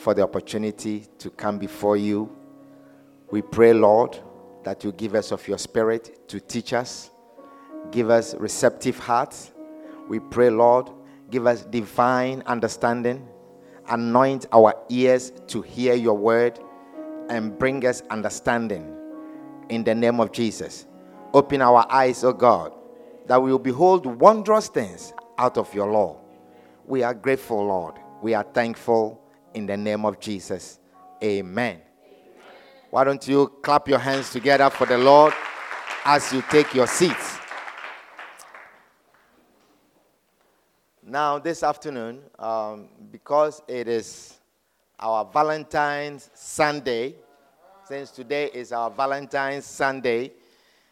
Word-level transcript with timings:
for 0.00 0.14
the 0.14 0.22
opportunity 0.22 1.06
to 1.18 1.28
come 1.30 1.58
before 1.58 1.96
you. 1.96 2.34
We 3.30 3.42
pray, 3.42 3.74
Lord, 3.74 4.18
that 4.64 4.82
you 4.82 4.92
give 4.92 5.14
us 5.14 5.30
of 5.30 5.46
your 5.46 5.58
spirit 5.58 6.26
to 6.28 6.40
teach 6.40 6.72
us, 6.72 7.10
give 7.90 8.08
us 8.08 8.34
receptive 8.34 8.98
hearts. 8.98 9.52
We 10.08 10.18
pray, 10.18 10.48
Lord, 10.48 10.90
give 11.30 11.46
us 11.46 11.64
divine 11.64 12.42
understanding, 12.46 13.28
anoint 13.88 14.46
our 14.52 14.74
ears 14.88 15.32
to 15.48 15.60
hear 15.60 15.94
your 15.94 16.16
word, 16.16 16.58
and 17.28 17.58
bring 17.58 17.86
us 17.86 18.02
understanding 18.10 18.96
in 19.68 19.84
the 19.84 19.94
name 19.94 20.18
of 20.18 20.32
Jesus. 20.32 20.86
Open 21.34 21.60
our 21.60 21.86
eyes, 21.92 22.24
O 22.24 22.32
God, 22.32 22.72
that 23.26 23.40
we 23.40 23.52
will 23.52 23.58
behold 23.58 24.06
wondrous 24.06 24.68
things 24.68 25.12
out 25.38 25.58
of 25.58 25.72
your 25.74 25.92
law. 25.92 26.18
We 26.86 27.02
are 27.02 27.14
grateful, 27.14 27.66
Lord. 27.66 27.96
We 28.22 28.34
are 28.34 28.42
thankful 28.42 29.20
in 29.54 29.66
the 29.66 29.76
name 29.76 30.04
of 30.04 30.20
Jesus. 30.20 30.78
Amen. 31.22 31.80
Why 32.90 33.04
don't 33.04 33.26
you 33.28 33.48
clap 33.62 33.88
your 33.88 33.98
hands 33.98 34.30
together 34.30 34.68
for 34.70 34.86
the 34.86 34.98
Lord 34.98 35.32
as 36.04 36.32
you 36.32 36.42
take 36.50 36.74
your 36.74 36.86
seats? 36.86 37.38
Now, 41.02 41.38
this 41.38 41.62
afternoon, 41.62 42.20
um, 42.38 42.88
because 43.10 43.62
it 43.66 43.88
is 43.88 44.38
our 44.98 45.24
Valentine's 45.24 46.30
Sunday, 46.34 47.16
since 47.84 48.10
today 48.10 48.50
is 48.52 48.70
our 48.70 48.90
Valentine's 48.90 49.66
Sunday, 49.66 50.32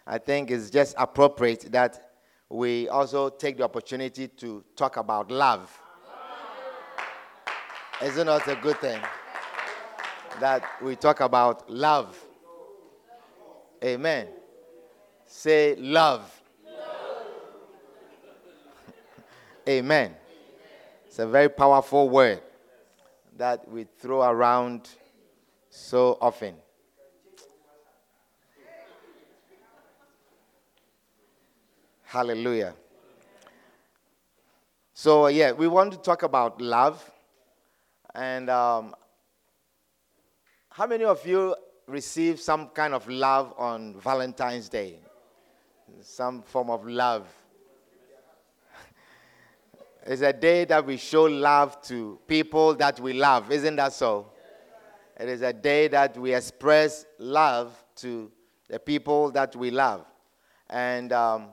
I 0.06 0.18
think 0.18 0.50
it's 0.50 0.70
just 0.70 0.94
appropriate 0.98 1.70
that 1.70 2.12
we 2.48 2.88
also 2.88 3.28
take 3.28 3.58
the 3.58 3.64
opportunity 3.64 4.26
to 4.26 4.64
talk 4.74 4.96
about 4.96 5.30
love. 5.30 5.70
Isn't 8.00 8.28
that 8.28 8.46
a 8.46 8.54
good 8.54 8.80
thing? 8.80 9.00
That 10.38 10.62
we 10.80 10.94
talk 10.94 11.18
about 11.18 11.68
love. 11.68 12.16
Amen. 13.82 14.28
Say 15.26 15.74
love. 15.76 16.40
Amen. 19.68 20.14
It's 21.06 21.18
a 21.18 21.26
very 21.26 21.48
powerful 21.48 22.08
word 22.08 22.40
that 23.36 23.68
we 23.68 23.88
throw 23.98 24.22
around 24.22 24.88
so 25.68 26.18
often. 26.20 26.54
Hallelujah. 32.04 32.74
So, 34.94 35.26
yeah, 35.26 35.50
we 35.50 35.66
want 35.66 35.92
to 35.92 35.98
talk 35.98 36.22
about 36.22 36.60
love. 36.60 37.10
And 38.18 38.50
um, 38.50 38.96
how 40.70 40.88
many 40.88 41.04
of 41.04 41.24
you 41.24 41.54
received 41.86 42.40
some 42.40 42.70
kind 42.70 42.92
of 42.92 43.08
love 43.08 43.54
on 43.56 43.94
Valentine's 44.00 44.68
Day? 44.68 44.98
Some 46.00 46.42
form 46.42 46.68
of 46.68 46.84
love. 46.84 47.28
it's 50.04 50.22
a 50.22 50.32
day 50.32 50.64
that 50.64 50.84
we 50.84 50.96
show 50.96 51.26
love 51.26 51.80
to 51.82 52.18
people 52.26 52.74
that 52.74 52.98
we 52.98 53.12
love, 53.12 53.52
isn't 53.52 53.76
that 53.76 53.92
so? 53.92 54.26
It 55.20 55.28
is 55.28 55.42
a 55.42 55.52
day 55.52 55.86
that 55.86 56.18
we 56.18 56.34
express 56.34 57.06
love 57.20 57.72
to 57.98 58.32
the 58.68 58.80
people 58.80 59.30
that 59.30 59.54
we 59.54 59.70
love. 59.70 60.04
And 60.68 61.12
um, 61.12 61.50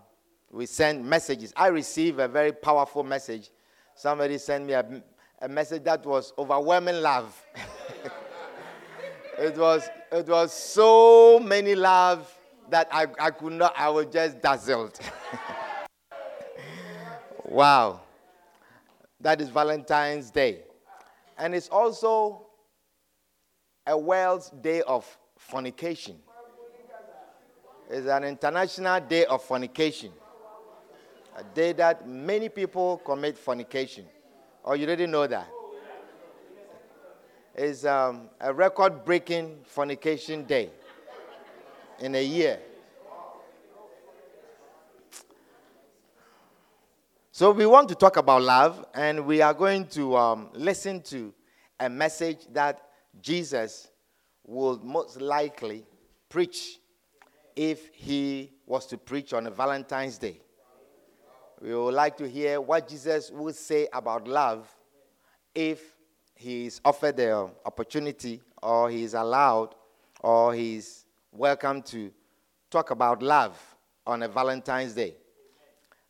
we 0.50 0.66
send 0.66 1.06
messages. 1.06 1.54
I 1.56 1.68
received 1.68 2.20
a 2.20 2.28
very 2.28 2.54
powerful 2.54 3.04
message. 3.04 3.52
Somebody 3.94 4.40
sent 4.40 4.66
me 4.66 4.74
a, 4.74 5.04
a 5.42 5.48
message 5.48 5.84
that 5.84 6.06
was 6.06 6.34
overwhelming 6.38 7.02
love. 7.02 7.40
it 9.40 9.58
was 9.58 9.88
it 10.12 10.28
was 10.28 10.54
so 10.54 11.40
many 11.40 11.76
love 11.76 12.32
that 12.70 12.88
I, 12.92 13.08
I 13.20 13.32
could 13.32 13.54
not, 13.54 13.74
I 13.78 13.90
was 13.90 14.08
just 14.08 14.42
dazzled. 14.42 15.00
wow. 17.46 18.02
That 19.20 19.40
is 19.42 19.50
Valentine's 19.50 20.32
Day. 20.32 20.62
And 21.38 21.54
it's 21.54 21.70
also 21.70 22.48
a 23.86 23.98
World's 23.98 24.50
Day 24.50 24.82
of 24.82 25.06
Fornication. 25.38 26.18
It's 27.90 28.08
an 28.08 28.24
international 28.24 29.00
day 29.02 29.26
of 29.26 29.44
fornication 29.44 30.12
a 31.36 31.44
day 31.44 31.74
that 31.74 32.08
many 32.08 32.48
people 32.50 32.98
commit 33.06 33.38
fornication. 33.38 34.06
Or 34.66 34.72
oh, 34.72 34.76
you 34.76 34.88
didn't 34.88 35.12
know 35.12 35.28
that? 35.28 35.48
It's 37.54 37.86
um, 37.86 38.30
a 38.42 38.52
record 38.52 39.06
breaking 39.06 39.60
fornication 39.64 40.44
day 40.44 40.72
in 42.00 42.16
a 42.16 42.24
year. 42.24 42.60
So, 47.32 47.52
we 47.52 47.68
want 47.68 47.90
to 47.90 47.96
talk 47.96 48.18
about 48.18 48.42
love, 48.42 48.84
and 48.96 49.28
we 49.28 49.40
are 49.40 49.54
going 49.54 49.86
to 49.90 50.18
um, 50.18 50.50
listen 50.54 51.02
to 51.04 51.32
a 51.80 51.88
message 51.88 52.48
that 52.54 52.82
Jesus 53.22 53.90
would 54.48 54.84
most 54.84 55.22
likely 55.22 55.86
preach 56.28 56.80
if 57.56 57.94
he 57.94 58.52
was 58.66 58.88
to 58.88 58.98
preach 58.98 59.32
on 59.32 59.46
a 59.46 59.52
Valentine's 59.52 60.18
Day. 60.18 60.40
We 61.62 61.74
would 61.74 61.94
like 61.94 62.18
to 62.18 62.28
hear 62.28 62.60
what 62.60 62.88
Jesus 62.88 63.32
would 63.32 63.56
say 63.56 63.88
about 63.94 64.28
love 64.28 64.68
if 65.54 65.96
he 66.36 66.66
is 66.66 66.82
offered 66.84 67.18
the 67.18 67.50
opportunity 67.66 68.42
or 68.62 68.90
he 68.90 69.04
is 69.04 69.14
allowed 69.14 69.74
or 70.20 70.54
he 70.54 70.76
is 70.76 71.06
welcome 71.32 71.82
to 71.84 72.12
talk 72.70 72.92
about 72.92 73.24
love 73.24 73.58
on 74.06 74.24
a 74.24 74.28
Valentine's 74.28 74.94
Day. 74.94 75.16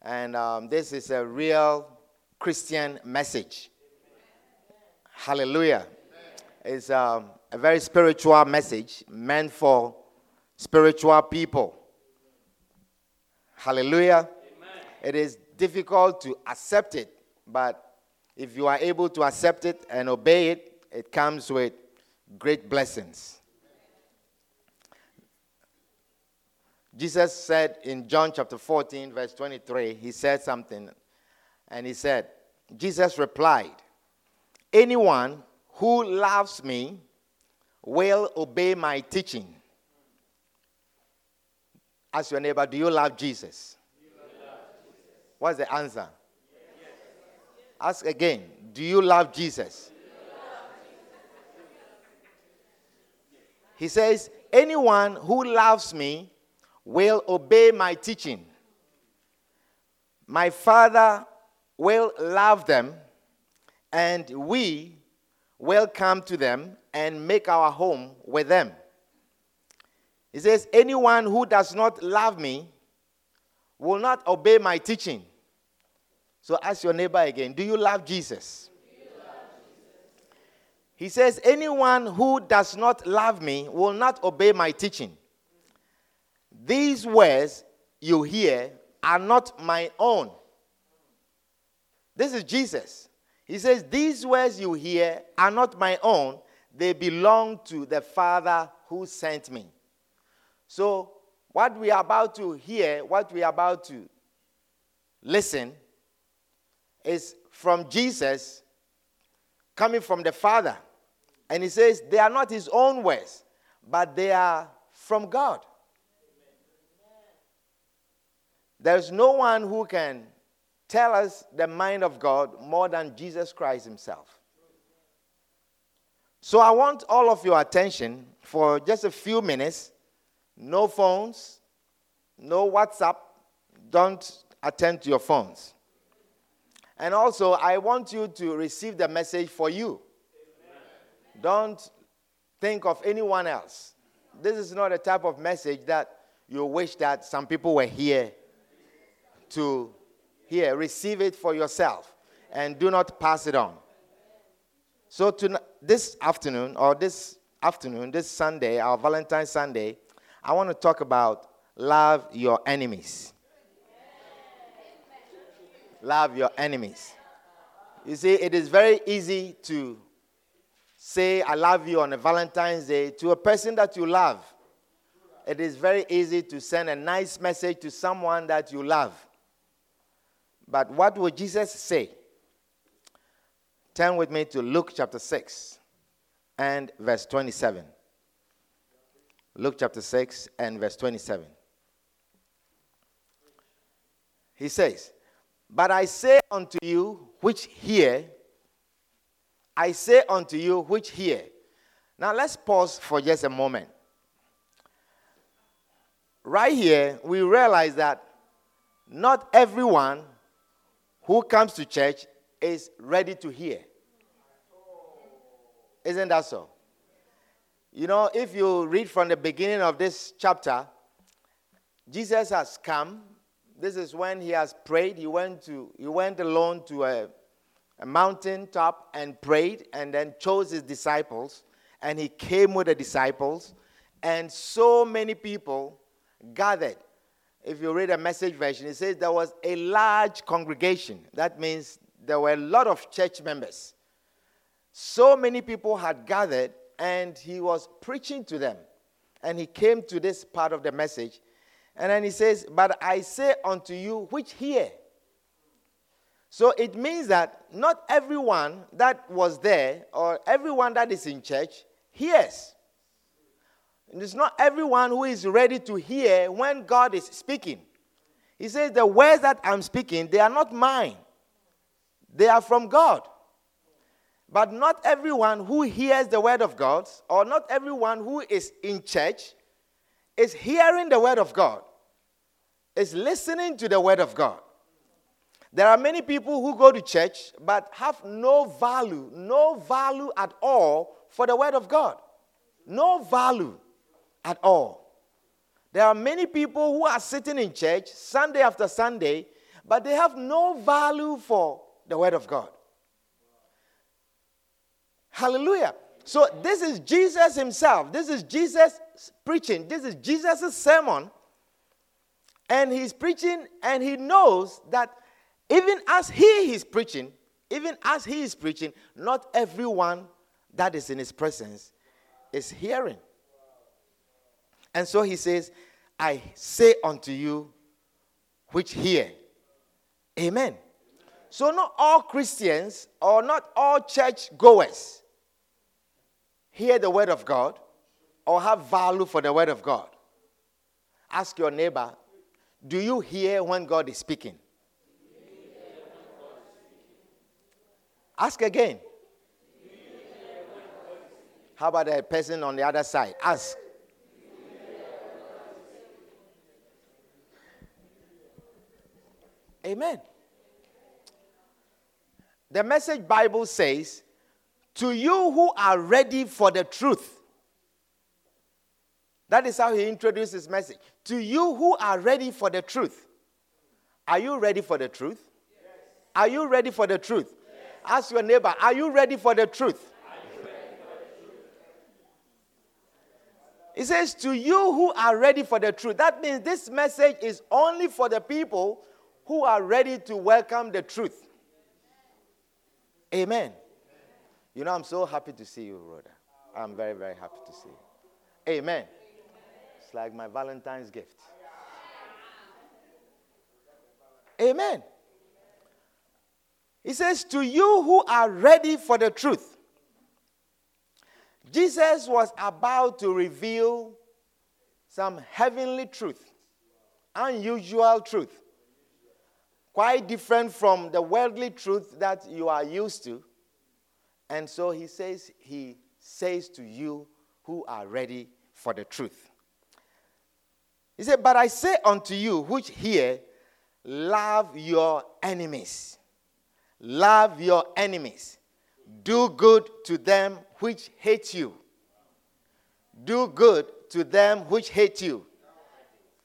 And 0.02 0.36
um, 0.36 0.68
this 0.68 0.94
is 0.94 1.12
a 1.12 1.24
real 1.24 1.88
Christian 2.40 3.00
message. 3.04 3.70
Hallelujah. 5.12 5.86
It's 6.64 6.90
um, 6.90 7.30
a 7.52 7.58
very 7.58 7.80
spiritual 7.80 8.44
message 8.46 9.04
meant 9.08 9.52
for 9.52 9.96
spiritual 10.58 11.22
people. 11.22 11.78
Hallelujah. 13.56 14.28
It 15.06 15.14
is 15.14 15.38
difficult 15.56 16.20
to 16.22 16.36
accept 16.48 16.96
it, 16.96 17.14
but 17.46 17.94
if 18.36 18.58
you 18.58 18.66
are 18.66 18.80
able 18.80 19.08
to 19.10 19.22
accept 19.24 19.64
it 19.66 19.86
and 19.88 20.10
obey 20.10 20.50
it, 20.50 20.84
it 20.92 21.12
comes 21.12 21.52
with 21.52 21.74
great 22.40 22.68
blessings. 22.68 23.40
Jesus 26.98 27.36
said 27.36 27.78
in 27.84 28.08
John 28.08 28.32
chapter 28.34 28.58
14, 28.58 29.14
verse 29.14 29.36
23, 29.36 29.94
he 29.94 30.12
said 30.12 30.42
something, 30.42 30.90
and 31.68 31.86
he 31.86 31.94
said, 31.94 32.26
Jesus 32.76 33.20
replied, 33.20 33.76
Anyone 34.74 35.44
who 35.74 36.04
loves 36.04 36.64
me 36.64 37.00
will 37.86 38.32
obey 38.36 38.74
my 38.74 39.02
teaching. 39.02 39.54
Ask 42.12 42.32
your 42.32 42.40
neighbor, 42.40 42.66
do 42.66 42.76
you 42.76 42.90
love 42.90 43.16
Jesus? 43.16 43.78
What's 45.40 45.58
the 45.58 45.74
answer? 45.74 46.08
Yes. 46.54 46.90
Ask 47.80 48.06
again. 48.06 48.44
Do 48.74 48.84
you 48.84 49.02
love 49.02 49.32
Jesus? 49.32 49.92
He 53.78 53.88
says, 53.88 54.30
Anyone 54.52 55.16
who 55.16 55.44
loves 55.44 55.94
me 55.94 56.32
will 56.86 57.24
obey 57.28 57.72
my 57.72 57.94
teaching. 57.94 58.46
My 60.28 60.50
Father 60.50 61.26
will 61.78 62.12
love 62.20 62.66
them, 62.66 62.96
and 63.92 64.30
we 64.30 64.98
will 65.60 65.88
come 65.88 66.22
to 66.24 66.38
them 66.38 66.78
and 66.94 67.28
make 67.28 67.50
our 67.50 67.72
home 67.72 68.12
with 68.24 68.48
them. 68.48 68.72
He 70.32 70.40
says, 70.40 70.68
Anyone 70.72 71.26
who 71.26 71.46
does 71.46 71.76
not 71.76 72.02
love 72.02 72.40
me 72.40 72.70
will 73.86 74.00
not 74.00 74.26
obey 74.28 74.58
my 74.58 74.78
teaching. 74.78 75.24
So 76.42 76.58
ask 76.62 76.84
your 76.84 76.94
neighbor 76.94 77.20
again 77.20 77.54
Do 77.54 77.64
you 77.64 77.78
love 77.78 78.06
Jesus? 78.06 78.70
He 80.96 81.10
says, 81.10 81.42
Anyone 81.44 82.06
who 82.08 82.40
does 82.40 82.76
not 82.78 83.06
love 83.06 83.42
me 83.42 83.68
will 83.70 83.94
not 83.94 84.24
obey 84.24 84.52
my 84.52 84.72
teaching. 84.72 85.18
These 86.66 87.06
words 87.06 87.64
you 88.00 88.24
hear 88.24 88.72
are 89.04 89.20
not 89.20 89.62
my 89.62 89.92
own. 90.00 90.32
This 92.16 92.34
is 92.34 92.44
Jesus. 92.44 93.10
He 93.44 93.60
says, 93.60 93.84
These 93.90 94.26
words 94.26 94.60
you 94.60 94.74
hear 94.74 95.22
are 95.38 95.52
not 95.52 95.78
my 95.78 96.00
own, 96.02 96.40
they 96.74 96.94
belong 96.94 97.60
to 97.66 97.86
the 97.86 98.02
Father 98.02 98.70
who 98.88 99.06
sent 99.06 99.52
me. 99.52 99.66
So, 100.68 101.12
what 101.56 101.80
we 101.80 101.90
are 101.90 102.02
about 102.02 102.36
to 102.36 102.52
hear, 102.52 103.06
what 103.06 103.32
we 103.32 103.42
are 103.42 103.50
about 103.50 103.86
to 103.86 104.10
listen, 105.24 105.72
is 107.06 107.38
from 107.50 107.90
Jesus 107.90 108.62
coming 109.74 110.02
from 110.02 110.22
the 110.22 110.34
Father. 110.34 110.78
And 111.50 111.64
he 111.64 111.70
says, 111.70 112.02
They 112.10 112.20
are 112.20 112.30
not 112.30 112.50
his 112.50 112.68
own 112.68 113.04
words, 113.04 113.46
but 113.90 114.18
they 114.18 114.34
are 114.34 114.70
from 114.92 115.30
God. 115.30 115.62
There's 118.78 119.10
no 119.10 119.32
one 119.32 119.62
who 119.62 119.86
can 119.86 120.24
tell 120.90 121.14
us 121.16 121.46
the 121.56 121.68
mind 121.68 122.04
of 122.04 122.20
God 122.20 122.62
more 122.62 122.90
than 122.90 123.16
Jesus 123.16 123.54
Christ 123.54 123.86
himself. 123.86 124.42
So 126.42 126.60
I 126.60 126.72
want 126.72 127.06
all 127.08 127.32
of 127.32 127.46
your 127.46 127.62
attention 127.62 128.26
for 128.42 128.82
just 128.82 129.06
a 129.06 129.12
few 129.12 129.42
minutes. 129.42 129.94
No 130.58 130.88
phones, 130.88 131.60
no 132.38 132.70
WhatsApp. 132.70 133.18
Don't 133.90 134.44
attend 134.64 135.02
to 135.02 135.10
your 135.10 135.20
phones. 135.20 135.74
And 136.98 137.14
also, 137.14 137.52
I 137.52 137.78
want 137.78 138.14
you 138.14 138.28
to 138.28 138.56
receive 138.56 138.98
the 138.98 139.08
message 139.08 139.50
for 139.50 139.70
you. 139.70 140.00
Amen. 141.36 141.42
Don't 141.42 141.90
think 142.62 142.86
of 142.86 143.02
anyone 143.04 143.48
else. 143.48 143.94
This 144.42 144.58
is 144.58 144.74
not 144.74 144.92
a 144.92 144.98
type 144.98 145.26
of 145.26 145.38
message 145.40 145.86
that 145.86 146.10
you 146.48 146.66
wish 146.66 146.96
that 146.96 147.26
some 147.26 147.48
people 147.48 147.76
were 147.76 147.86
here 147.86 148.32
to 149.50 149.94
hear. 150.48 150.76
Receive 150.76 151.22
it 151.22 151.36
for 151.36 151.54
yourself 151.54 152.16
and 152.52 152.80
do 152.80 152.90
not 152.90 153.20
pass 153.20 153.48
it 153.48 153.56
on. 153.56 153.76
So, 155.10 155.32
to, 155.32 155.62
this 155.82 156.18
afternoon, 156.22 156.76
or 156.76 156.96
this 156.96 157.38
afternoon, 157.62 158.12
this 158.12 158.30
Sunday, 158.30 158.80
our 158.80 158.98
Valentine's 158.98 159.50
Sunday, 159.50 159.98
I 160.46 160.54
want 160.54 160.70
to 160.70 160.74
talk 160.74 161.02
about 161.02 161.50
love 161.76 162.28
your 162.34 162.62
enemies 162.66 163.34
love 166.06 166.38
your 166.38 166.52
enemies. 166.58 167.14
You 168.06 168.16
see, 168.16 168.34
it 168.36 168.54
is 168.54 168.70
very 168.70 169.00
easy 169.06 169.56
to 169.64 169.98
say, 170.96 171.42
I 171.42 171.56
love 171.56 171.88
you 171.88 172.02
on 172.02 172.14
a 172.14 172.18
Valentine's 172.18 172.86
Day 172.86 173.10
to 173.12 173.32
a 173.32 173.36
person 173.36 173.76
that 173.76 173.98
you 173.98 174.06
love. 174.06 174.42
It 175.48 175.60
is 175.60 175.76
very 175.76 176.06
easy 176.10 176.42
to 176.44 176.62
send 176.62 176.90
a 176.90 176.96
nice 176.96 177.40
message 177.40 177.80
to 177.82 177.92
someone 177.92 178.48
that 178.48 178.72
you 178.72 178.84
love. 178.84 179.14
But 180.68 180.90
what 180.92 181.18
would 181.18 181.36
Jesus 181.36 181.72
say? 181.72 182.12
Turn 183.94 184.16
with 184.16 184.32
me 184.32 184.46
to 184.46 184.62
Luke 184.62 184.94
chapter 184.96 185.20
6 185.20 185.80
and 186.58 186.92
verse 187.00 187.26
27. 187.26 187.84
Luke 189.58 189.76
chapter 189.78 190.02
6 190.02 190.50
and 190.60 190.80
verse 190.80 190.96
27. 190.96 191.46
He 194.56 194.70
says, 194.70 195.12
but 195.70 195.92
I 195.92 196.06
say 196.06 196.40
unto 196.52 196.78
you 196.82 197.30
which 197.42 197.66
hear, 197.66 198.26
I 199.76 199.92
say 199.92 200.24
unto 200.28 200.58
you 200.58 200.82
which 200.82 201.10
hear. 201.12 201.44
Now 202.18 202.34
let's 202.34 202.56
pause 202.56 202.98
for 203.00 203.20
just 203.22 203.44
a 203.44 203.50
moment. 203.50 203.90
Right 206.44 206.74
here, 206.74 207.20
we 207.24 207.42
realize 207.42 207.96
that 207.96 208.24
not 209.10 209.50
everyone 209.54 210.24
who 211.24 211.42
comes 211.42 211.74
to 211.74 211.86
church 211.86 212.26
is 212.62 212.92
ready 213.00 213.36
to 213.36 213.50
hear. 213.50 213.80
Isn't 216.04 216.30
that 216.30 216.46
so? 216.46 216.70
You 217.96 218.08
know, 218.08 218.30
if 218.34 218.54
you 218.54 218.86
read 218.86 219.10
from 219.10 219.30
the 219.30 219.38
beginning 219.38 219.82
of 219.82 219.98
this 219.98 220.34
chapter, 220.38 220.86
Jesus 222.12 222.50
has 222.50 222.78
come 222.84 223.22
this 223.78 223.98
is 223.98 224.16
when 224.16 224.40
he 224.40 224.52
has 224.52 224.74
prayed. 224.86 225.18
He 225.18 225.28
went, 225.28 225.62
to, 225.64 225.92
he 225.98 226.08
went 226.08 226.40
alone 226.40 226.84
to 226.88 227.04
a, 227.04 227.28
a 228.00 228.06
mountain 228.06 228.68
top 228.68 229.10
and 229.14 229.40
prayed 229.42 229.88
and 229.94 230.14
then 230.14 230.34
chose 230.40 230.72
his 230.72 230.82
disciples. 230.82 231.64
And 232.02 232.18
he 232.18 232.30
came 232.30 232.74
with 232.74 232.88
the 232.88 232.96
disciples. 232.96 233.74
And 234.24 234.52
so 234.52 235.04
many 235.04 235.36
people 235.36 236.00
gathered. 236.54 236.98
If 237.64 237.82
you 237.82 237.92
read 237.94 238.12
a 238.12 238.18
message 238.18 238.54
version, 238.54 238.88
it 238.88 238.96
says 238.96 239.18
there 239.18 239.32
was 239.32 239.54
a 239.64 239.76
large 239.76 240.46
congregation. 240.46 241.26
That 241.34 241.60
means 241.60 242.00
there 242.24 242.40
were 242.40 242.54
a 242.54 242.58
lot 242.58 242.88
of 242.88 243.10
church 243.12 243.42
members. 243.42 243.94
So 244.92 245.36
many 245.36 245.62
people 245.62 245.98
had 245.98 246.26
gathered, 246.26 246.72
and 247.00 247.38
he 247.38 247.62
was 247.62 247.90
preaching 248.02 248.44
to 248.46 248.58
them. 248.58 248.78
And 249.44 249.60
he 249.60 249.66
came 249.66 250.02
to 250.04 250.20
this 250.20 250.44
part 250.44 250.74
of 250.74 250.82
the 250.82 250.92
message, 250.92 251.40
and 251.96 252.10
then 252.10 252.24
he 252.24 252.32
says, 252.32 252.66
But 252.70 252.98
I 253.02 253.22
say 253.22 253.56
unto 253.64 253.94
you 253.94 254.28
which 254.32 254.54
hear. 254.54 254.90
So 256.50 256.72
it 256.78 256.96
means 256.96 257.28
that 257.28 257.66
not 257.74 258.04
everyone 258.10 258.86
that 258.94 259.30
was 259.30 259.60
there 259.60 260.06
or 260.14 260.40
everyone 260.48 260.94
that 260.94 261.12
is 261.12 261.26
in 261.26 261.42
church 261.42 261.84
hears. 262.12 262.74
And 264.12 264.22
it's 264.22 264.34
not 264.34 264.54
everyone 264.58 265.10
who 265.10 265.26
is 265.26 265.46
ready 265.46 265.80
to 265.80 265.96
hear 265.96 266.50
when 266.50 266.86
God 266.86 267.14
is 267.14 267.26
speaking. 267.26 267.82
He 268.58 268.70
says, 268.70 268.92
The 268.92 269.06
words 269.06 269.42
that 269.42 269.60
I'm 269.64 269.82
speaking, 269.82 270.28
they 270.28 270.40
are 270.40 270.50
not 270.50 270.74
mine, 270.74 271.18
they 272.34 272.48
are 272.48 272.62
from 272.62 272.88
God. 272.88 273.28
But 274.56 274.72
not 274.72 275.02
everyone 275.04 275.66
who 275.66 275.82
hears 275.82 276.30
the 276.30 276.40
word 276.40 276.62
of 276.62 276.78
God, 276.78 277.10
or 277.30 277.44
not 277.44 277.66
everyone 277.70 278.20
who 278.20 278.40
is 278.40 278.72
in 278.84 279.04
church, 279.04 279.54
is 280.38 280.54
hearing 280.54 281.10
the 281.10 281.20
word 281.20 281.40
of 281.40 281.52
God, 281.52 281.82
is 282.96 283.14
listening 283.14 283.76
to 283.76 283.90
the 283.90 284.00
word 284.00 284.22
of 284.22 284.34
God. 284.34 284.62
There 285.74 285.90
are 285.90 285.98
many 285.98 286.22
people 286.22 286.62
who 286.62 286.78
go 286.78 286.94
to 286.94 287.02
church 287.02 287.52
but 287.60 287.90
have 287.92 288.24
no 288.24 288.64
value, 288.64 289.30
no 289.36 289.76
value 289.76 290.32
at 290.38 290.54
all 290.62 291.18
for 291.28 291.46
the 291.46 291.56
word 291.58 291.74
of 291.74 291.90
God. 291.90 292.16
No 292.88 293.24
value 293.24 293.78
at 294.46 294.58
all. 294.64 295.18
There 295.92 296.06
are 296.06 296.16
many 296.16 296.46
people 296.46 296.94
who 296.94 297.06
are 297.06 297.20
sitting 297.20 297.60
in 297.60 297.74
church 297.74 298.08
Sunday 298.08 298.62
after 298.62 298.88
Sunday, 298.88 299.48
but 299.86 300.06
they 300.06 300.14
have 300.14 300.38
no 300.38 300.76
value 300.76 301.36
for 301.40 301.82
the 302.08 302.18
word 302.18 302.34
of 302.34 302.48
God. 302.48 302.70
Hallelujah. 305.36 305.94
So, 306.24 306.48
this 306.64 306.82
is 306.82 307.02
Jesus 307.02 307.58
himself. 307.58 308.14
This 308.14 308.30
is 308.30 308.42
Jesus 308.42 309.02
preaching. 309.44 309.86
This 309.86 310.06
is 310.06 310.16
Jesus' 310.16 310.78
sermon. 310.78 311.30
And 312.70 312.90
he's 312.90 313.12
preaching, 313.12 313.68
and 313.84 314.02
he 314.02 314.16
knows 314.16 314.80
that 314.92 315.12
even 315.70 316.00
as 316.08 316.30
he 316.30 316.74
is 316.74 316.86
preaching, 316.86 317.34
even 317.70 317.98
as 318.06 318.24
he 318.24 318.44
is 318.44 318.56
preaching, 318.56 318.94
not 319.14 319.48
everyone 319.54 320.24
that 320.74 320.96
is 320.96 321.10
in 321.10 321.18
his 321.18 321.34
presence 321.34 321.92
is 322.54 322.72
hearing. 322.72 323.18
And 324.94 325.06
so 325.06 325.22
he 325.22 325.36
says, 325.36 325.70
I 326.18 326.42
say 326.54 326.96
unto 327.04 327.34
you 327.34 327.74
which 328.70 328.94
hear. 328.94 329.34
Amen. 330.40 330.76
So, 331.50 331.72
not 331.72 331.94
all 331.98 332.22
Christians 332.22 333.10
or 333.22 333.44
not 333.44 333.70
all 333.76 334.00
church 334.00 334.50
goers 334.58 335.24
hear 336.76 337.00
the 337.00 337.10
word 337.10 337.30
of 337.30 337.46
God 337.46 337.80
or 338.46 338.62
have 338.62 338.88
value 338.88 339.26
for 339.26 339.42
the 339.42 339.52
word 339.52 339.70
of 339.70 339.82
God. 339.82 340.10
Ask 341.32 341.58
your 341.58 341.72
neighbor, 341.72 342.14
do 342.86 343.00
you 343.00 343.22
hear 343.22 343.64
when 343.64 343.86
God 343.86 344.10
is 344.10 344.18
speaking? 344.18 344.60
Ask 348.38 348.62
again. 348.62 349.00
How 351.76 351.88
about 351.88 352.08
the 352.08 352.22
person 352.24 352.62
on 352.62 352.76
the 352.76 352.84
other 352.84 353.04
side? 353.04 353.36
Ask. 353.42 353.78
Amen. 359.86 360.20
The 362.70 362.84
message 362.84 363.26
Bible 363.26 363.66
says, 363.66 364.24
to 364.96 365.12
you 365.12 365.52
who 365.52 365.72
are 365.78 366.00
ready 366.00 366.46
for 366.46 366.72
the 366.72 366.84
truth. 366.84 367.40
That 369.50 369.68
is 369.68 369.78
how 369.78 369.94
he 369.94 370.08
introduced 370.08 370.54
his 370.54 370.68
message. 370.68 370.98
To 371.26 371.38
you 371.38 371.76
who 371.76 371.96
are 371.98 372.20
ready 372.20 372.52
for 372.52 372.70
the 372.70 372.82
truth. 372.82 373.28
Are 374.28 374.40
you 374.40 374.58
ready 374.58 374.82
for 374.82 374.98
the 374.98 375.08
truth? 375.08 375.40
Yes. 375.82 375.92
Are 376.36 376.48
you 376.48 376.68
ready 376.68 376.90
for 376.90 377.06
the 377.06 377.18
truth? 377.18 377.54
Yes. 377.54 377.84
Ask 378.06 378.32
your 378.32 378.42
neighbor, 378.42 378.74
are 378.82 378.94
you 378.94 379.12
ready 379.12 379.38
for 379.38 379.54
the 379.54 379.68
truth? 379.68 380.12
He 383.96 384.04
says, 384.04 384.34
To 384.36 384.52
you 384.52 384.92
who 384.92 385.14
are 385.14 385.38
ready 385.38 385.64
for 385.64 385.80
the 385.80 385.92
truth. 385.92 386.18
That 386.18 386.42
means 386.42 386.62
this 386.62 386.90
message 386.90 387.38
is 387.42 387.62
only 387.72 388.08
for 388.08 388.28
the 388.28 388.42
people 388.42 389.00
who 389.46 389.64
are 389.64 389.82
ready 389.82 390.20
to 390.20 390.36
welcome 390.36 390.92
the 390.92 391.02
truth. 391.02 391.48
Amen. 393.34 393.72
You 394.76 394.84
know, 394.84 394.94
I'm 394.94 395.06
so 395.06 395.26
happy 395.26 395.54
to 395.54 395.66
see 395.66 395.86
you, 395.86 395.98
Rhoda. 395.98 396.30
I'm 396.76 396.98
very, 396.98 397.14
very 397.14 397.36
happy 397.36 397.56
to 397.66 397.72
see 397.72 397.88
you. 397.88 398.74
Amen. 398.74 399.06
It's 400.04 400.14
like 400.14 400.36
my 400.36 400.48
Valentine's 400.48 401.10
gift. 401.10 401.40
Amen. 404.62 405.02
He 407.04 407.14
says, 407.14 407.46
To 407.46 407.62
you 407.62 408.02
who 408.04 408.26
are 408.26 408.50
ready 408.50 408.98
for 408.98 409.18
the 409.18 409.32
truth. 409.32 409.78
Jesus 411.72 412.28
was 412.28 412.52
about 412.58 413.20
to 413.20 413.34
reveal 413.34 414.14
some 415.08 415.40
heavenly 415.52 416.06
truth, 416.06 416.52
unusual 417.34 418.20
truth, 418.20 418.62
quite 419.94 420.28
different 420.28 420.74
from 420.74 421.12
the 421.12 421.22
worldly 421.22 421.70
truth 421.70 422.20
that 422.20 422.50
you 422.50 422.68
are 422.68 422.84
used 422.84 423.24
to. 423.24 423.42
And 424.50 424.70
so 424.70 424.92
he 424.92 425.08
says, 425.08 425.52
He 425.58 425.98
says 426.20 426.70
to 426.70 426.84
you 426.84 427.28
who 427.64 427.84
are 427.88 428.08
ready 428.08 428.50
for 428.74 428.94
the 428.94 429.04
truth. 429.04 429.50
He 431.18 431.24
said, 431.24 431.42
But 431.42 431.56
I 431.56 431.68
say 431.68 431.98
unto 432.04 432.36
you 432.36 432.62
which 432.62 432.90
hear, 432.90 433.40
love 434.04 434.78
your 434.78 435.24
enemies. 435.42 436.18
Love 437.00 437.62
your 437.62 437.86
enemies. 437.96 438.58
Do 439.24 439.50
good 439.50 439.90
to 440.06 440.18
them 440.18 440.60
which 440.80 441.12
hate 441.18 441.54
you. 441.54 441.74
Do 443.24 443.48
good 443.48 443.86
to 444.10 444.24
them 444.24 444.60
which 444.70 444.90
hate 444.90 445.22
you. 445.22 445.46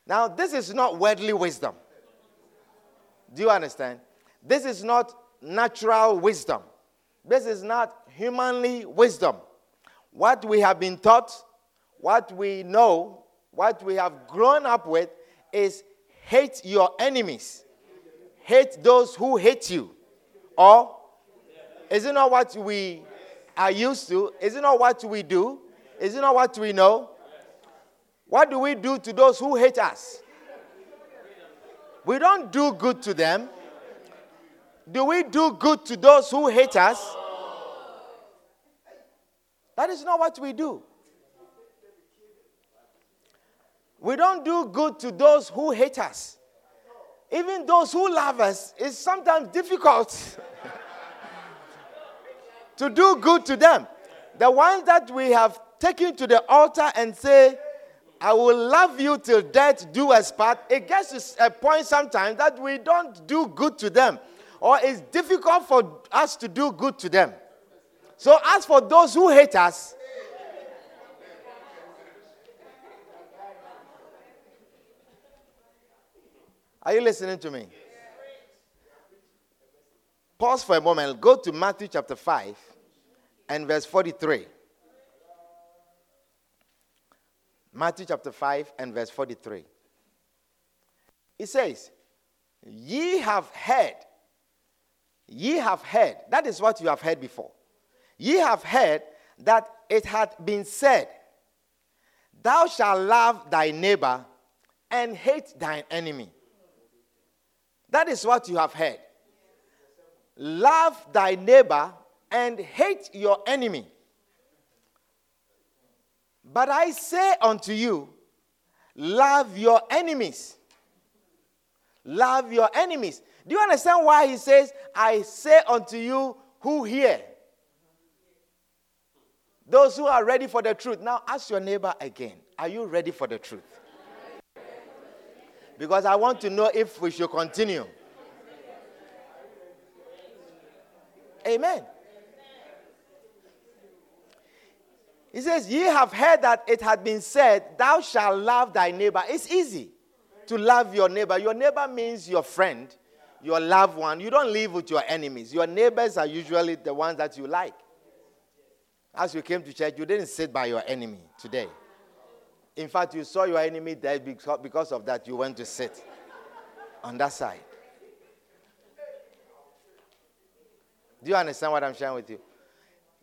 Now, 0.07 0.29
this 0.29 0.53
is 0.53 0.73
not 0.75 0.99
worldly 0.99 1.33
wisdom. 1.33 1.75
Do 3.33 3.43
you 3.43 3.51
understand? 3.51 4.01
This 4.43 4.65
is 4.65 4.83
not 4.83 5.15
natural 5.41 6.19
wisdom. 6.19 6.63
This 7.31 7.47
is 7.47 7.63
not 7.63 7.95
humanly 8.09 8.85
wisdom. 8.85 9.37
What 10.11 10.45
we 10.45 10.59
have 10.59 10.81
been 10.81 10.99
taught, 10.99 11.31
what 11.99 12.33
we 12.37 12.65
know, 12.65 13.23
what 13.53 13.81
we 13.85 13.95
have 13.95 14.27
grown 14.27 14.67
up 14.67 14.85
with 14.89 15.11
is 15.53 15.85
hate 16.25 16.61
your 16.65 16.91
enemies, 16.99 17.63
hate 18.43 18.83
those 18.83 19.15
who 19.15 19.37
hate 19.37 19.71
you. 19.71 19.95
Or 20.59 20.97
is 21.89 22.05
it 22.05 22.15
not 22.15 22.33
what 22.33 22.57
we 22.57 23.03
are 23.57 23.71
used 23.71 24.09
to? 24.09 24.33
Is 24.41 24.57
it 24.57 24.63
not 24.63 24.81
what 24.81 25.05
we 25.05 25.23
do? 25.23 25.61
Is 26.01 26.17
it 26.17 26.23
not 26.23 26.35
what 26.35 26.59
we 26.59 26.73
know? 26.73 27.11
What 28.27 28.51
do 28.51 28.59
we 28.59 28.75
do 28.75 28.99
to 28.99 29.13
those 29.13 29.39
who 29.39 29.55
hate 29.55 29.79
us? 29.79 30.21
We 32.05 32.19
don't 32.19 32.51
do 32.51 32.73
good 32.73 33.01
to 33.03 33.15
them. 33.15 33.51
Do 34.91 35.05
we 35.05 35.23
do 35.23 35.53
good 35.53 35.85
to 35.87 35.97
those 35.97 36.31
who 36.31 36.49
hate 36.49 36.77
us? 36.77 37.17
That 39.77 39.91
is 39.91 40.05
not 40.05 40.19
what 40.19 40.39
we 40.39 40.53
do. 40.53 40.83
We 44.01 44.17
don't 44.17 44.45
do 44.45 44.67
good 44.67 44.99
to 45.01 45.11
those 45.11 45.51
who 45.51 45.71
hate 45.71 45.99
us. 45.99 46.39
Even 47.31 47.67
those 47.67 47.93
who 47.93 48.13
love 48.13 48.41
us, 48.41 48.75
it's 48.79 48.99
sometimes 48.99 49.49
difficult 49.49 50.39
to 52.77 52.91
do 52.91 53.17
good 53.17 53.47
to 53.47 53.57
them. 53.57 53.87
The 54.39 54.51
ones 54.51 54.85
that 54.85 55.11
we 55.11 55.31
have 55.31 55.61
taken 55.79 56.17
to 56.17 56.27
the 56.27 56.43
altar 56.49 56.91
and 56.97 57.15
say, 57.15 57.57
I 58.21 58.33
will 58.33 58.69
love 58.69 59.01
you 59.01 59.19
till 59.19 59.43
death 59.43 59.93
do 59.93 60.13
us 60.13 60.33
part, 60.33 60.59
it 60.69 60.89
gets 60.89 61.35
to 61.35 61.47
a 61.47 61.51
point 61.51 61.87
sometimes 61.87 62.37
that 62.39 62.61
we 62.61 62.79
don't 62.79 63.27
do 63.27 63.49
good 63.49 63.79
to 63.79 63.91
them. 63.91 64.19
Or 64.61 64.79
it's 64.83 65.01
difficult 65.01 65.67
for 65.67 66.03
us 66.13 66.37
to 66.37 66.49
do 66.49 66.71
good 66.73 66.99
to 67.01 67.09
them. 67.09 67.33
So, 68.17 68.39
as 68.45 68.67
for 68.67 68.81
those 68.81 69.15
who 69.15 69.31
hate 69.31 69.57
us, 69.57 69.95
Are 76.83 76.95
you 76.95 77.03
listening 77.03 77.39
to 77.39 77.51
me? 77.51 77.67
Pause 80.39 80.65
for 80.65 80.77
a 80.77 80.81
moment. 80.81 81.21
Go 81.21 81.37
to 81.37 81.53
Matthew 81.53 81.89
chapter 81.89 82.17
5 82.17 82.57
and 83.51 83.67
verse 83.67 83.85
43. 83.85 84.47
Matthew 87.75 88.07
chapter 88.07 88.33
5 88.33 88.73
and 88.79 88.95
verse 88.95 89.11
43. 89.11 89.65
It 91.39 91.49
says, 91.49 91.91
Ye 92.67 93.19
have 93.19 93.47
heard, 93.51 93.95
ye 95.31 95.57
have 95.57 95.83
heard, 95.83 96.17
that 96.31 96.47
is 96.47 96.61
what 96.61 96.81
you 96.81 96.89
have 96.89 97.01
heard 97.01 97.21
before. 97.21 97.53
Ye 98.19 98.37
have 98.37 98.63
heard 98.63 99.03
that 99.39 99.69
it 99.89 100.05
hath 100.05 100.35
been 100.45 100.65
said, 100.65 101.09
Thou 102.43 102.67
shalt 102.67 103.01
love 103.01 103.51
thy 103.51 103.71
neighbor 103.71 104.25
and 104.91 105.17
hate 105.17 105.59
thine 105.59 105.85
enemy. 105.91 106.31
That 107.91 108.09
is 108.09 108.25
what 108.27 108.49
you 108.49 108.57
have 108.57 108.73
heard. 108.73 108.99
Love 110.37 110.97
thy 111.13 111.35
neighbor 111.35 111.93
and 112.31 112.59
hate 112.59 113.11
your 113.13 113.39
enemy. 113.47 113.87
But 116.45 116.69
I 116.69 116.91
say 116.91 117.35
unto 117.41 117.73
you, 117.73 118.09
love 118.97 119.57
your 119.57 119.83
enemies. 119.91 120.57
Love 122.05 122.53
your 122.53 122.71
enemies. 122.75 123.23
Do 123.47 123.55
you 123.55 123.61
understand 123.61 124.05
why 124.05 124.27
he 124.27 124.37
says, 124.37 124.73
I 124.95 125.23
say 125.23 125.61
unto 125.67 125.97
you 125.97 126.37
who 126.61 126.85
hear? 126.85 127.21
Those 129.67 129.97
who 129.97 130.07
are 130.07 130.25
ready 130.25 130.47
for 130.47 130.63
the 130.63 130.75
truth. 130.75 131.01
Now 131.01 131.23
ask 131.27 131.49
your 131.49 131.61
neighbor 131.61 131.95
again 132.01 132.35
Are 132.59 132.69
you 132.69 132.85
ready 132.85 133.13
for 133.13 133.27
the 133.27 133.39
truth? 133.39 133.81
Because 135.79 136.05
I 136.05 136.17
want 136.17 136.41
to 136.43 136.51
know 136.51 136.71
if 136.75 137.01
we 137.01 137.11
should 137.11 137.31
continue. 137.31 137.87
Amen. 141.47 141.85
He 145.33 145.41
says, 145.41 145.71
Ye 145.71 145.81
have 145.83 146.13
heard 146.13 146.43
that 146.43 146.65
it 146.67 146.83
had 146.83 147.05
been 147.05 147.21
said, 147.21 147.79
Thou 147.79 148.01
shalt 148.01 148.39
love 148.39 148.73
thy 148.73 148.91
neighbor. 148.91 149.23
It's 149.29 149.51
easy 149.51 149.91
to 150.47 150.59
love 150.59 150.95
your 150.95 151.09
neighbor. 151.09 151.39
Your 151.39 151.55
neighbor 151.55 151.87
means 151.89 152.29
your 152.29 152.43
friend, 152.43 152.95
your 153.43 153.61
loved 153.61 153.97
one. 153.97 154.21
You 154.21 154.31
don't 154.31 154.53
live 154.53 154.73
with 154.73 154.91
your 154.91 155.03
enemies. 155.07 155.53
Your 155.53 155.67
neighbors 155.67 156.17
are 156.17 156.27
usually 156.27 156.75
the 156.77 156.93
ones 156.93 157.19
that 157.19 157.37
you 157.37 157.47
like. 157.47 157.75
As 159.15 159.35
you 159.35 159.43
came 159.43 159.63
to 159.63 159.73
church, 159.73 159.95
you 159.97 160.07
didn't 160.07 160.29
sit 160.29 160.53
by 160.53 160.67
your 160.67 160.83
enemy 160.87 161.19
today. 161.39 161.67
In 162.77 162.89
fact, 162.89 163.15
you 163.15 163.25
saw 163.25 163.45
your 163.45 163.59
enemy 163.59 163.95
there 163.95 164.21
because 164.21 164.93
of 164.93 165.05
that, 165.07 165.27
you 165.27 165.37
went 165.37 165.57
to 165.57 165.65
sit 165.65 166.03
on 167.03 167.19
that 167.19 167.33
side. 167.33 167.61
Do 171.23 171.31
you 171.31 171.37
understand 171.37 171.73
what 171.73 171.85
I'm 171.85 171.95
sharing 171.95 172.15
with 172.15 172.31
you? 172.31 172.41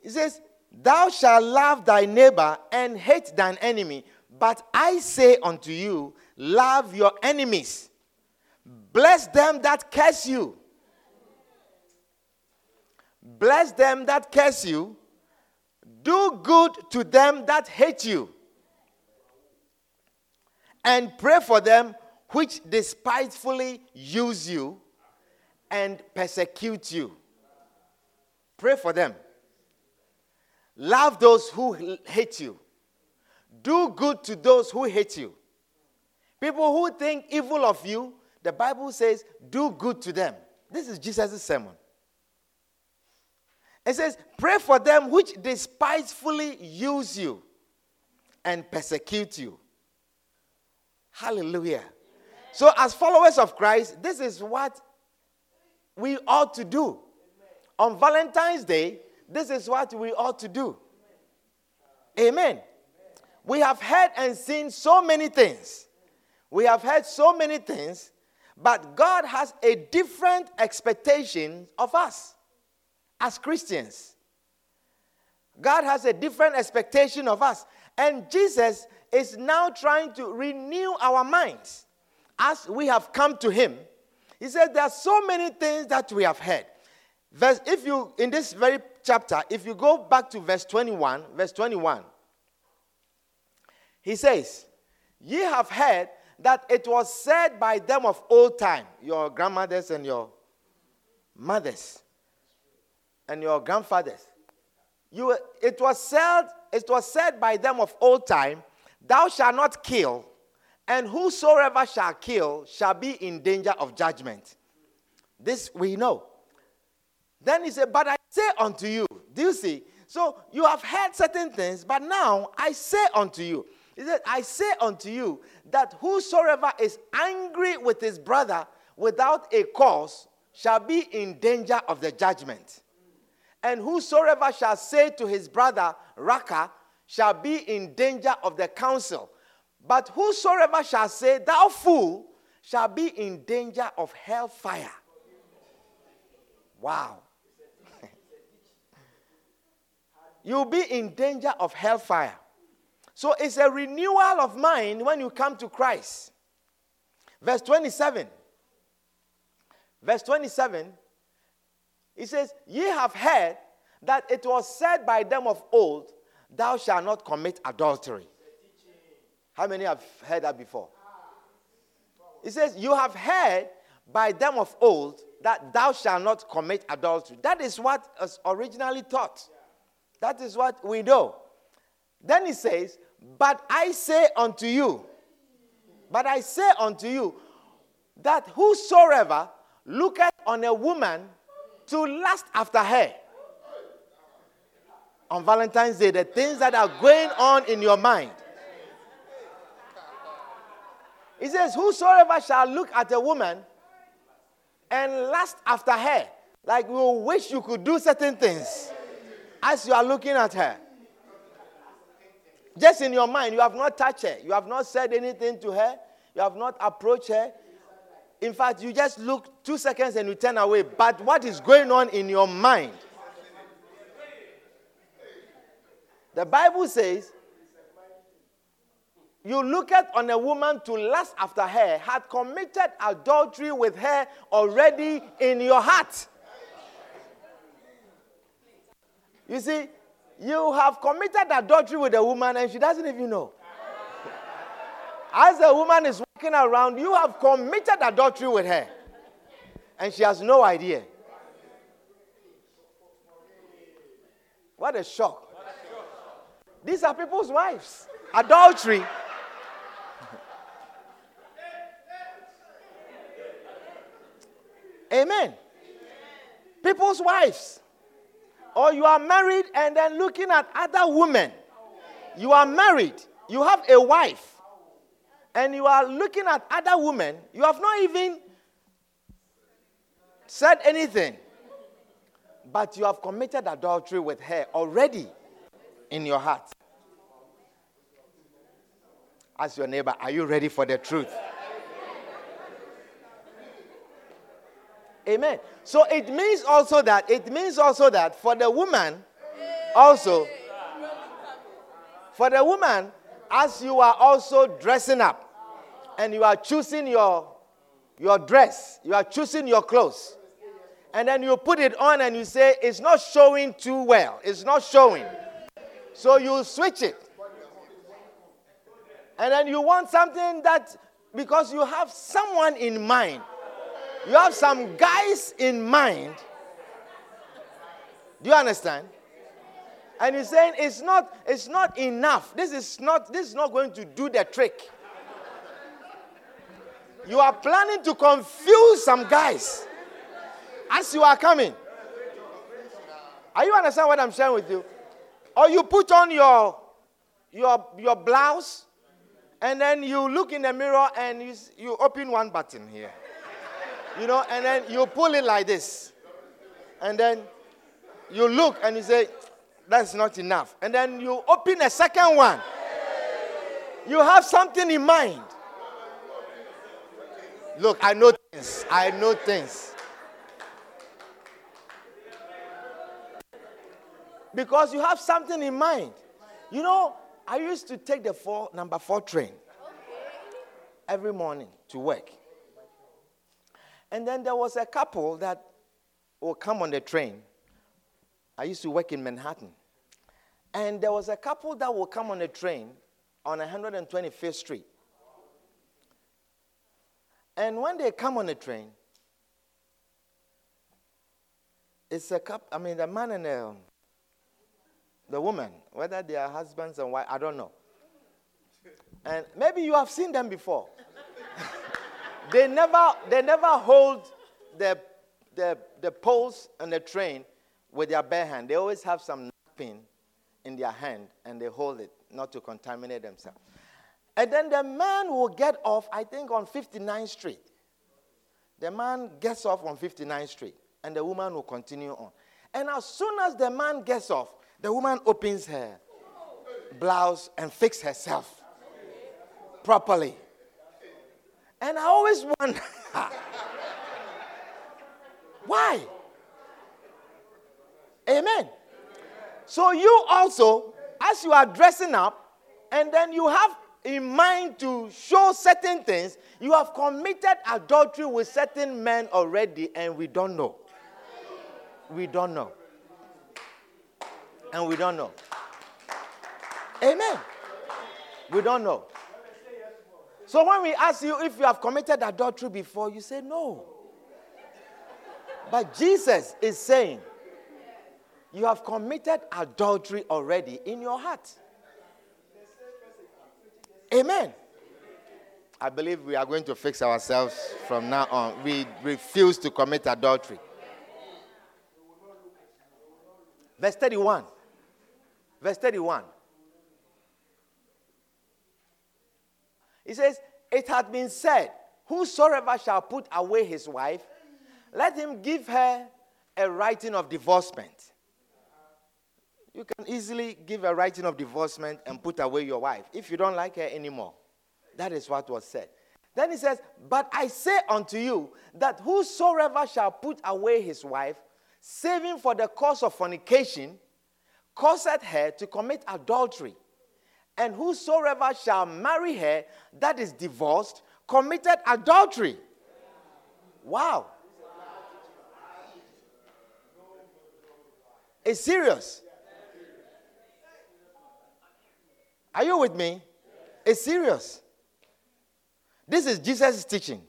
He 0.02 0.10
says, 0.10 0.42
Thou 0.72 1.10
shalt 1.10 1.44
love 1.44 1.86
thy 1.86 2.06
neighbor 2.06 2.58
and 2.72 2.98
hate 2.98 3.36
thine 3.36 3.58
enemy. 3.62 4.04
But 4.38 4.68
I 4.74 5.00
say 5.00 5.38
unto 5.42 5.72
you, 5.72 6.14
love 6.36 6.96
your 6.96 7.14
enemies, 7.24 7.90
bless 8.92 9.28
them 9.28 9.62
that 9.62 9.92
curse 9.92 10.26
you. 10.28 10.58
Bless 13.22 13.72
them 13.74 14.06
that 14.06 14.32
curse 14.32 14.66
you. 14.66 14.96
Do 16.04 16.40
good 16.44 16.72
to 16.92 17.04
them 17.04 17.46
that 17.46 17.68
hate 17.68 18.06
you 18.06 18.34
and 20.84 21.12
pray 21.18 21.40
for 21.42 21.60
them 21.60 21.94
which 22.30 22.62
despitefully 22.70 23.82
use 23.94 24.50
you 24.50 24.80
and 25.70 26.02
persecute 26.16 26.92
you. 26.92 27.12
Pray 28.58 28.76
for 28.76 28.94
them. 28.94 29.14
Love 30.78 31.20
those 31.20 31.50
who 31.50 31.74
hate 32.06 32.40
you. 32.40 32.60
Do 33.62 33.90
good 33.90 34.24
to 34.24 34.36
those 34.36 34.72
who 34.72 34.86
hate 34.86 35.18
you. 35.18 35.34
People 36.40 36.72
who 36.72 36.98
think 36.98 37.26
evil 37.30 37.66
of 37.66 37.86
you, 37.86 38.14
the 38.48 38.54
Bible 38.54 38.92
says, 38.92 39.26
do 39.50 39.72
good 39.72 40.02
to 40.04 40.14
them. 40.14 40.34
This 40.72 40.88
is 40.88 41.00
Jesus' 41.00 41.44
sermon. 41.44 41.74
It 43.86 43.96
says, 43.96 44.18
pray 44.38 44.58
for 44.60 44.80
them 44.80 45.12
which 45.12 45.34
despitefully 45.42 46.58
use 46.62 47.18
you 47.18 47.44
and 48.46 48.70
persecute 48.72 49.38
you. 49.38 49.60
Hallelujah. 51.12 51.84
So, 52.54 52.72
as 52.78 52.94
followers 52.94 53.38
of 53.38 53.56
Christ, 53.56 54.02
this 54.02 54.20
is 54.20 54.42
what 54.42 54.80
we 55.96 56.18
ought 56.28 56.54
to 56.56 56.64
do. 56.64 57.00
On 57.78 58.00
Valentine's 58.00 58.64
Day, 58.64 59.00
this 59.28 59.50
is 59.50 59.70
what 59.70 59.94
we 59.94 60.12
ought 60.14 60.40
to 60.40 60.48
do. 60.48 60.78
Amen. 62.20 62.62
we 63.44 63.60
have 63.60 63.82
heard 63.82 64.12
and 64.18 64.36
seen 64.36 64.72
so 64.72 65.02
many 65.02 65.28
things. 65.28 65.88
We 66.50 66.66
have 66.66 66.82
heard 66.82 67.06
so 67.06 67.36
many 67.36 67.58
things, 67.58 68.12
but 68.62 68.96
God 68.96 69.26
has 69.26 69.54
a 69.62 69.76
different 69.76 70.50
expectation 70.58 71.68
of 71.78 71.94
us 71.94 72.36
as 73.20 73.38
Christians. 73.38 74.16
God 75.62 75.84
has 75.84 76.06
a 76.06 76.14
different 76.14 76.56
expectation 76.56 77.28
of 77.28 77.42
us. 77.42 77.66
And 77.98 78.30
Jesus 78.32 78.88
is 79.12 79.38
now 79.38 79.70
trying 79.70 80.14
to 80.14 80.28
renew 80.28 80.94
our 81.02 81.24
minds 81.24 81.86
as 82.38 82.68
we 82.68 82.88
have 82.88 83.12
come 83.14 83.38
to 83.38 83.50
Him. 83.50 83.78
He 84.40 84.50
said, 84.50 84.74
There 84.74 84.84
are 84.84 84.90
so 84.90 85.26
many 85.26 85.50
things 85.50 85.88
that 85.88 86.12
we 86.12 86.24
have 86.24 86.38
heard. 86.38 86.66
Verse, 87.32 87.60
if 87.66 87.86
you, 87.86 88.14
in 88.18 88.30
this 88.30 88.54
very 88.54 88.80
chapter, 89.04 89.42
if 89.50 89.66
you 89.66 89.74
go 89.76 89.98
back 89.98 90.30
to 90.32 90.40
verse 90.40 90.66
21, 90.66 91.24
verse 91.36 91.52
21, 91.52 92.04
he 94.02 94.16
says, 94.16 94.66
Ye 95.20 95.40
have 95.40 95.70
heard 95.70 96.10
that 96.40 96.66
it 96.70 96.88
was 96.88 97.14
said 97.14 97.60
by 97.60 97.80
them 97.80 98.06
of 98.06 98.22
old 98.30 98.60
time, 98.60 98.86
your 99.02 99.30
grandmothers 99.30 99.92
and 99.92 100.06
your 100.06 100.30
mothers 101.36 102.00
and 103.28 103.42
your 103.42 103.60
grandfathers. 103.60 104.28
You, 105.12 105.38
it, 105.62 105.80
was 105.80 106.02
said, 106.02 106.44
it 106.72 106.86
was 106.88 107.12
said 107.12 107.40
by 107.40 107.58
them 107.58 107.80
of 107.80 107.96
old 108.00 108.28
time, 108.28 108.64
Thou 109.06 109.30
shalt 109.30 109.56
not 109.56 109.84
kill, 109.84 110.26
and 110.88 111.08
whosoever 111.08 111.86
shall 111.86 112.14
kill 112.14 112.66
shall 112.66 112.94
be 112.94 113.12
in 113.12 113.42
danger 113.42 113.72
of 113.72 113.96
judgment. 113.96 114.56
This 115.40 115.70
we 115.74 115.96
know. 115.96 116.24
Then 117.42 117.64
he 117.64 117.72
said, 117.72 117.94
But 117.94 118.08
I 118.08 118.16
say 118.30 118.50
unto 118.58 118.88
you, 118.88 119.06
do 119.34 119.44
you 119.44 119.54
see? 119.54 119.84
So 120.08 120.38
you 120.52 120.66
have 120.66 120.82
heard 120.82 121.16
certain 121.16 121.52
things, 121.52 121.84
but 121.84 122.02
now 122.02 122.52
I 122.58 122.72
say 122.72 123.06
unto 123.14 123.44
you. 123.44 123.66
He 123.98 124.04
said, 124.04 124.22
I 124.28 124.42
say 124.42 124.72
unto 124.80 125.10
you 125.10 125.42
that 125.72 125.96
whosoever 126.00 126.72
is 126.80 127.00
angry 127.14 127.78
with 127.78 128.00
his 128.00 128.20
brother 128.20 128.68
without 128.96 129.52
a 129.52 129.64
cause 129.64 130.28
shall 130.54 130.80
be 130.80 131.08
in 131.12 131.40
danger 131.40 131.82
of 131.88 132.00
the 132.00 132.12
judgment. 132.12 132.82
And 133.64 133.82
whosoever 133.82 134.52
shall 134.54 134.78
say 134.78 135.10
to 135.18 135.26
his 135.26 135.50
brother, 135.50 135.96
Raca, 136.16 136.72
shall 137.08 137.34
be 137.34 137.56
in 137.56 137.96
danger 137.96 138.36
of 138.44 138.56
the 138.56 138.68
council. 138.68 139.32
But 139.86 140.10
whosoever 140.10 140.84
shall 140.84 141.10
say, 141.10 141.40
Thou 141.40 141.70
fool, 141.70 142.28
shall 142.62 142.90
be 142.90 143.08
in 143.08 143.46
danger 143.46 143.90
of 143.98 144.12
hellfire. 144.14 144.92
Wow. 146.80 147.24
You'll 150.44 150.66
be 150.66 150.84
in 150.84 151.16
danger 151.16 151.54
of 151.60 151.74
hellfire. 151.74 152.36
So 153.18 153.34
it's 153.40 153.58
a 153.58 153.68
renewal 153.68 154.40
of 154.40 154.56
mind 154.56 155.04
when 155.04 155.20
you 155.20 155.32
come 155.32 155.58
to 155.58 155.68
Christ. 155.68 156.32
Verse 157.42 157.64
27. 157.64 158.28
Verse 160.04 160.22
27 160.22 160.94
he 162.16 162.28
says, 162.28 162.54
Ye 162.68 162.82
have 162.82 163.16
heard 163.16 163.58
that 164.04 164.30
it 164.30 164.46
was 164.46 164.78
said 164.78 165.04
by 165.04 165.24
them 165.24 165.48
of 165.48 165.64
old, 165.72 166.12
Thou 166.56 166.78
shalt 166.78 167.06
not 167.06 167.26
commit 167.26 167.60
adultery. 167.66 168.28
How 169.54 169.66
many 169.66 169.86
have 169.86 170.04
heard 170.24 170.44
that 170.44 170.56
before? 170.56 170.90
He 172.44 172.52
says, 172.52 172.76
You 172.78 172.94
have 172.94 173.16
heard 173.16 173.68
by 174.14 174.32
them 174.32 174.60
of 174.60 174.76
old 174.80 175.22
that 175.42 175.74
thou 175.74 175.92
shalt 175.92 176.22
not 176.22 176.48
commit 176.52 176.86
adultery. 176.88 177.40
That 177.42 177.62
is 177.62 177.80
what 177.80 178.08
was 178.22 178.40
originally 178.46 179.02
taught. 179.02 179.42
That 180.20 180.40
is 180.40 180.56
what 180.56 180.88
we 180.88 181.02
know. 181.02 181.36
Then 182.24 182.46
he 182.46 182.54
says, 182.54 183.00
But 183.38 183.64
I 183.70 183.92
say 183.92 184.28
unto 184.36 184.68
you, 184.68 185.06
but 186.12 186.26
I 186.26 186.40
say 186.42 186.70
unto 186.80 187.08
you, 187.08 187.36
that 188.22 188.48
whosoever 188.50 189.50
looketh 189.86 190.32
on 190.46 190.64
a 190.64 190.74
woman 190.74 191.28
to 191.88 192.06
lust 192.06 192.46
after 192.54 192.80
her. 192.80 193.14
On 195.30 195.44
Valentine's 195.44 195.98
Day, 195.98 196.12
the 196.12 196.24
things 196.24 196.60
that 196.60 196.74
are 196.74 196.90
going 197.02 197.30
on 197.38 197.66
in 197.66 197.82
your 197.82 197.98
mind. 197.98 198.32
He 201.40 201.48
says, 201.50 201.76
Whosoever 201.76 202.40
shall 202.42 202.68
look 202.68 202.90
at 202.94 203.12
a 203.12 203.20
woman 203.20 203.60
and 204.90 205.12
lust 205.28 205.58
after 205.66 205.92
her, 205.92 206.28
like 206.66 206.88
you 206.88 207.24
wish 207.26 207.52
you 207.52 207.62
could 207.62 207.84
do 207.84 208.00
certain 208.00 208.36
things 208.36 208.92
as 209.62 209.86
you 209.88 209.94
are 209.94 210.04
looking 210.04 210.32
at 210.32 210.54
her. 210.54 210.78
Just 212.78 213.02
in 213.02 213.14
your 213.14 213.28
mind, 213.28 213.54
you 213.54 213.60
have 213.60 213.76
not 213.76 213.98
touched 213.98 214.24
her, 214.24 214.38
you 214.44 214.52
have 214.52 214.68
not 214.68 214.86
said 214.86 215.14
anything 215.14 215.60
to 215.62 215.72
her, 215.72 215.98
you 216.36 216.42
have 216.42 216.56
not 216.56 216.76
approached 216.80 217.30
her, 217.30 217.52
in 218.40 218.54
fact, 218.54 218.84
you 218.84 218.94
just 218.94 219.18
look 219.18 219.64
two 219.64 219.78
seconds 219.78 220.16
and 220.16 220.30
you 220.30 220.36
turn 220.36 220.58
away. 220.58 220.84
But 220.84 221.20
what 221.22 221.44
is 221.44 221.60
going 221.60 221.92
on 221.92 222.10
in 222.10 222.30
your 222.30 222.48
mind? 222.48 222.94
The 226.36 226.46
Bible 226.46 226.88
says, 226.88 227.32
you 229.44 229.64
look 229.64 229.92
at 229.92 230.12
on 230.14 230.30
a 230.30 230.38
woman 230.38 230.82
to 230.86 230.94
lust 230.94 231.34
after 231.40 231.62
her, 231.62 231.98
had 231.98 232.30
committed 232.30 232.92
adultery 233.04 233.72
with 233.72 233.96
her 233.96 234.28
already 234.52 235.24
in 235.40 235.62
your 235.62 235.82
heart. 235.82 236.28
You 239.50 239.60
see, 239.62 239.88
you 240.40 240.74
have 240.74 241.02
committed 241.02 241.48
adultery 241.52 241.98
with 241.98 242.14
a 242.14 242.24
woman 242.24 242.58
and 242.58 242.72
she 242.72 242.80
doesn't 242.80 243.06
even 243.06 243.30
know. 243.30 243.52
As 245.34 245.60
the 245.60 245.74
woman 245.74 246.06
is 246.06 246.22
walking 246.36 246.54
around, 246.54 246.98
you 246.98 247.14
have 247.14 247.40
committed 247.40 247.98
adultery 248.02 248.48
with 248.48 248.66
her. 248.66 248.88
And 250.00 250.14
she 250.14 250.24
has 250.24 250.42
no 250.42 250.64
idea. 250.64 251.04
What 254.76 254.96
a 254.96 255.04
shock. 255.04 255.44
These 256.86 257.04
are 257.04 257.14
people's 257.14 257.52
wives. 257.52 258.08
Adultery. 258.34 259.04
Amen. 265.12 265.54
People's 266.84 267.22
wives. 267.22 267.80
Or 268.78 268.94
you 268.94 269.06
are 269.06 269.20
married 269.20 269.66
and 269.74 269.98
then 269.98 270.18
looking 270.18 270.52
at 270.52 270.70
other 270.76 271.12
women. 271.12 271.52
You 272.38 272.52
are 272.52 272.66
married. 272.66 273.16
You 273.50 273.64
have 273.64 273.82
a 273.90 274.00
wife 274.00 274.58
and 275.58 275.74
you 275.74 275.88
are 275.88 276.06
looking 276.08 276.46
at 276.46 276.64
other 276.70 277.04
women, 277.04 277.36
you 277.52 277.64
have 277.64 277.82
not 277.82 278.00
even 278.04 278.40
said 280.46 280.78
anything, 280.86 281.36
but 282.72 282.96
you 282.96 283.06
have 283.06 283.24
committed 283.24 283.66
adultery 283.66 284.20
with 284.20 284.40
her 284.40 284.68
already 284.76 285.28
in 286.12 286.28
your 286.28 286.38
heart. 286.38 286.72
Ask 289.58 289.78
your 289.78 289.88
neighbor, 289.88 290.14
are 290.20 290.30
you 290.30 290.46
ready 290.46 290.68
for 290.68 290.86
the 290.86 291.00
truth? 291.00 291.34
Amen. 295.28 295.60
So 295.84 296.06
it 296.06 296.30
means 296.30 296.64
also 296.64 297.02
that 297.02 297.30
it 297.30 297.52
means 297.52 297.78
also 297.78 298.10
that 298.10 298.40
for 298.40 298.56
the 298.56 298.70
woman 298.70 299.24
also 299.96 300.48
for 302.34 302.50
the 302.50 302.64
woman 302.64 303.12
as 303.50 303.82
you 303.82 304.00
are 304.00 304.14
also 304.14 304.68
dressing 304.80 305.22
up 305.22 305.44
and 306.18 306.34
you 306.34 306.44
are 306.44 306.56
choosing 306.56 307.08
your, 307.08 307.48
your 308.20 308.40
dress, 308.40 309.00
you 309.04 309.14
are 309.14 309.24
choosing 309.24 309.68
your 309.68 309.82
clothes, 309.82 310.38
and 311.14 311.28
then 311.28 311.44
you 311.44 311.56
put 311.58 311.80
it 311.80 311.98
on 312.00 312.22
and 312.22 312.36
you 312.36 312.46
say, 312.46 312.76
it's 312.82 313.00
not 313.00 313.22
showing 313.22 313.74
too 313.74 314.04
well, 314.04 314.40
it's 314.44 314.64
not 314.64 314.84
showing. 314.84 315.26
So 316.14 316.38
you 316.38 316.64
switch 316.64 317.02
it. 317.02 317.22
And 319.40 319.52
then 319.52 319.68
you 319.68 319.82
want 319.82 320.10
something 320.10 320.64
that, 320.64 320.96
because 321.36 321.72
you 321.72 321.86
have 321.86 322.12
someone 322.12 322.76
in 322.76 323.06
mind, 323.06 323.42
you 324.28 324.34
have 324.34 324.54
some 324.54 324.96
guys 324.98 325.54
in 325.58 325.82
mind. 325.82 326.36
Do 328.42 328.50
you 328.50 328.56
understand? 328.56 329.08
And 330.20 330.36
you're 330.36 330.44
saying 330.44 330.74
it's 330.78 331.02
not, 331.02 331.36
it's 331.46 331.68
not 331.68 331.98
enough. 331.98 332.56
This 332.56 332.72
is 332.72 333.00
not, 333.00 333.32
this 333.32 333.48
is 333.48 333.56
not 333.56 333.72
going 333.72 333.94
to 333.94 334.06
do 334.06 334.30
the 334.30 334.44
trick. 334.44 334.90
You 337.28 337.40
are 337.40 337.54
planning 337.54 338.04
to 338.04 338.16
confuse 338.16 339.04
some 339.04 339.28
guys 339.28 339.86
as 340.90 341.14
you 341.14 341.24
are 341.24 341.38
coming. 341.38 341.74
Are 343.56 343.66
you 343.66 343.74
understand 343.74 344.08
what 344.08 344.20
I'm 344.20 344.32
sharing 344.32 344.54
with 344.54 344.70
you? 344.70 344.84
Or 345.56 345.70
you 345.70 345.84
put 345.84 346.12
on 346.12 346.32
your 346.32 346.80
your 347.52 347.88
your 347.98 348.16
blouse 348.16 348.86
and 349.62 349.82
then 349.82 350.04
you 350.04 350.30
look 350.30 350.54
in 350.54 350.62
the 350.62 350.72
mirror 350.72 351.08
and 351.18 351.42
you, 351.42 351.56
you 351.78 351.98
open 352.00 352.30
one 352.30 352.50
button 352.50 352.88
here. 352.88 353.12
You 354.20 354.28
know, 354.28 354.44
and 354.50 354.66
then 354.66 354.84
you 354.90 355.06
pull 355.06 355.34
it 355.34 355.44
like 355.44 355.68
this. 355.68 356.14
And 357.02 357.20
then 357.20 357.42
you 358.32 358.48
look 358.48 358.78
and 358.84 358.96
you 358.96 359.04
say, 359.04 359.28
that's 359.88 360.14
not 360.14 360.38
enough. 360.38 360.76
And 360.82 360.94
then 360.94 361.20
you 361.20 361.44
open 361.48 361.82
a 361.82 361.90
second 361.90 362.36
one. 362.36 362.60
You 364.08 364.20
have 364.20 364.44
something 364.44 364.90
in 364.90 365.06
mind. 365.06 365.42
Look, 367.80 368.00
I 368.02 368.14
know 368.14 368.32
things. 368.52 368.86
I 368.90 369.12
know 369.12 369.34
things. 369.34 369.94
Because 374.56 374.94
you 374.94 375.00
have 375.00 375.20
something 375.20 375.62
in 375.62 375.76
mind. 375.76 376.12
You 376.72 376.82
know, 376.82 377.16
I 377.48 377.58
used 377.58 377.88
to 377.90 377.98
take 377.98 378.24
the 378.24 378.34
four, 378.34 378.70
number 378.74 378.98
four 378.98 379.22
train 379.22 379.52
every 381.08 381.32
morning 381.32 381.68
to 381.90 382.00
work. 382.00 382.32
And 384.12 384.28
then 384.28 384.44
there 384.44 384.56
was 384.56 384.76
a 384.76 384.86
couple 384.86 385.38
that 385.38 385.62
would 386.42 386.60
come 386.60 386.82
on 386.82 386.92
the 386.92 387.00
train. 387.00 387.42
I 388.58 388.64
used 388.64 388.82
to 388.84 388.90
work 388.90 389.12
in 389.12 389.24
Manhattan. 389.24 389.70
And 390.74 391.02
there 391.02 391.12
was 391.12 391.30
a 391.30 391.38
couple 391.38 391.76
that 391.76 391.94
would 391.94 392.08
come 392.08 392.32
on 392.32 392.40
the 392.40 392.48
train 392.48 392.92
on 393.46 393.60
125th 393.60 394.56
Street. 394.56 394.86
And 397.56 397.82
when 397.82 397.98
they 397.98 398.12
come 398.12 398.38
on 398.38 398.46
the 398.46 398.56
train, 398.56 398.90
it's 402.10 402.32
a 402.32 402.40
couple, 402.40 402.68
I 402.72 402.78
mean, 402.78 402.98
the 402.98 403.08
man 403.08 403.32
and 403.32 403.46
the, 403.46 403.76
the 405.30 405.42
woman, 405.42 405.72
whether 405.92 406.22
they 406.22 406.36
are 406.36 406.50
husbands 406.50 407.00
and 407.00 407.12
wife, 407.12 407.26
I 407.30 407.38
don't 407.38 407.58
know. 407.58 407.72
And 409.26 409.46
maybe 409.58 409.82
you 409.82 409.94
have 409.94 410.10
seen 410.10 410.32
them 410.32 410.48
before. 410.48 410.88
They 412.52 412.68
never, 412.68 413.14
they 413.30 413.42
never 413.42 413.68
hold 413.68 414.32
the, 414.78 414.98
the, 415.56 415.78
the 416.02 416.12
poles 416.12 416.70
and 416.80 416.92
the 416.92 417.00
train 417.00 417.46
with 417.92 418.10
their 418.10 418.24
bare 418.24 418.46
hand. 418.46 418.70
They 418.70 418.76
always 418.76 419.04
have 419.04 419.22
some 419.22 419.50
pin 419.76 420.00
in 420.66 420.76
their 420.76 420.92
hand 420.92 421.28
and 421.46 421.62
they 421.62 421.68
hold 421.68 422.00
it 422.00 422.12
not 422.32 422.52
to 422.54 422.62
contaminate 422.62 423.22
themselves. 423.22 423.60
And 424.36 424.52
then 424.54 424.70
the 424.70 424.84
man 424.84 425.30
will 425.30 425.48
get 425.48 425.78
off, 425.84 426.08
I 426.12 426.24
think, 426.24 426.52
on 426.52 426.68
59th 426.68 427.30
Street. 427.30 427.72
The 428.80 428.92
man 428.92 429.32
gets 429.40 429.66
off 429.66 429.84
on 429.84 429.98
59th 429.98 430.50
Street 430.50 430.76
and 431.04 431.16
the 431.16 431.26
woman 431.26 431.54
will 431.54 431.64
continue 431.64 432.12
on. 432.12 432.30
And 432.74 432.90
as 432.90 433.06
soon 433.06 433.40
as 433.42 433.56
the 433.56 433.72
man 433.72 434.04
gets 434.04 434.30
off, 434.30 434.50
the 434.82 434.94
woman 434.94 435.20
opens 435.26 435.66
her 435.66 435.98
blouse 437.00 437.50
and 437.58 437.72
fixes 437.72 438.04
herself 438.04 438.62
properly. 439.84 440.36
And 441.82 441.98
I 441.98 442.04
always 442.04 442.46
wonder 442.60 442.82
why? 445.66 446.00
Amen. 448.30 448.70
So 449.66 449.92
you 449.92 450.26
also, 450.30 450.94
as 451.22 451.44
you 451.44 451.52
are 451.52 451.66
dressing 451.66 452.16
up, 452.16 452.44
and 452.92 453.12
then 453.14 453.32
you 453.32 453.48
have 453.48 453.76
in 454.04 454.26
mind 454.26 454.80
to 454.80 455.10
show 455.12 455.52
certain 455.54 456.04
things, 456.04 456.38
you 456.60 456.72
have 456.72 456.94
committed 456.94 457.58
adultery 457.70 458.26
with 458.26 458.48
certain 458.48 459.04
men 459.04 459.28
already, 459.34 459.90
and 459.96 460.16
we 460.16 460.28
don't 460.28 460.56
know. 460.56 460.76
We 462.10 462.28
don't 462.28 462.54
know. 462.54 462.72
And 464.74 464.88
we 464.88 464.96
don't 464.96 465.18
know. 465.18 465.32
Amen. 467.04 467.38
We 468.52 468.62
don't 468.62 468.84
know. 468.84 469.06
So 470.48 470.66
when 470.66 470.82
we 470.82 470.94
ask 470.94 471.22
you 471.24 471.40
if 471.44 471.60
you 471.60 471.66
have 471.66 471.82
committed 471.82 472.24
adultery 472.24 472.70
before, 472.70 473.12
you 473.12 473.20
say 473.20 473.42
no. 473.42 473.84
But 475.70 475.94
Jesus 475.94 476.56
is 476.62 476.80
saying, 476.80 477.20
you 478.54 478.66
have 478.66 478.84
committed 478.84 479.42
adultery 479.52 480.24
already 480.30 480.80
in 480.86 481.02
your 481.02 481.20
heart. 481.20 481.52
Amen. 484.14 484.54
I 485.82 485.90
believe 485.90 486.22
we 486.24 486.36
are 486.36 486.46
going 486.46 486.64
to 486.64 486.76
fix 486.76 487.02
ourselves 487.02 487.54
from 487.86 488.10
now 488.10 488.28
on. 488.32 488.64
We 488.64 488.88
refuse 489.04 489.58
to 489.60 489.70
commit 489.70 490.06
adultery. 490.06 490.60
Verse 493.78 493.96
31. 493.96 494.46
Verse 495.62 495.78
31. 495.78 496.24
He 500.08 500.14
says, 500.14 500.40
It 500.72 500.88
had 500.88 501.12
been 501.12 501.30
said, 501.30 501.72
Whosoever 502.06 502.78
shall 502.78 503.02
put 503.02 503.28
away 503.32 503.66
his 503.66 503.88
wife, 503.88 504.22
let 504.94 505.16
him 505.16 505.42
give 505.42 505.68
her 505.68 506.08
a 506.56 506.72
writing 506.72 507.14
of 507.14 507.30
divorcement. 507.30 508.14
You 509.74 509.84
can 509.84 510.08
easily 510.08 510.58
give 510.66 510.86
a 510.86 510.96
writing 510.96 511.26
of 511.26 511.38
divorcement 511.38 512.00
and 512.08 512.24
put 512.24 512.40
away 512.40 512.64
your 512.64 512.80
wife 512.80 513.06
if 513.14 513.30
you 513.30 513.38
don't 513.38 513.56
like 513.56 513.76
her 513.76 513.90
anymore. 513.92 514.34
That 514.96 515.12
is 515.12 515.30
what 515.30 515.48
was 515.50 515.66
said. 515.66 515.90
Then 516.34 516.52
he 516.52 516.58
says, 516.58 516.80
But 517.10 517.30
I 517.34 517.48
say 517.48 517.78
unto 517.90 518.18
you 518.18 518.52
that 518.76 519.02
whosoever 519.02 519.86
shall 519.86 520.12
put 520.12 520.40
away 520.44 520.82
his 520.82 521.04
wife, 521.04 521.36
saving 521.82 522.40
for 522.40 522.56
the 522.56 522.68
cause 522.68 523.04
of 523.04 523.14
fornication, 523.14 524.00
causeth 524.74 525.22
her 525.24 525.52
to 525.52 525.68
commit 525.68 526.04
adultery. 526.08 526.76
And 527.58 527.74
whosoever 527.74 528.52
shall 528.64 528.86
marry 528.86 529.36
her 529.38 529.66
that 530.00 530.20
is 530.20 530.32
divorced, 530.32 531.02
committed 531.28 531.76
adultery. 531.88 532.58
Wow. 533.84 534.28
It's 538.46 538.62
serious. 538.62 539.22
Are 542.54 542.64
you 542.64 542.78
with 542.78 542.96
me? 542.96 543.22
It's 543.86 544.02
serious. 544.02 544.62
This 546.08 546.26
is 546.26 546.40
Jesus' 546.40 546.86
teaching. 546.86 547.22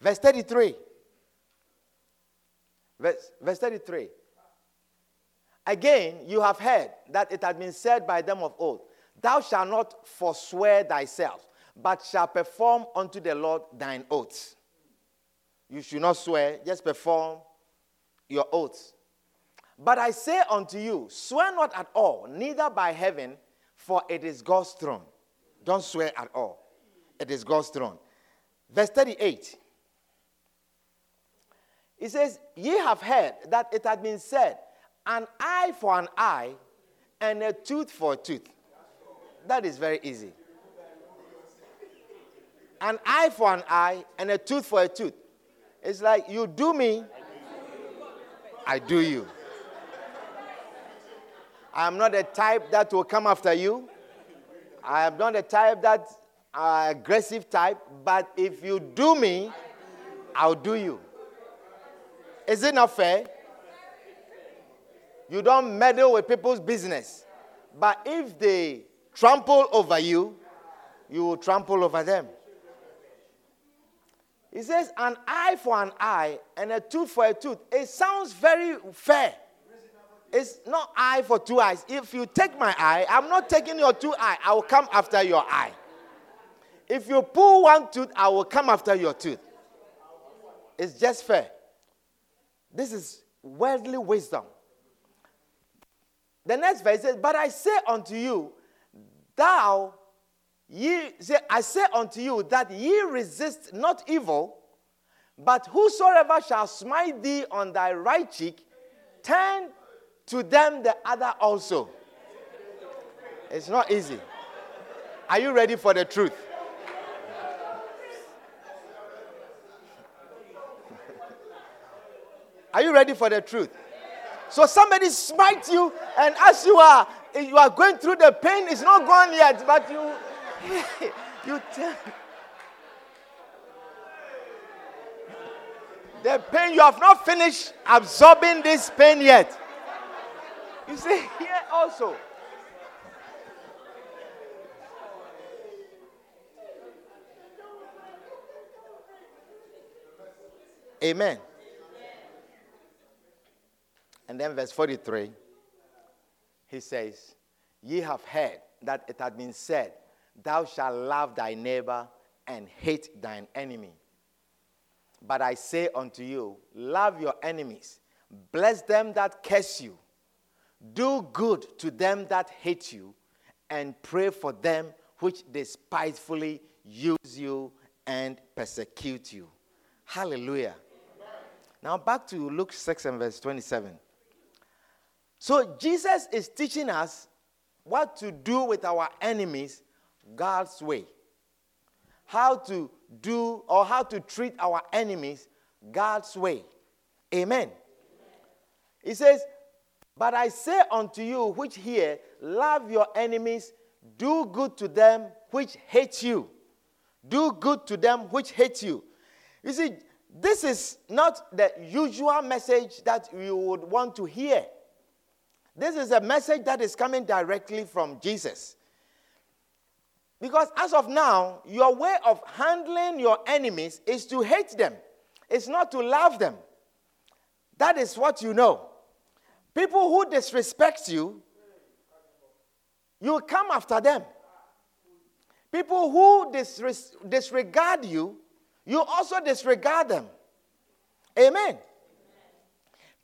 Verse 0.00 0.18
33. 0.18 0.74
Verse, 3.00 3.32
verse 3.40 3.58
33. 3.58 4.08
Again, 5.68 6.20
you 6.26 6.40
have 6.40 6.58
heard 6.58 6.88
that 7.10 7.30
it 7.30 7.44
had 7.44 7.58
been 7.58 7.74
said 7.74 8.06
by 8.06 8.22
them 8.22 8.38
of 8.38 8.54
old, 8.58 8.80
Thou 9.20 9.42
shalt 9.42 9.68
not 9.68 10.06
forswear 10.06 10.82
thyself, 10.82 11.46
but 11.76 12.02
shalt 12.02 12.32
perform 12.32 12.86
unto 12.96 13.20
the 13.20 13.34
Lord 13.34 13.62
thine 13.76 14.06
oaths. 14.10 14.56
You 15.68 15.82
should 15.82 16.00
not 16.00 16.16
swear, 16.16 16.58
just 16.64 16.82
perform 16.82 17.40
your 18.30 18.46
oaths. 18.50 18.94
But 19.78 19.98
I 19.98 20.12
say 20.12 20.40
unto 20.48 20.78
you, 20.78 21.08
swear 21.10 21.54
not 21.54 21.76
at 21.76 21.88
all, 21.92 22.26
neither 22.30 22.70
by 22.70 22.92
heaven, 22.92 23.36
for 23.76 24.02
it 24.08 24.24
is 24.24 24.40
God's 24.40 24.70
throne. 24.72 25.02
Don't 25.64 25.84
swear 25.84 26.12
at 26.16 26.30
all. 26.34 26.66
It 27.20 27.30
is 27.30 27.44
God's 27.44 27.68
throne. 27.68 27.98
Verse 28.70 28.88
38. 28.88 29.54
He 31.98 32.08
says, 32.08 32.38
Ye 32.56 32.78
have 32.78 33.02
heard 33.02 33.34
that 33.50 33.68
it 33.74 33.84
had 33.84 34.02
been 34.02 34.18
said, 34.18 34.56
an 35.08 35.26
eye 35.40 35.72
for 35.80 35.98
an 35.98 36.06
eye 36.16 36.52
and 37.20 37.42
a 37.42 37.52
tooth 37.52 37.90
for 37.90 38.12
a 38.12 38.16
tooth. 38.16 38.46
That 39.46 39.64
is 39.64 39.78
very 39.78 39.98
easy. 40.02 40.32
An 42.80 42.98
eye 43.04 43.30
for 43.30 43.52
an 43.54 43.64
eye 43.68 44.04
and 44.18 44.30
a 44.30 44.38
tooth 44.38 44.66
for 44.66 44.82
a 44.82 44.88
tooth. 44.88 45.14
It's 45.82 46.02
like 46.02 46.28
you 46.28 46.46
do 46.46 46.74
me, 46.74 47.04
I 48.66 48.78
do 48.78 49.00
you. 49.00 49.26
I'm 51.72 51.96
not 51.96 52.14
a 52.14 52.22
type 52.22 52.70
that 52.70 52.92
will 52.92 53.04
come 53.04 53.26
after 53.26 53.52
you. 53.52 53.88
I 54.84 55.06
am 55.06 55.16
not 55.16 55.34
a 55.36 55.42
type 55.42 55.80
that 55.82 56.06
uh, 56.52 56.88
aggressive 56.90 57.48
type, 57.48 57.78
but 58.04 58.30
if 58.36 58.64
you 58.64 58.78
do 58.80 59.14
me, 59.14 59.50
I'll 60.34 60.54
do 60.54 60.74
you. 60.74 61.00
Is 62.46 62.62
it 62.62 62.74
not 62.74 62.94
fair? 62.94 63.26
You 65.30 65.42
don't 65.42 65.78
meddle 65.78 66.12
with 66.12 66.26
people's 66.26 66.60
business. 66.60 67.24
But 67.78 68.00
if 68.06 68.38
they 68.38 68.82
trample 69.14 69.68
over 69.72 69.98
you, 69.98 70.36
you 71.10 71.24
will 71.24 71.36
trample 71.36 71.84
over 71.84 72.02
them. 72.02 72.26
He 74.52 74.62
says, 74.62 74.90
an 74.96 75.16
eye 75.26 75.56
for 75.62 75.82
an 75.82 75.92
eye 76.00 76.38
and 76.56 76.72
a 76.72 76.80
tooth 76.80 77.10
for 77.10 77.26
a 77.26 77.34
tooth. 77.34 77.58
It 77.70 77.88
sounds 77.88 78.32
very 78.32 78.76
fair. 78.92 79.34
It's 80.32 80.60
not 80.66 80.92
eye 80.96 81.22
for 81.22 81.38
two 81.38 81.60
eyes. 81.60 81.84
If 81.88 82.12
you 82.12 82.26
take 82.26 82.58
my 82.58 82.74
eye, 82.78 83.06
I'm 83.08 83.28
not 83.28 83.48
taking 83.48 83.78
your 83.78 83.92
two 83.92 84.14
eye. 84.18 84.38
I 84.44 84.52
will 84.52 84.62
come 84.62 84.88
after 84.92 85.22
your 85.22 85.44
eye. 85.48 85.72
If 86.88 87.08
you 87.08 87.22
pull 87.22 87.64
one 87.64 87.90
tooth, 87.90 88.10
I 88.16 88.28
will 88.28 88.44
come 88.44 88.68
after 88.70 88.94
your 88.94 89.14
tooth. 89.14 89.38
It's 90.78 90.98
just 90.98 91.24
fair. 91.24 91.50
This 92.72 92.92
is 92.92 93.22
worldly 93.42 93.98
wisdom. 93.98 94.44
The 96.48 96.56
next 96.56 96.80
verse 96.80 97.02
says, 97.02 97.16
But 97.16 97.36
I 97.36 97.48
say 97.48 97.76
unto 97.86 98.16
you, 98.16 98.52
thou 99.36 99.92
ye 100.66 101.10
say, 101.20 101.36
I 101.50 101.60
say 101.60 101.84
unto 101.92 102.22
you 102.22 102.42
that 102.44 102.70
ye 102.70 103.02
resist 103.02 103.74
not 103.74 104.02
evil, 104.08 104.56
but 105.36 105.66
whosoever 105.66 106.40
shall 106.40 106.66
smite 106.66 107.22
thee 107.22 107.44
on 107.50 107.74
thy 107.74 107.92
right 107.92 108.32
cheek, 108.32 108.66
turn 109.22 109.68
to 110.24 110.42
them 110.42 110.82
the 110.82 110.96
other 111.04 111.34
also. 111.38 111.90
It's 113.50 113.68
not 113.68 113.90
easy. 113.90 114.18
Are 115.28 115.38
you 115.38 115.52
ready 115.52 115.76
for 115.76 115.92
the 115.92 116.06
truth? 116.06 116.32
Are 122.72 122.80
you 122.80 122.94
ready 122.94 123.12
for 123.12 123.28
the 123.28 123.42
truth? 123.42 123.68
So 124.50 124.66
somebody 124.66 125.10
smite 125.10 125.68
you, 125.70 125.92
and 126.18 126.34
as 126.40 126.64
you 126.64 126.76
are 126.76 127.06
you 127.34 127.56
are 127.56 127.70
going 127.70 127.98
through 127.98 128.16
the 128.16 128.32
pain, 128.32 128.66
it's 128.68 128.82
not 128.82 129.06
gone 129.06 129.32
yet, 129.32 129.64
but 129.66 129.90
you 129.90 130.12
you 131.46 131.62
tell 131.74 131.94
the 136.22 136.42
pain 136.50 136.74
you 136.74 136.80
have 136.80 136.98
not 136.98 137.24
finished 137.24 137.72
absorbing 137.86 138.62
this 138.62 138.90
pain 138.96 139.20
yet. 139.20 139.56
You 140.88 140.96
see 140.96 141.22
here 141.38 141.62
also. 141.70 142.16
Amen. 151.02 151.38
And 154.28 154.38
then 154.38 154.54
verse 154.54 154.70
43, 154.72 155.30
he 156.66 156.80
says, 156.80 157.34
Ye 157.82 158.00
have 158.00 158.22
heard 158.24 158.60
that 158.82 159.04
it 159.08 159.16
had 159.18 159.36
been 159.36 159.52
said, 159.52 159.92
Thou 160.42 160.64
shalt 160.66 160.94
love 160.94 161.34
thy 161.34 161.54
neighbor 161.54 162.06
and 162.46 162.68
hate 162.68 163.20
thine 163.20 163.48
enemy. 163.54 163.92
But 165.26 165.42
I 165.42 165.54
say 165.54 165.88
unto 165.94 166.22
you, 166.22 166.58
Love 166.74 167.20
your 167.20 167.34
enemies, 167.42 168.00
bless 168.52 168.82
them 168.82 169.12
that 169.14 169.42
curse 169.42 169.80
you, 169.80 169.98
do 170.92 171.26
good 171.32 171.78
to 171.78 171.90
them 171.90 172.26
that 172.28 172.50
hate 172.50 172.92
you, 172.92 173.14
and 173.70 174.00
pray 174.02 174.30
for 174.30 174.52
them 174.52 174.88
which 175.18 175.42
despitefully 175.50 176.62
use 176.84 177.16
you 177.34 177.72
and 178.06 178.38
persecute 178.54 179.32
you. 179.32 179.48
Hallelujah. 180.04 180.74
Now 181.82 181.98
back 181.98 182.26
to 182.28 182.50
Luke 182.50 182.72
6 182.72 183.04
and 183.06 183.18
verse 183.18 183.40
27. 183.40 183.98
So 185.38 185.76
Jesus 185.78 186.28
is 186.32 186.48
teaching 186.48 186.90
us 186.90 187.28
what 187.84 188.16
to 188.16 188.32
do 188.32 188.64
with 188.64 188.84
our 188.84 189.08
enemies 189.20 189.82
God's 190.34 190.82
way. 190.82 191.04
How 192.24 192.56
to 192.56 192.90
do 193.20 193.62
or 193.68 193.84
how 193.84 194.02
to 194.02 194.20
treat 194.20 194.54
our 194.58 194.82
enemies 194.92 195.48
God's 195.90 196.36
way. 196.36 196.64
Amen. 197.34 197.70
He 199.02 199.14
says, 199.14 199.42
But 200.16 200.34
I 200.34 200.48
say 200.48 200.82
unto 200.90 201.22
you 201.22 201.46
which 201.46 201.76
hear, 201.76 202.18
love 202.42 202.90
your 202.90 203.06
enemies, 203.14 203.72
do 204.18 204.46
good 204.46 204.76
to 204.78 204.88
them 204.88 205.26
which 205.50 205.76
hate 205.86 206.22
you. 206.22 206.50
Do 207.26 207.52
good 207.52 207.86
to 207.86 207.96
them 207.96 208.20
which 208.30 208.52
hate 208.52 208.82
you. 208.82 209.04
You 209.62 209.72
see, 209.72 209.94
this 210.34 210.64
is 210.64 210.98
not 211.08 211.56
the 211.56 211.72
usual 211.80 212.42
message 212.42 213.02
that 213.04 213.28
you 213.36 213.56
would 213.56 213.84
want 213.84 214.16
to 214.16 214.24
hear. 214.24 214.64
This 215.78 215.94
is 215.94 216.10
a 216.10 216.20
message 216.20 216.64
that 216.64 216.80
is 216.80 216.96
coming 216.96 217.24
directly 217.24 217.84
from 217.84 218.18
Jesus. 218.20 218.76
Because 220.40 220.68
as 220.76 220.92
of 220.92 221.08
now, 221.08 221.60
your 221.66 221.94
way 221.94 222.16
of 222.26 222.40
handling 222.46 223.20
your 223.20 223.38
enemies 223.46 224.00
is 224.06 224.26
to 224.26 224.40
hate 224.40 224.76
them, 224.76 224.94
it's 225.48 225.68
not 225.68 225.90
to 225.92 226.00
love 226.00 226.38
them. 226.38 226.56
That 227.76 227.96
is 227.96 228.18
what 228.18 228.42
you 228.42 228.52
know. 228.54 228.88
People 229.72 230.08
who 230.08 230.28
disrespect 230.28 231.08
you, 231.08 231.40
you 233.20 233.40
come 233.40 233.68
after 233.70 234.00
them. 234.00 234.22
People 235.70 236.10
who 236.10 236.52
disregard 237.28 238.04
you, 238.04 238.36
you 238.84 239.00
also 239.00 239.36
disregard 239.44 240.08
them. 240.08 240.26
Amen. 241.38 241.78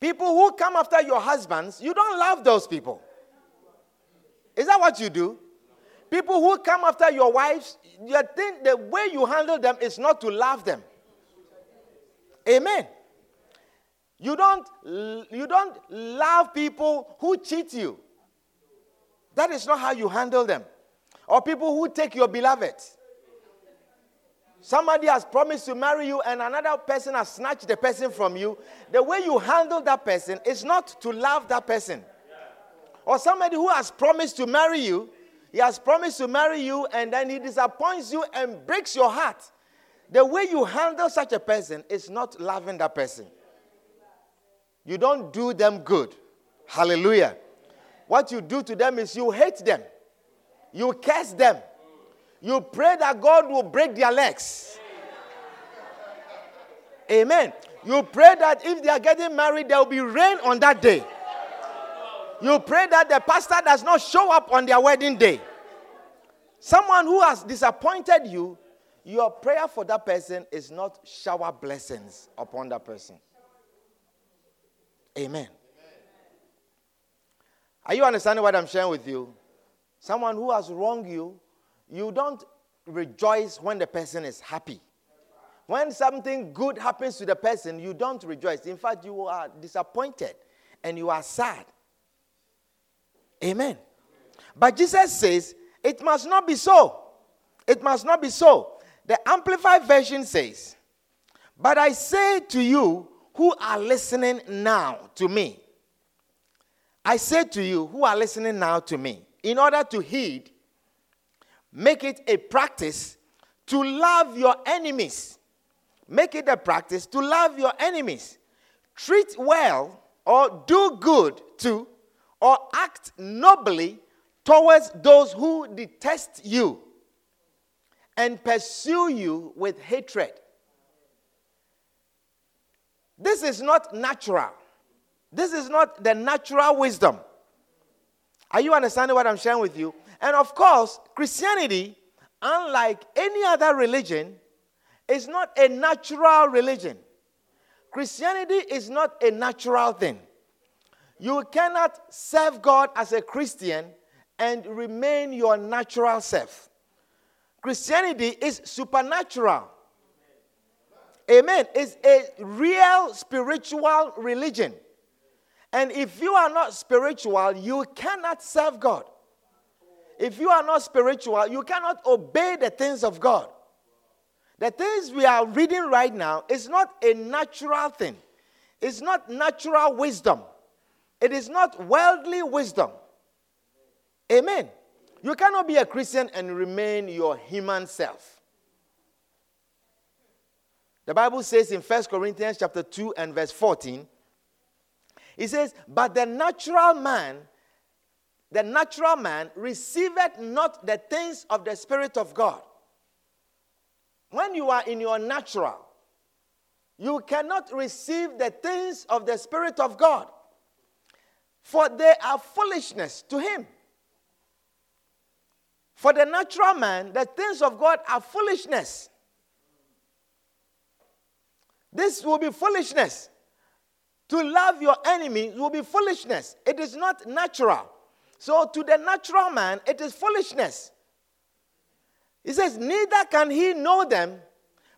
People 0.05 0.27
who 0.27 0.53
come 0.53 0.77
after 0.77 1.01
your 1.01 1.19
husbands, 1.19 1.81
you 1.81 1.95
don't 1.95 2.19
love 2.19 2.45
those 2.45 2.67
people. 2.67 3.01
Is 4.55 4.67
that 4.67 4.79
what 4.79 5.01
you 5.01 5.09
do? 5.09 5.39
People 6.11 6.43
who 6.43 6.59
come 6.59 6.85
after 6.85 7.11
your 7.11 7.33
wives, 7.33 7.79
you 8.05 8.23
think 8.37 8.65
the 8.65 8.77
way 8.77 9.09
you 9.11 9.25
handle 9.25 9.59
them 9.59 9.77
is 9.81 9.99
not 9.99 10.21
to 10.21 10.29
love 10.29 10.63
them. 10.63 10.85
Amen. 12.47 12.87
You 14.19 14.37
don't, 14.37 14.69
you 14.85 15.47
don't 15.49 15.79
love 15.89 16.53
people 16.53 17.17
who 17.19 17.39
cheat 17.39 17.73
you. 17.73 17.99
That 19.35 19.53
is 19.53 19.67
not 19.67 19.79
how 19.79 19.93
you 19.93 20.11
handle 20.11 20.45
them. 20.45 20.65
Or 21.27 21.41
people 21.41 21.75
who 21.75 21.89
take 21.89 22.15
your 22.15 22.29
beloved. 22.29 22.75
Somebody 24.65 25.09
has 25.09 25.27
promised 25.27 25.67
to 25.67 25.75
marry 25.75 26.07
you 26.07 26.23
and 26.23 26.41
another 26.41 26.79
person 26.79 27.13
has 27.13 27.29
snatched 27.29 27.69
the 27.69 27.77
person 27.77 28.11
from 28.11 28.35
you. 28.35 28.57
The 28.91 29.03
way 29.03 29.19
you 29.23 29.39
handle 29.39 29.83
that 29.83 30.07
person 30.07 30.41
is 30.47 30.65
not 30.65 31.03
to 31.03 31.11
love 31.13 31.49
that 31.49 31.67
person. 31.67 32.03
Or 33.05 33.19
somebody 33.19 33.57
who 33.57 33.69
has 33.69 33.91
promised 33.91 34.39
to 34.39 34.47
marry 34.47 34.79
you, 34.79 35.11
he 35.53 35.59
has 35.59 35.79
promised 35.79 36.17
to 36.17 36.29
marry 36.29 36.63
you 36.63 36.87
and 36.95 37.13
then 37.13 37.29
he 37.29 37.39
disappoints 37.39 38.11
you 38.11 38.25
and 38.33 38.67
breaks 38.67 38.97
your 38.97 39.11
heart. 39.11 39.37
The 40.11 40.25
way 40.25 40.47
you 40.51 40.65
handle 40.65 41.11
such 41.11 41.35
a 41.35 41.41
person 41.41 41.85
is 41.91 42.09
not 42.09 42.41
loving 42.41 42.79
that 42.79 42.95
person. 42.95 43.27
You 44.87 44.97
don't 44.97 45.31
do 45.31 45.53
them 45.53 45.81
good. 45.81 46.15
Hallelujah. 46.67 47.37
What 48.07 48.33
you 48.33 48.41
do 48.41 48.63
to 48.63 48.75
them 48.75 48.99
is 48.99 49.15
you 49.15 49.31
hate 49.31 49.59
them, 49.59 49.83
you 50.73 50.91
curse 50.95 51.33
them 51.33 51.59
you 52.45 52.61
pray 52.61 52.95
that 53.01 53.23
God 53.23 53.49
will 53.49 53.63
break 53.63 53.95
their 53.95 54.13
legs. 54.13 54.79
Amen. 57.11 57.55
You 57.87 58.03
pray 58.03 58.35
that 58.39 58.61
if 58.67 58.83
they 58.83 58.91
are 58.91 58.99
getting 58.99 59.35
married, 59.35 59.71
there 59.71 59.79
will 59.79 59.87
be 59.87 60.01
rain 60.01 60.37
on 60.45 60.59
that 60.59 60.83
day. 60.83 61.03
You 62.43 62.59
pray 62.59 62.87
that 62.91 63.09
the 63.09 63.21
pastor 63.21 63.63
does 63.65 63.83
not 63.83 64.03
show 64.03 64.31
up 64.31 64.53
on 64.53 64.67
their 64.67 64.79
wedding 64.79 65.17
day. 65.17 65.41
Someone 66.59 67.07
who 67.07 67.23
has 67.23 67.43
disappointed 67.45 68.27
you, 68.27 68.59
your 69.05 69.31
prayer 69.31 69.67
for 69.67 69.87
that 69.87 70.05
person 70.05 70.45
is 70.53 70.71
not 70.71 70.99
shower 71.03 71.51
blessings 71.51 72.29
upon 72.37 72.69
that 72.69 72.85
person. 72.85 73.17
Amen. 75.19 75.49
Are 77.87 77.95
you 77.95 78.05
understanding 78.05 78.43
what 78.43 78.55
I'm 78.55 78.67
sharing 78.67 78.91
with 78.91 79.09
you? 79.09 79.33
Someone 79.99 80.37
who 80.37 80.53
has 80.53 80.69
wronged 80.69 81.09
you, 81.09 81.41
you 81.91 82.13
don't 82.13 82.43
rejoice 82.87 83.61
when 83.61 83.79
the 83.79 83.87
person 83.87 84.25
is 84.25 84.41
happy. 84.41 84.81
When 85.67 85.91
something 85.93 86.53
good 86.53 86.77
happens 86.77 87.17
to 87.19 87.27
the 87.27 87.37
person, 87.37 87.79
you 87.79 87.95
don't 87.95 88.23
rejoice. 88.25 88.67
In 88.67 88.77
fact, 88.77 89.05
you 89.05 89.23
are 89.23 89.49
disappointed 89.61 90.35
and 90.83 90.99
you 90.99 91.09
are 91.09 91.23
sad. 91.23 91.65
Amen. 93.43 93.79
But 94.55 94.77
Jesus 94.77 95.19
says, 95.19 95.55
it 95.83 96.03
must 96.03 96.29
not 96.29 96.47
be 96.47 96.55
so. 96.55 97.01
It 97.67 97.83
must 97.83 98.05
not 98.05 98.21
be 98.21 98.31
so. 98.31 98.79
The 99.07 99.19
Amplified 99.29 99.85
Version 99.85 100.25
says, 100.25 100.77
But 101.59 101.79
I 101.79 101.93
say 101.93 102.41
to 102.41 102.61
you 102.61 103.09
who 103.35 103.55
are 103.57 103.79
listening 103.79 104.41
now 104.49 105.11
to 105.17 105.29
me, 105.29 105.61
I 107.05 107.17
say 107.17 107.45
to 107.45 107.63
you 107.63 107.87
who 107.87 108.05
are 108.05 108.17
listening 108.17 108.59
now 108.59 108.81
to 108.81 108.97
me, 108.97 109.27
in 109.43 109.59
order 109.59 109.83
to 109.91 110.01
heed, 110.01 110.51
Make 111.75 112.05
it 112.05 112.21
a 112.29 112.37
practice 112.37 113.17
to 113.67 113.83
love 113.83 114.39
your 114.39 114.55
enemies. 114.65 115.39
Make 116.09 116.37
it 116.37 116.49
a 116.49 116.57
practice 116.57 117.05
to 117.07 117.21
love 117.21 117.59
your 117.59 117.73
enemies. 117.81 118.39
Treat 118.95 119.35
well 119.37 120.01
or 120.25 120.63
do 120.69 120.97
good 121.01 121.43
to 121.59 121.89
or 122.41 122.59
act 122.75 123.13
nobly 123.19 123.99
towards 124.45 124.93
those 124.95 125.33
who 125.33 125.67
detest 125.75 126.43
you 126.45 126.79
and 128.17 128.43
pursue 128.45 129.11
you 129.11 129.53
with 129.57 129.81
hatred. 129.81 130.31
This 133.19 133.43
is 133.43 133.61
not 133.61 133.93
natural. 133.93 134.51
This 135.33 135.53
is 135.53 135.69
not 135.69 136.05
the 136.05 136.15
natural 136.15 136.77
wisdom. 136.77 137.19
Are 138.51 138.61
you 138.61 138.73
understanding 138.73 139.17
what 139.17 139.27
I'm 139.27 139.37
sharing 139.37 139.61
with 139.61 139.77
you? 139.77 139.93
And 140.25 140.35
of 140.35 140.55
course, 140.55 140.99
Christianity, 141.15 141.99
unlike 142.41 143.05
any 143.15 143.45
other 143.45 143.77
religion, 143.77 144.37
is 145.07 145.29
not 145.29 145.51
a 145.59 145.69
natural 145.69 146.49
religion. 146.49 146.97
Christianity 147.93 148.55
is 148.55 148.89
not 148.89 149.23
a 149.23 149.31
natural 149.31 149.93
thing. 149.93 150.19
You 151.19 151.45
cannot 151.53 152.01
serve 152.09 152.63
God 152.63 152.89
as 152.97 153.13
a 153.13 153.21
Christian 153.21 153.85
and 154.39 154.65
remain 154.65 155.35
your 155.35 155.59
natural 155.59 156.23
self. 156.23 156.71
Christianity 157.61 158.29
is 158.41 158.63
supernatural. 158.65 159.69
Amen. 161.31 161.67
It's 161.75 161.99
a 162.03 162.43
real 162.43 163.13
spiritual 163.13 164.15
religion. 164.17 164.73
And 165.71 165.93
if 165.93 166.23
you 166.23 166.33
are 166.33 166.49
not 166.49 166.73
spiritual, 166.73 167.53
you 167.53 167.85
cannot 167.95 168.43
serve 168.43 168.81
God. 168.81 169.05
If 170.19 170.39
you 170.39 170.49
are 170.49 170.63
not 170.63 170.83
spiritual, 170.83 171.47
you 171.47 171.63
cannot 171.63 172.05
obey 172.07 172.57
the 172.61 172.71
things 172.71 173.05
of 173.05 173.21
God. 173.21 173.49
The 174.59 174.71
things 174.71 175.11
we 175.13 175.25
are 175.25 175.47
reading 175.47 175.91
right 175.91 176.15
now 176.15 176.45
is 176.49 176.69
not 176.69 176.93
a 177.03 177.15
natural 177.15 177.91
thing, 177.91 178.17
it's 178.81 179.01
not 179.01 179.29
natural 179.29 179.95
wisdom, 179.95 180.41
it 181.21 181.33
is 181.33 181.49
not 181.49 181.85
worldly 181.87 182.43
wisdom. 182.43 182.91
Amen. 184.33 184.69
You 185.23 185.35
cannot 185.35 185.67
be 185.67 185.77
a 185.77 185.87
Christian 185.87 186.31
and 186.35 186.55
remain 186.55 187.09
your 187.09 187.37
human 187.37 187.87
self. 187.87 188.43
The 191.07 191.15
Bible 191.15 191.43
says 191.43 191.71
in 191.73 191.81
1 191.81 192.05
Corinthians 192.05 192.59
chapter 192.59 192.83
2 192.83 193.15
and 193.17 193.35
verse 193.35 193.51
14, 193.51 194.07
it 195.37 195.49
says, 195.49 195.75
But 195.87 196.15
the 196.15 196.27
natural 196.27 196.95
man, 196.95 197.37
the 198.55 198.63
natural 198.63 199.17
man 199.17 199.51
receiveth 199.57 200.39
not 200.39 200.87
the 200.87 200.97
things 200.97 201.45
of 201.51 201.65
the 201.65 201.75
Spirit 201.75 202.17
of 202.17 202.33
God. 202.33 202.63
When 204.31 204.55
you 204.55 204.71
are 204.71 204.85
in 204.87 205.01
your 205.01 205.19
natural, 205.19 205.85
you 206.97 207.21
cannot 207.27 207.73
receive 207.73 208.39
the 208.39 208.51
things 208.51 209.07
of 209.09 209.27
the 209.27 209.37
Spirit 209.39 209.81
of 209.81 209.99
God, 209.99 210.29
for 211.63 211.89
they 211.89 212.15
are 212.25 212.39
foolishness 212.39 213.25
to 213.29 213.41
him. 213.41 213.67
For 215.97 216.13
the 216.13 216.25
natural 216.25 216.75
man, 216.75 217.13
the 217.13 217.25
things 217.25 217.61
of 217.61 217.77
God 217.77 217.99
are 218.09 218.21
foolishness. 218.21 219.11
This 221.93 222.25
will 222.25 222.39
be 222.39 222.53
foolishness. 222.53 223.31
To 224.29 224.45
love 224.45 224.81
your 224.81 224.97
enemy 225.05 225.51
will 225.57 225.71
be 225.71 225.83
foolishness. 225.83 226.55
It 226.65 226.79
is 226.79 226.95
not 226.95 227.27
natural. 227.27 227.91
So, 228.39 228.69
to 228.73 228.83
the 228.83 228.97
natural 228.97 229.51
man, 229.51 229.81
it 229.87 230.01
is 230.01 230.13
foolishness. 230.13 230.91
He 232.43 232.53
says, 232.53 232.77
Neither 232.77 233.25
can 233.31 233.51
he 233.51 233.73
know 233.73 234.05
them 234.05 234.39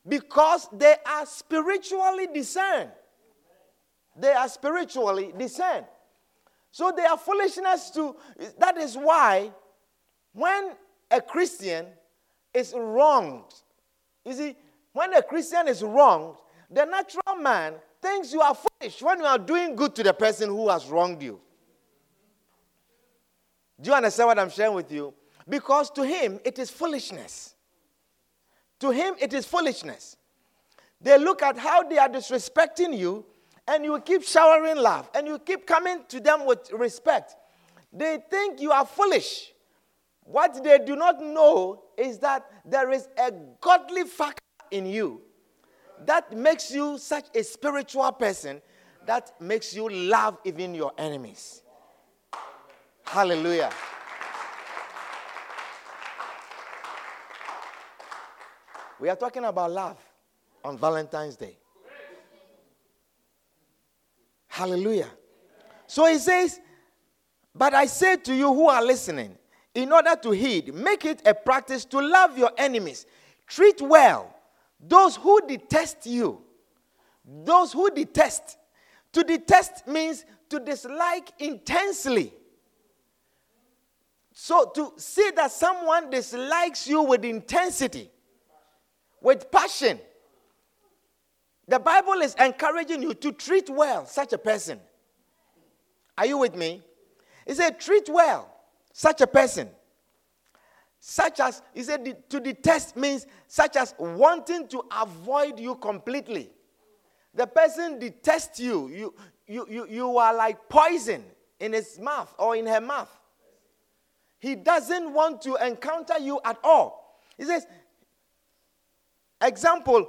because 0.07 0.69
they 0.73 0.97
are 1.07 1.27
spiritually 1.27 2.29
discerned. 2.33 2.91
They 4.19 4.33
are 4.33 4.49
spiritually 4.49 5.33
discerned. 5.37 5.87
So, 6.73 6.93
they 6.97 7.05
are 7.05 7.19
foolishness 7.19 7.91
to. 7.91 8.17
That 8.59 8.79
is 8.79 8.97
why 8.97 9.53
when 10.33 10.73
a 11.11 11.21
Christian 11.21 11.87
is 12.53 12.75
wronged, 12.77 13.55
you 14.25 14.33
see, 14.33 14.57
when 14.93 15.15
a 15.15 15.23
Christian 15.23 15.69
is 15.69 15.83
wronged, 15.83 16.37
the 16.71 16.85
natural 16.85 17.37
man 17.41 17.75
thinks 18.03 18.33
you 18.33 18.41
are 18.41 18.55
foolish 18.55 19.01
when 19.03 19.21
you 19.21 19.25
are 19.25 19.39
doing 19.39 19.77
good 19.77 19.95
to 19.95 20.03
the 20.03 20.13
person 20.13 20.49
who 20.49 20.69
has 20.69 20.87
wronged 20.87 21.23
you. 21.23 21.41
Do 23.81 23.91
you 23.91 23.97
understand 23.97 24.29
what 24.29 24.39
I'm 24.39 24.51
sharing 24.51 24.75
with 24.75 24.91
you? 24.91 25.13
Because 25.49 25.91
to 25.91 26.05
him 26.05 26.41
it 26.45 26.59
is 26.59 26.71
foolishness. 26.71 27.55
To 28.81 28.91
him 28.91 29.15
it 29.21 29.33
is 29.33 29.47
foolishness. 29.47 30.17
They 31.01 31.19
look 31.19 31.43
at 31.43 31.59
how 31.59 31.83
they 31.83 31.99
are 31.99 32.09
disrespecting 32.09 32.97
you, 32.97 33.25
and 33.69 33.85
you 33.85 33.99
keep 34.01 34.23
showering 34.23 34.77
love, 34.77 35.11
and 35.15 35.27
you 35.27 35.39
keep 35.39 35.67
coming 35.67 36.05
to 36.09 36.21
them 36.21 36.47
with 36.47 36.71
respect. 36.73 37.37
They 37.93 38.19
think 38.31 38.61
you 38.61 38.73
are 38.73 38.87
foolish. 38.87 39.53
What 40.25 40.63
they 40.63 40.79
do 40.79 40.97
not 40.97 41.21
know 41.21 41.85
is 41.97 42.19
that 42.19 42.47
there 42.65 42.91
is 42.91 43.09
a 43.17 43.33
godly 43.61 44.05
factor 44.05 44.43
in 44.71 44.87
you 44.87 45.23
that 46.05 46.33
makes 46.37 46.71
you 46.71 46.99
such 46.99 47.27
a 47.35 47.43
spiritual 47.43 48.11
person 48.13 48.61
that 49.07 49.41
makes 49.41 49.75
you 49.75 49.89
love 49.89 50.39
even 50.45 50.75
your 50.75 50.93
enemies. 50.99 51.63
Hallelujah. 53.07 53.71
We 58.99 59.09
are 59.09 59.17
talking 59.17 59.45
about 59.45 59.71
love 59.71 59.99
on 60.65 60.77
Valentine's 60.79 61.37
Day. 61.37 61.57
Hallelujah. 64.49 65.11
So 65.87 66.07
he 66.07 66.19
says, 66.19 66.61
But 67.55 67.75
I 67.75 67.87
say 67.87 68.17
to 68.17 68.35
you 68.35 68.53
who 68.53 68.69
are 68.69 68.83
listening, 68.83 69.37
in 69.75 69.93
order 69.93 70.17
to 70.23 70.31
heed, 70.31 70.75
make 70.75 71.05
it 71.05 71.23
a 71.27 71.35
practice 71.35 71.85
to 71.87 72.01
love 72.01 72.39
your 72.39 72.51
enemies, 72.57 73.07
treat 73.47 73.81
well 73.81 74.35
those 74.81 75.17
who 75.17 75.47
detest 75.47 76.07
you, 76.07 76.43
those 77.25 77.73
who 77.73 77.91
detest. 77.91 78.59
To 79.13 79.25
detest 79.25 79.87
means 79.87 80.25
to 80.51 80.61
dislike 80.61 81.31
intensely. 81.39 82.33
So 84.39 84.71
to 84.75 84.93
see 84.99 85.31
that 85.37 85.51
someone 85.51 86.11
dislikes 86.11 86.87
you 86.87 87.01
with 87.01 87.25
intensity, 87.25 88.11
with 89.23 89.51
passion, 89.51 89.99
the 91.67 91.79
Bible 91.79 92.21
is 92.21 92.35
encouraging 92.35 93.01
you 93.01 93.15
to 93.15 93.33
treat 93.33 93.71
well 93.71 94.05
such 94.05 94.35
a 94.35 94.39
person. 94.39 94.79
Are 96.19 96.27
you 96.27 96.37
with 96.37 96.55
me? 96.55 96.83
It 97.47 97.55
said, 97.57 97.81
treat 97.81 98.11
well 98.11 98.55
such 98.93 99.23
a 99.23 99.27
person. 99.27 99.71
Such 101.01 101.41
as, 101.41 101.63
he 101.73 101.83
said, 101.83 102.29
to 102.29 102.39
detest 102.39 102.95
means 102.95 103.27
such 103.49 103.75
as 103.77 103.95
wanting 103.99 104.69
to 104.69 104.85
avoid 105.01 105.59
you 105.59 105.77
completely. 105.77 106.51
The 107.33 107.47
person 107.47 107.99
detests 107.99 108.61
you. 108.61 108.89
You, 108.89 109.15
you, 109.47 109.67
you, 109.71 109.87
you 109.89 110.19
are 110.19 110.35
like 110.35 110.69
poison 110.69 111.25
in 111.59 111.73
his 111.73 111.99
mouth 111.99 112.35
or 112.39 112.55
in 112.55 112.67
her 112.67 112.83
mouth. 112.83 113.09
He 114.39 114.55
doesn't 114.55 115.13
want 115.13 115.43
to 115.43 115.57
encounter 115.57 116.19
you 116.19 116.41
at 116.45 116.59
all. 116.63 117.21
He 117.39 117.45
says, 117.45 117.67
example, 119.41 120.09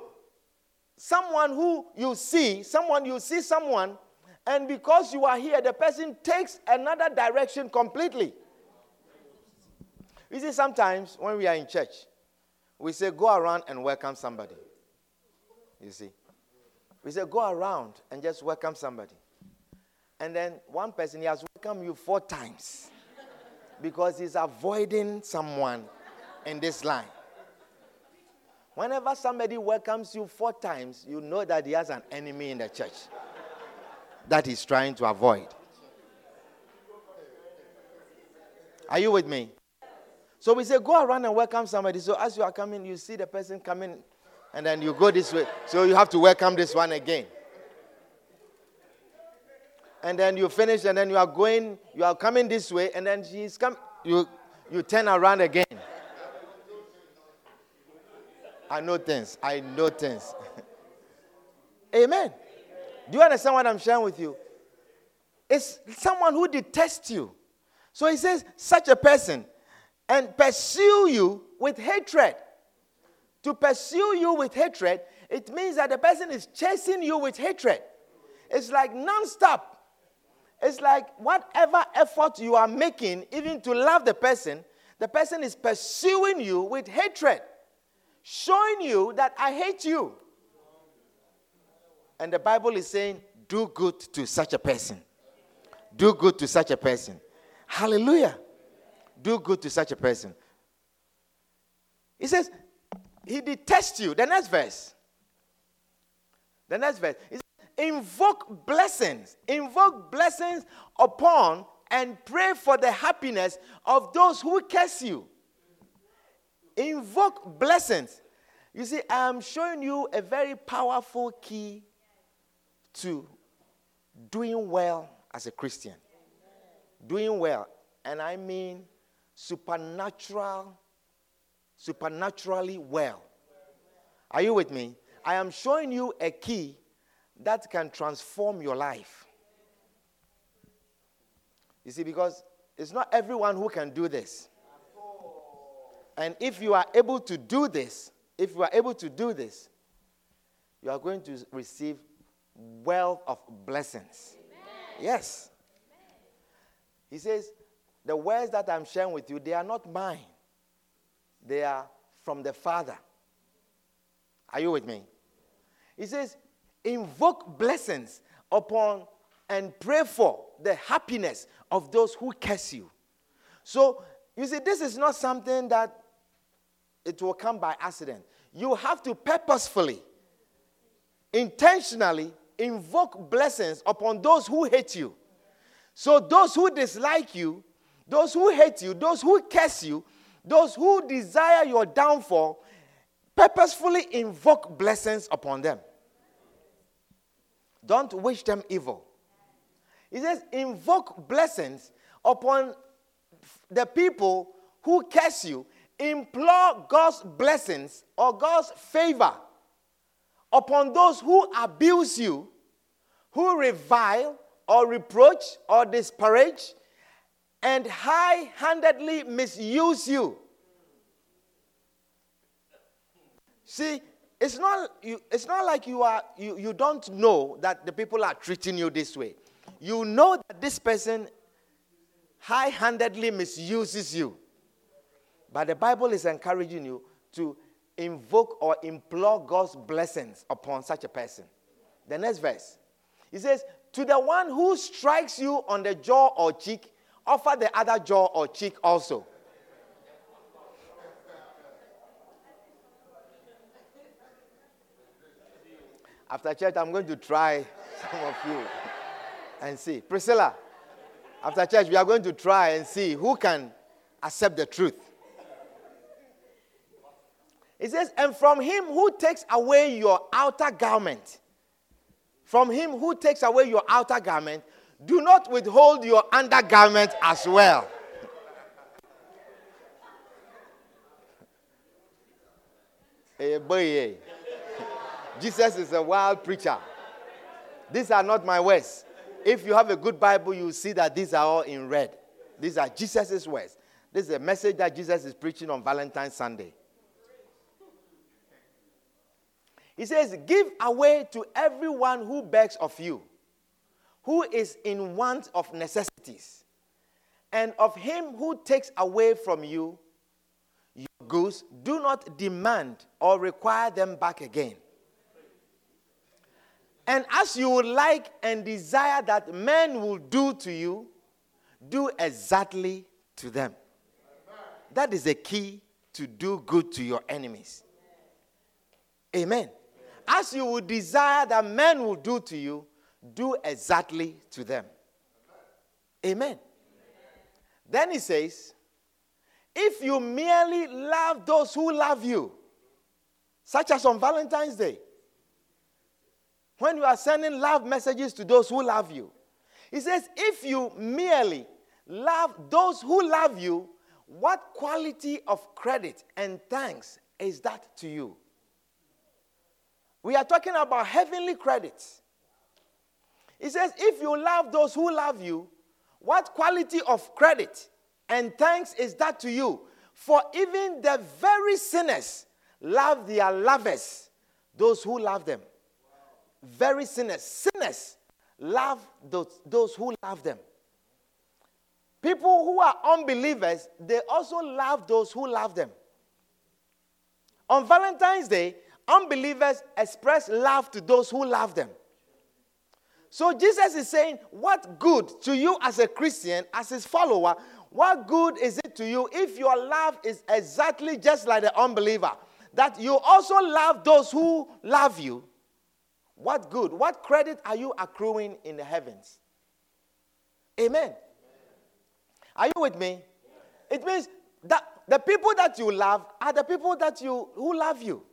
someone 0.97 1.51
who 1.51 1.85
you 1.95 2.15
see, 2.15 2.63
someone 2.63 3.05
you 3.05 3.19
see 3.19 3.41
someone, 3.41 3.97
and 4.45 4.67
because 4.67 5.13
you 5.13 5.25
are 5.25 5.37
here, 5.37 5.61
the 5.61 5.73
person 5.73 6.15
takes 6.23 6.59
another 6.67 7.13
direction 7.13 7.69
completely. 7.69 8.33
You 10.29 10.39
see, 10.39 10.51
sometimes 10.51 11.17
when 11.19 11.37
we 11.37 11.47
are 11.47 11.55
in 11.55 11.67
church, 11.67 12.05
we 12.79 12.91
say, 12.91 13.11
go 13.11 13.35
around 13.35 13.63
and 13.67 13.83
welcome 13.83 14.15
somebody. 14.15 14.55
You 15.83 15.91
see? 15.91 16.09
We 17.03 17.11
say, 17.11 17.23
go 17.29 17.49
around 17.49 17.93
and 18.11 18.21
just 18.21 18.43
welcome 18.43 18.75
somebody. 18.75 19.15
And 20.19 20.35
then 20.35 20.53
one 20.67 20.91
person, 20.91 21.21
he 21.21 21.27
has 21.27 21.43
welcomed 21.55 21.85
you 21.85 21.95
four 21.95 22.19
times 22.19 22.89
because 23.81 24.19
he's 24.19 24.35
avoiding 24.35 25.21
someone 25.21 25.85
in 26.45 26.59
this 26.59 26.83
line. 26.83 27.05
Whenever 28.75 29.15
somebody 29.15 29.57
welcomes 29.57 30.13
you 30.13 30.27
four 30.27 30.53
times, 30.53 31.05
you 31.07 31.19
know 31.19 31.43
that 31.43 31.65
he 31.65 31.71
has 31.71 31.89
an 31.89 32.03
enemy 32.11 32.51
in 32.51 32.59
the 32.59 32.69
church 32.69 32.93
that 34.29 34.45
he's 34.45 34.63
trying 34.65 34.93
to 34.95 35.05
avoid. 35.05 35.47
Are 38.89 38.99
you 38.99 39.11
with 39.11 39.27
me? 39.27 39.49
So 40.39 40.53
we 40.53 40.63
say, 40.63 40.77
go 40.79 41.03
around 41.03 41.25
and 41.25 41.35
welcome 41.35 41.65
somebody. 41.67 41.99
So 41.99 42.15
as 42.19 42.37
you 42.37 42.43
are 42.43 42.51
coming, 42.51 42.85
you 42.85 42.95
see 42.97 43.15
the 43.15 43.27
person 43.27 43.59
coming, 43.59 43.97
and 44.53 44.65
then 44.65 44.81
you 44.81 44.93
go 44.93 45.11
this 45.11 45.33
way. 45.33 45.45
So 45.65 45.83
you 45.83 45.95
have 45.95 46.09
to 46.09 46.19
welcome 46.19 46.55
this 46.55 46.73
one 46.75 46.91
again. 46.91 47.25
And 50.03 50.17
then 50.17 50.37
you 50.37 50.47
finish, 50.49 50.85
and 50.85 50.97
then 50.97 51.09
you 51.09 51.17
are 51.17 51.27
going, 51.27 51.77
you 51.95 52.03
are 52.03 52.15
coming 52.15 52.47
this 52.47 52.71
way, 52.71 52.91
and 52.93 53.05
then 53.05 53.23
she's 53.23 53.57
come. 53.57 53.75
You 54.03 54.27
you 54.71 54.83
turn 54.83 55.07
around 55.07 55.41
again. 55.41 55.65
I 58.69 58.81
know 58.81 58.97
things. 58.97 59.37
I 59.41 59.61
know 59.61 59.89
things. 59.89 60.33
Amen. 61.95 62.33
Do 63.09 63.17
you 63.17 63.23
understand 63.23 63.55
what 63.55 63.65
I'm 63.65 63.77
sharing 63.77 64.03
with 64.03 64.19
you? 64.19 64.35
It's 65.49 65.79
someone 65.97 66.33
who 66.33 66.47
detests 66.49 67.09
you. 67.09 67.31
So 67.93 68.07
he 68.07 68.17
says, 68.17 68.43
such 68.57 68.89
a 68.89 68.95
person 68.95 69.45
and 70.09 70.35
pursue 70.37 71.09
you 71.09 71.43
with 71.59 71.77
hatred. 71.77 72.35
To 73.43 73.53
pursue 73.53 74.17
you 74.17 74.33
with 74.33 74.53
hatred, 74.53 75.01
it 75.29 75.53
means 75.53 75.77
that 75.77 75.89
the 75.89 75.97
person 75.97 76.31
is 76.31 76.47
chasing 76.47 77.01
you 77.01 77.17
with 77.17 77.37
hatred. 77.37 77.81
It's 78.49 78.71
like 78.71 78.93
non-stop. 78.93 79.76
It's 80.61 80.81
like 80.81 81.07
whatever 81.19 81.83
effort 81.95 82.39
you 82.39 82.55
are 82.55 82.67
making, 82.67 83.25
even 83.31 83.61
to 83.61 83.73
love 83.73 84.05
the 84.05 84.13
person, 84.13 84.63
the 84.99 85.07
person 85.07 85.43
is 85.43 85.55
pursuing 85.55 86.41
you 86.41 86.61
with 86.61 86.87
hatred, 86.87 87.41
showing 88.23 88.81
you 88.81 89.13
that 89.15 89.33
I 89.37 89.53
hate 89.53 89.85
you. 89.85 90.13
And 92.19 92.33
the 92.33 92.39
Bible 92.39 92.75
is 92.75 92.87
saying, 92.87 93.21
do 93.47 93.71
good 93.73 93.99
to 93.99 94.25
such 94.25 94.53
a 94.53 94.59
person. 94.59 95.01
Do 95.95 96.13
good 96.13 96.39
to 96.39 96.47
such 96.47 96.71
a 96.71 96.77
person. 96.77 97.21
Hallelujah 97.67 98.37
do 99.21 99.39
good 99.39 99.61
to 99.61 99.69
such 99.69 99.91
a 99.91 99.95
person. 99.95 100.33
He 102.19 102.27
says, 102.27 102.49
He 103.25 103.41
detests 103.41 103.99
you. 103.99 104.15
The 104.15 104.25
next 104.25 104.47
verse. 104.47 104.93
The 106.69 106.77
next 106.77 106.99
verse. 106.99 107.15
He 107.29 107.35
says, 107.35 107.43
invoke 107.77 108.65
blessings. 108.65 109.37
Invoke 109.47 110.11
blessings 110.11 110.65
upon 110.99 111.65
and 111.89 112.17
pray 112.25 112.53
for 112.55 112.77
the 112.77 112.91
happiness 112.91 113.57
of 113.85 114.13
those 114.13 114.41
who 114.41 114.61
curse 114.61 115.01
you. 115.01 115.27
Invoke 116.75 117.59
blessings. 117.59 118.21
You 118.73 118.85
see, 118.85 119.01
I'm 119.09 119.41
showing 119.41 119.81
you 119.81 120.07
a 120.13 120.21
very 120.21 120.55
powerful 120.55 121.31
key 121.41 121.83
to 122.93 123.27
doing 124.29 124.69
well 124.69 125.09
as 125.33 125.47
a 125.47 125.51
Christian. 125.51 125.95
Doing 127.05 127.39
well. 127.39 127.67
And 128.03 128.21
I 128.21 128.35
mean 128.37 128.85
supernatural, 129.33 130.77
supernaturally 131.75 132.77
well. 132.77 133.23
Are 134.31 134.41
you 134.41 134.53
with 134.53 134.71
me? 134.71 134.95
I 135.23 135.35
am 135.35 135.51
showing 135.51 135.91
you 135.91 136.13
a 136.19 136.31
key 136.31 136.77
that 137.43 137.69
can 137.69 137.89
transform 137.89 138.61
your 138.61 138.75
life. 138.75 139.25
You 141.83 141.91
see, 141.91 142.03
because 142.03 142.43
it's 142.77 142.91
not 142.91 143.09
everyone 143.13 143.55
who 143.55 143.69
can 143.69 143.91
do 143.91 144.07
this. 144.07 144.49
And 146.17 146.35
if 146.39 146.61
you 146.61 146.73
are 146.73 146.85
able 146.95 147.19
to 147.21 147.37
do 147.37 147.67
this, 147.67 148.11
if 148.37 148.55
you 148.55 148.63
are 148.63 148.69
able 148.73 148.93
to 148.95 149.09
do 149.09 149.33
this, 149.33 149.69
you 150.81 150.89
are 150.89 150.99
going 150.99 151.21
to 151.21 151.45
receive 151.51 151.97
wealth 152.55 153.21
of 153.27 153.39
blessings. 153.65 154.35
Amen. 154.35 154.57
Yes. 154.99 155.51
Amen. 155.91 156.15
He 157.11 157.17
says, 157.19 157.51
The 158.03 158.15
words 158.15 158.51
that 158.51 158.67
I'm 158.69 158.85
sharing 158.85 159.11
with 159.11 159.29
you, 159.29 159.39
they 159.39 159.53
are 159.53 159.63
not 159.63 159.91
mine, 159.91 160.25
they 161.45 161.63
are 161.63 161.87
from 162.23 162.41
the 162.41 162.53
Father. 162.53 162.97
Are 164.49 164.59
you 164.59 164.71
with 164.71 164.85
me? 164.85 165.03
He 165.95 166.05
says, 166.05 166.37
Invoke 166.87 167.57
blessings 167.57 168.21
upon 168.49 169.05
and 169.49 169.77
pray 169.77 170.03
for 170.05 170.45
the 170.63 170.75
happiness 170.75 171.45
of 171.69 171.91
those 171.91 172.13
who 172.13 172.31
curse 172.31 172.71
you. 172.71 172.89
So, 173.61 174.03
you 174.37 174.45
see, 174.47 174.59
this 174.59 174.79
is 174.79 174.97
not 174.97 175.13
something 175.15 175.67
that 175.67 175.93
it 177.03 177.21
will 177.21 177.33
come 177.33 177.59
by 177.59 177.75
accident. 177.79 178.23
You 178.53 178.73
have 178.75 179.03
to 179.03 179.13
purposefully, 179.13 180.01
intentionally 181.33 182.33
invoke 182.57 183.29
blessings 183.29 183.83
upon 183.85 184.21
those 184.21 184.47
who 184.47 184.63
hate 184.63 184.95
you. 184.95 185.13
So, 185.93 186.21
those 186.21 186.55
who 186.55 186.69
dislike 186.69 187.35
you, 187.35 187.65
those 188.07 188.33
who 188.33 188.49
hate 188.49 188.81
you, 188.81 188.93
those 188.93 189.21
who 189.21 189.41
curse 189.41 189.83
you, 189.83 190.05
those 190.45 190.75
who 190.75 191.05
desire 191.05 191.65
your 191.65 191.85
downfall, 191.85 192.63
purposefully 193.35 194.07
invoke 194.11 194.77
blessings 194.77 195.27
upon 195.29 195.61
them. 195.61 195.79
Don't 197.87 198.13
wish 198.13 198.43
them 198.43 198.61
evil. 198.69 199.03
He 200.11 200.19
says, 200.19 200.43
invoke 200.51 201.27
blessings 201.27 201.91
upon 202.23 202.75
the 203.69 203.85
people 203.85 204.49
who 204.83 205.03
curse 205.03 205.45
you. 205.45 205.65
Implore 205.97 206.85
God's 206.87 207.23
blessings 207.23 208.03
or 208.15 208.37
God's 208.37 208.71
favor 208.71 209.33
upon 210.53 210.93
those 210.93 211.19
who 211.19 211.51
abuse 211.57 212.19
you, 212.19 212.49
who 213.31 213.59
revile 213.59 214.39
or 214.67 214.87
reproach 214.87 215.43
or 215.67 215.85
disparage 215.85 216.73
and 217.63 217.87
high 217.87 218.51
handedly 218.55 219.23
misuse 219.23 220.07
you. 220.07 220.37
See, 223.65 224.01
it's 224.39 224.57
not, 224.57 224.91
you, 225.01 225.21
it's 225.31 225.47
not 225.47 225.65
like 225.65 225.87
you, 225.87 226.03
are, 226.03 226.23
you, 226.37 226.57
you 226.57 226.73
don't 226.73 227.09
know 227.11 227.57
that 227.61 227.85
the 227.85 227.91
people 227.91 228.23
are 228.23 228.35
treating 228.35 228.77
you 228.77 228.89
this 228.89 229.17
way. 229.17 229.35
You 229.79 230.05
know 230.05 230.41
that 230.47 230.61
this 230.61 230.77
person 230.77 231.27
high 232.39 232.67
handedly 232.67 233.31
misuses 233.31 234.15
you. 234.15 234.37
But 235.51 235.67
the 235.67 235.75
Bible 235.75 236.07
is 236.07 236.25
encouraging 236.25 236.85
you 236.85 237.01
to 237.33 237.57
invoke 237.97 238.57
or 238.61 238.77
implore 238.83 239.43
God's 239.43 239.75
blessings 239.75 240.45
upon 240.49 240.83
such 240.83 241.03
a 241.03 241.09
person. 241.09 241.45
The 242.07 242.17
next 242.17 242.37
verse. 242.37 242.77
He 243.31 243.39
says, 243.39 243.63
To 243.93 244.05
the 244.05 244.19
one 244.19 244.49
who 244.49 244.77
strikes 244.77 245.39
you 245.39 245.63
on 245.67 245.83
the 245.83 245.95
jaw 245.95 246.27
or 246.37 246.51
cheek, 246.53 246.93
offer 247.25 247.55
the 247.59 247.75
other 247.77 247.97
jaw 248.03 248.27
or 248.27 248.47
cheek 248.47 248.75
also. 248.83 249.25
After 256.29 256.53
church, 256.53 256.75
I'm 256.75 256.91
going 256.91 257.07
to 257.07 257.15
try 257.15 257.65
some 258.11 258.19
of 258.21 258.35
you 258.47 258.65
and 259.61 259.79
see. 259.79 260.01
Priscilla, 260.01 260.53
after 261.43 261.65
church, 261.65 261.89
we 261.89 261.95
are 261.95 262.05
going 262.05 262.23
to 262.23 262.33
try 262.33 262.69
and 262.69 262.85
see 262.85 263.13
who 263.13 263.35
can 263.35 263.71
accept 264.21 264.57
the 264.57 264.65
truth. 264.65 264.99
It 267.79 267.91
says, 267.91 268.11
and 268.17 268.35
from 268.35 268.59
him 268.59 268.85
who 268.85 269.15
takes 269.17 269.45
away 269.49 269.97
your 269.97 270.21
outer 270.33 270.71
garment, 270.71 271.39
from 272.43 272.71
him 272.71 272.91
who 272.91 273.15
takes 273.15 273.43
away 273.43 273.65
your 273.69 273.83
outer 273.87 274.19
garment, 274.19 274.63
do 275.05 275.21
not 275.21 275.51
withhold 275.51 276.03
your 276.03 276.23
undergarment 276.33 277.11
as 277.21 277.47
well. 277.47 277.87
Eh, 283.39 283.59
eh. 283.69 284.13
Jesus 285.39 285.77
is 285.77 285.93
a 285.93 286.01
wild 286.01 286.43
preacher. 286.43 286.77
These 287.91 288.11
are 288.11 288.23
not 288.23 288.45
my 288.45 288.59
words. 288.59 289.05
If 289.45 289.65
you 289.65 289.73
have 289.73 289.89
a 289.89 289.95
good 289.95 290.19
Bible, 290.19 290.53
you 290.53 290.71
see 290.71 290.93
that 290.93 291.15
these 291.15 291.33
are 291.33 291.45
all 291.45 291.61
in 291.61 291.87
red. 291.87 292.11
These 292.59 292.77
are 292.77 292.89
Jesus' 292.89 293.47
words. 293.47 293.77
This 294.11 294.27
is 294.27 294.33
a 294.33 294.39
message 294.39 294.77
that 294.77 294.95
Jesus 294.95 295.25
is 295.25 295.33
preaching 295.33 295.69
on 295.69 295.83
Valentine's 295.83 296.33
Sunday. 296.33 296.73
He 299.95 300.05
says, 300.05 300.37
Give 300.45 300.67
away 300.81 301.27
to 301.31 301.45
everyone 301.55 302.25
who 302.25 302.43
begs 302.43 302.75
of 302.77 302.99
you, 302.99 303.21
who 304.23 304.43
is 304.43 304.77
in 304.83 305.15
want 305.15 305.49
of 305.53 305.73
necessities, 305.73 306.65
and 307.51 307.73
of 307.79 307.95
him 307.95 308.35
who 308.35 308.59
takes 308.65 308.91
away 308.97 309.33
from 309.33 309.63
you 309.63 309.97
your 310.97 311.27
goods, 311.27 311.63
do 311.83 311.99
not 311.99 312.39
demand 312.39 313.05
or 313.19 313.39
require 313.39 313.91
them 313.91 314.15
back 314.15 314.41
again. 314.41 314.73
And 317.07 317.25
as 317.31 317.55
you 317.55 317.69
would 317.69 317.85
like 317.85 318.27
and 318.43 318.65
desire 318.65 319.21
that 319.23 319.53
men 319.53 320.01
will 320.01 320.17
do 320.17 320.53
to 320.55 320.71
you, 320.71 321.07
do 321.87 322.11
exactly 322.19 323.05
to 323.37 323.49
them. 323.49 323.73
That 324.93 325.13
is 325.13 325.23
the 325.23 325.35
key 325.35 325.81
to 326.13 326.27
do 326.27 326.61
good 326.65 326.91
to 326.93 327.03
your 327.03 327.21
enemies. 327.29 327.83
Amen. 329.35 329.69
As 330.27 330.51
you 330.51 330.65
would 330.65 330.87
desire 330.87 331.45
that 331.45 331.65
men 331.65 332.03
will 332.03 332.15
do 332.15 332.41
to 332.41 332.57
you, 332.57 332.85
do 333.33 333.55
exactly 333.63 334.35
to 334.51 334.63
them. 334.63 334.85
Amen. 336.25 336.59
Then 337.89 338.11
he 338.11 338.19
says, 338.19 338.73
if 339.73 340.03
you 340.03 340.19
merely 340.19 340.87
love 340.87 341.45
those 341.45 341.73
who 341.73 341.93
love 341.93 342.25
you, 342.25 342.51
such 343.63 343.91
as 343.91 344.03
on 344.05 344.19
Valentine's 344.19 344.75
Day, 344.75 344.99
when 346.79 346.97
you 346.97 347.03
are 347.03 347.17
sending 347.17 347.59
love 347.59 347.85
messages 347.85 348.33
to 348.33 348.45
those 348.45 348.69
who 348.69 348.83
love 348.83 349.11
you. 349.11 349.31
He 349.91 349.99
says, 349.99 350.29
if 350.35 350.63
you 350.63 350.91
merely 350.97 351.65
love 352.07 352.55
those 352.69 353.01
who 353.01 353.29
love 353.29 353.59
you, 353.59 353.89
what 354.25 354.61
quality 354.73 355.39
of 355.47 355.75
credit 355.75 356.23
and 356.35 356.59
thanks 356.69 357.19
is 357.39 357.61
that 357.61 357.95
to 357.97 358.07
you? 358.07 358.35
We 360.21 360.35
are 360.35 360.43
talking 360.43 360.73
about 360.75 361.07
heavenly 361.07 361.55
credits. 361.55 362.21
He 363.59 363.69
says, 363.69 363.93
if 363.97 364.21
you 364.21 364.37
love 364.37 364.71
those 364.71 364.93
who 364.93 365.13
love 365.13 365.41
you, 365.41 365.67
what 366.19 366.51
quality 366.53 366.99
of 367.07 367.33
credit 367.35 367.87
and 368.29 368.53
thanks 368.57 368.93
is 368.95 369.15
that 369.15 369.39
to 369.39 369.49
you? 369.49 369.81
For 370.13 370.41
even 370.53 371.01
the 371.01 371.21
very 371.39 371.77
sinners 371.77 372.45
love 372.81 373.25
their 373.25 373.51
lovers, 373.51 374.29
those 374.75 375.01
who 375.01 375.19
love 375.19 375.45
them 375.45 375.61
very 376.63 377.05
sinners. 377.05 377.41
Sinners 377.41 378.17
love 378.59 379.05
those, 379.29 379.59
those 379.65 379.95
who 379.95 380.13
love 380.23 380.43
them. 380.43 380.57
People 382.21 382.65
who 382.65 382.81
are 382.81 382.95
unbelievers, 383.05 383.87
they 383.99 384.19
also 384.29 384.57
love 384.57 385.07
those 385.07 385.31
who 385.31 385.47
love 385.47 385.75
them. 385.75 385.89
On 387.69 387.85
Valentine's 387.85 388.47
Day, 388.47 388.75
unbelievers 389.07 389.83
express 389.97 390.49
love 390.49 390.89
to 390.91 391.01
those 391.01 391.29
who 391.29 391.45
love 391.45 391.75
them. 391.75 391.89
So 393.29 393.53
Jesus 393.53 393.93
is 393.93 394.09
saying, 394.09 394.39
What 394.51 394.99
good 394.99 395.41
to 395.43 395.55
you 395.55 395.77
as 395.81 395.99
a 395.99 396.07
Christian, 396.07 396.65
as 396.73 396.89
his 396.89 397.05
follower, 397.05 397.55
what 397.89 398.27
good 398.27 398.57
is 398.57 398.79
it 398.79 398.95
to 398.95 399.07
you 399.07 399.29
if 399.31 399.57
your 399.57 399.77
love 399.77 400.17
is 400.23 400.43
exactly 400.49 401.17
just 401.17 401.47
like 401.47 401.63
the 401.63 401.77
unbeliever? 401.79 402.31
That 402.73 402.99
you 402.99 403.17
also 403.17 403.55
love 403.55 404.03
those 404.03 404.31
who 404.31 404.67
love 404.83 405.19
you 405.19 405.43
what 406.37 406.69
good, 406.69 406.93
what 406.93 407.23
credit 407.23 407.59
are 407.65 407.75
you 407.75 407.93
accruing 407.97 408.57
in 408.63 408.77
the 408.77 408.83
heavens? 408.83 409.39
Amen. 410.79 411.13
Are 412.55 412.67
you 412.67 412.81
with 412.81 412.97
me? 412.97 413.19
It 413.89 414.05
means 414.05 414.27
that 414.63 414.83
the 415.07 415.17
people 415.17 415.51
that 415.57 415.79
you 415.79 415.91
love 415.91 416.25
are 416.39 416.53
the 416.53 416.63
people 416.63 416.95
that 416.97 417.21
you 417.21 417.49
who 417.55 417.77
love 417.77 418.01
you. 418.01 418.23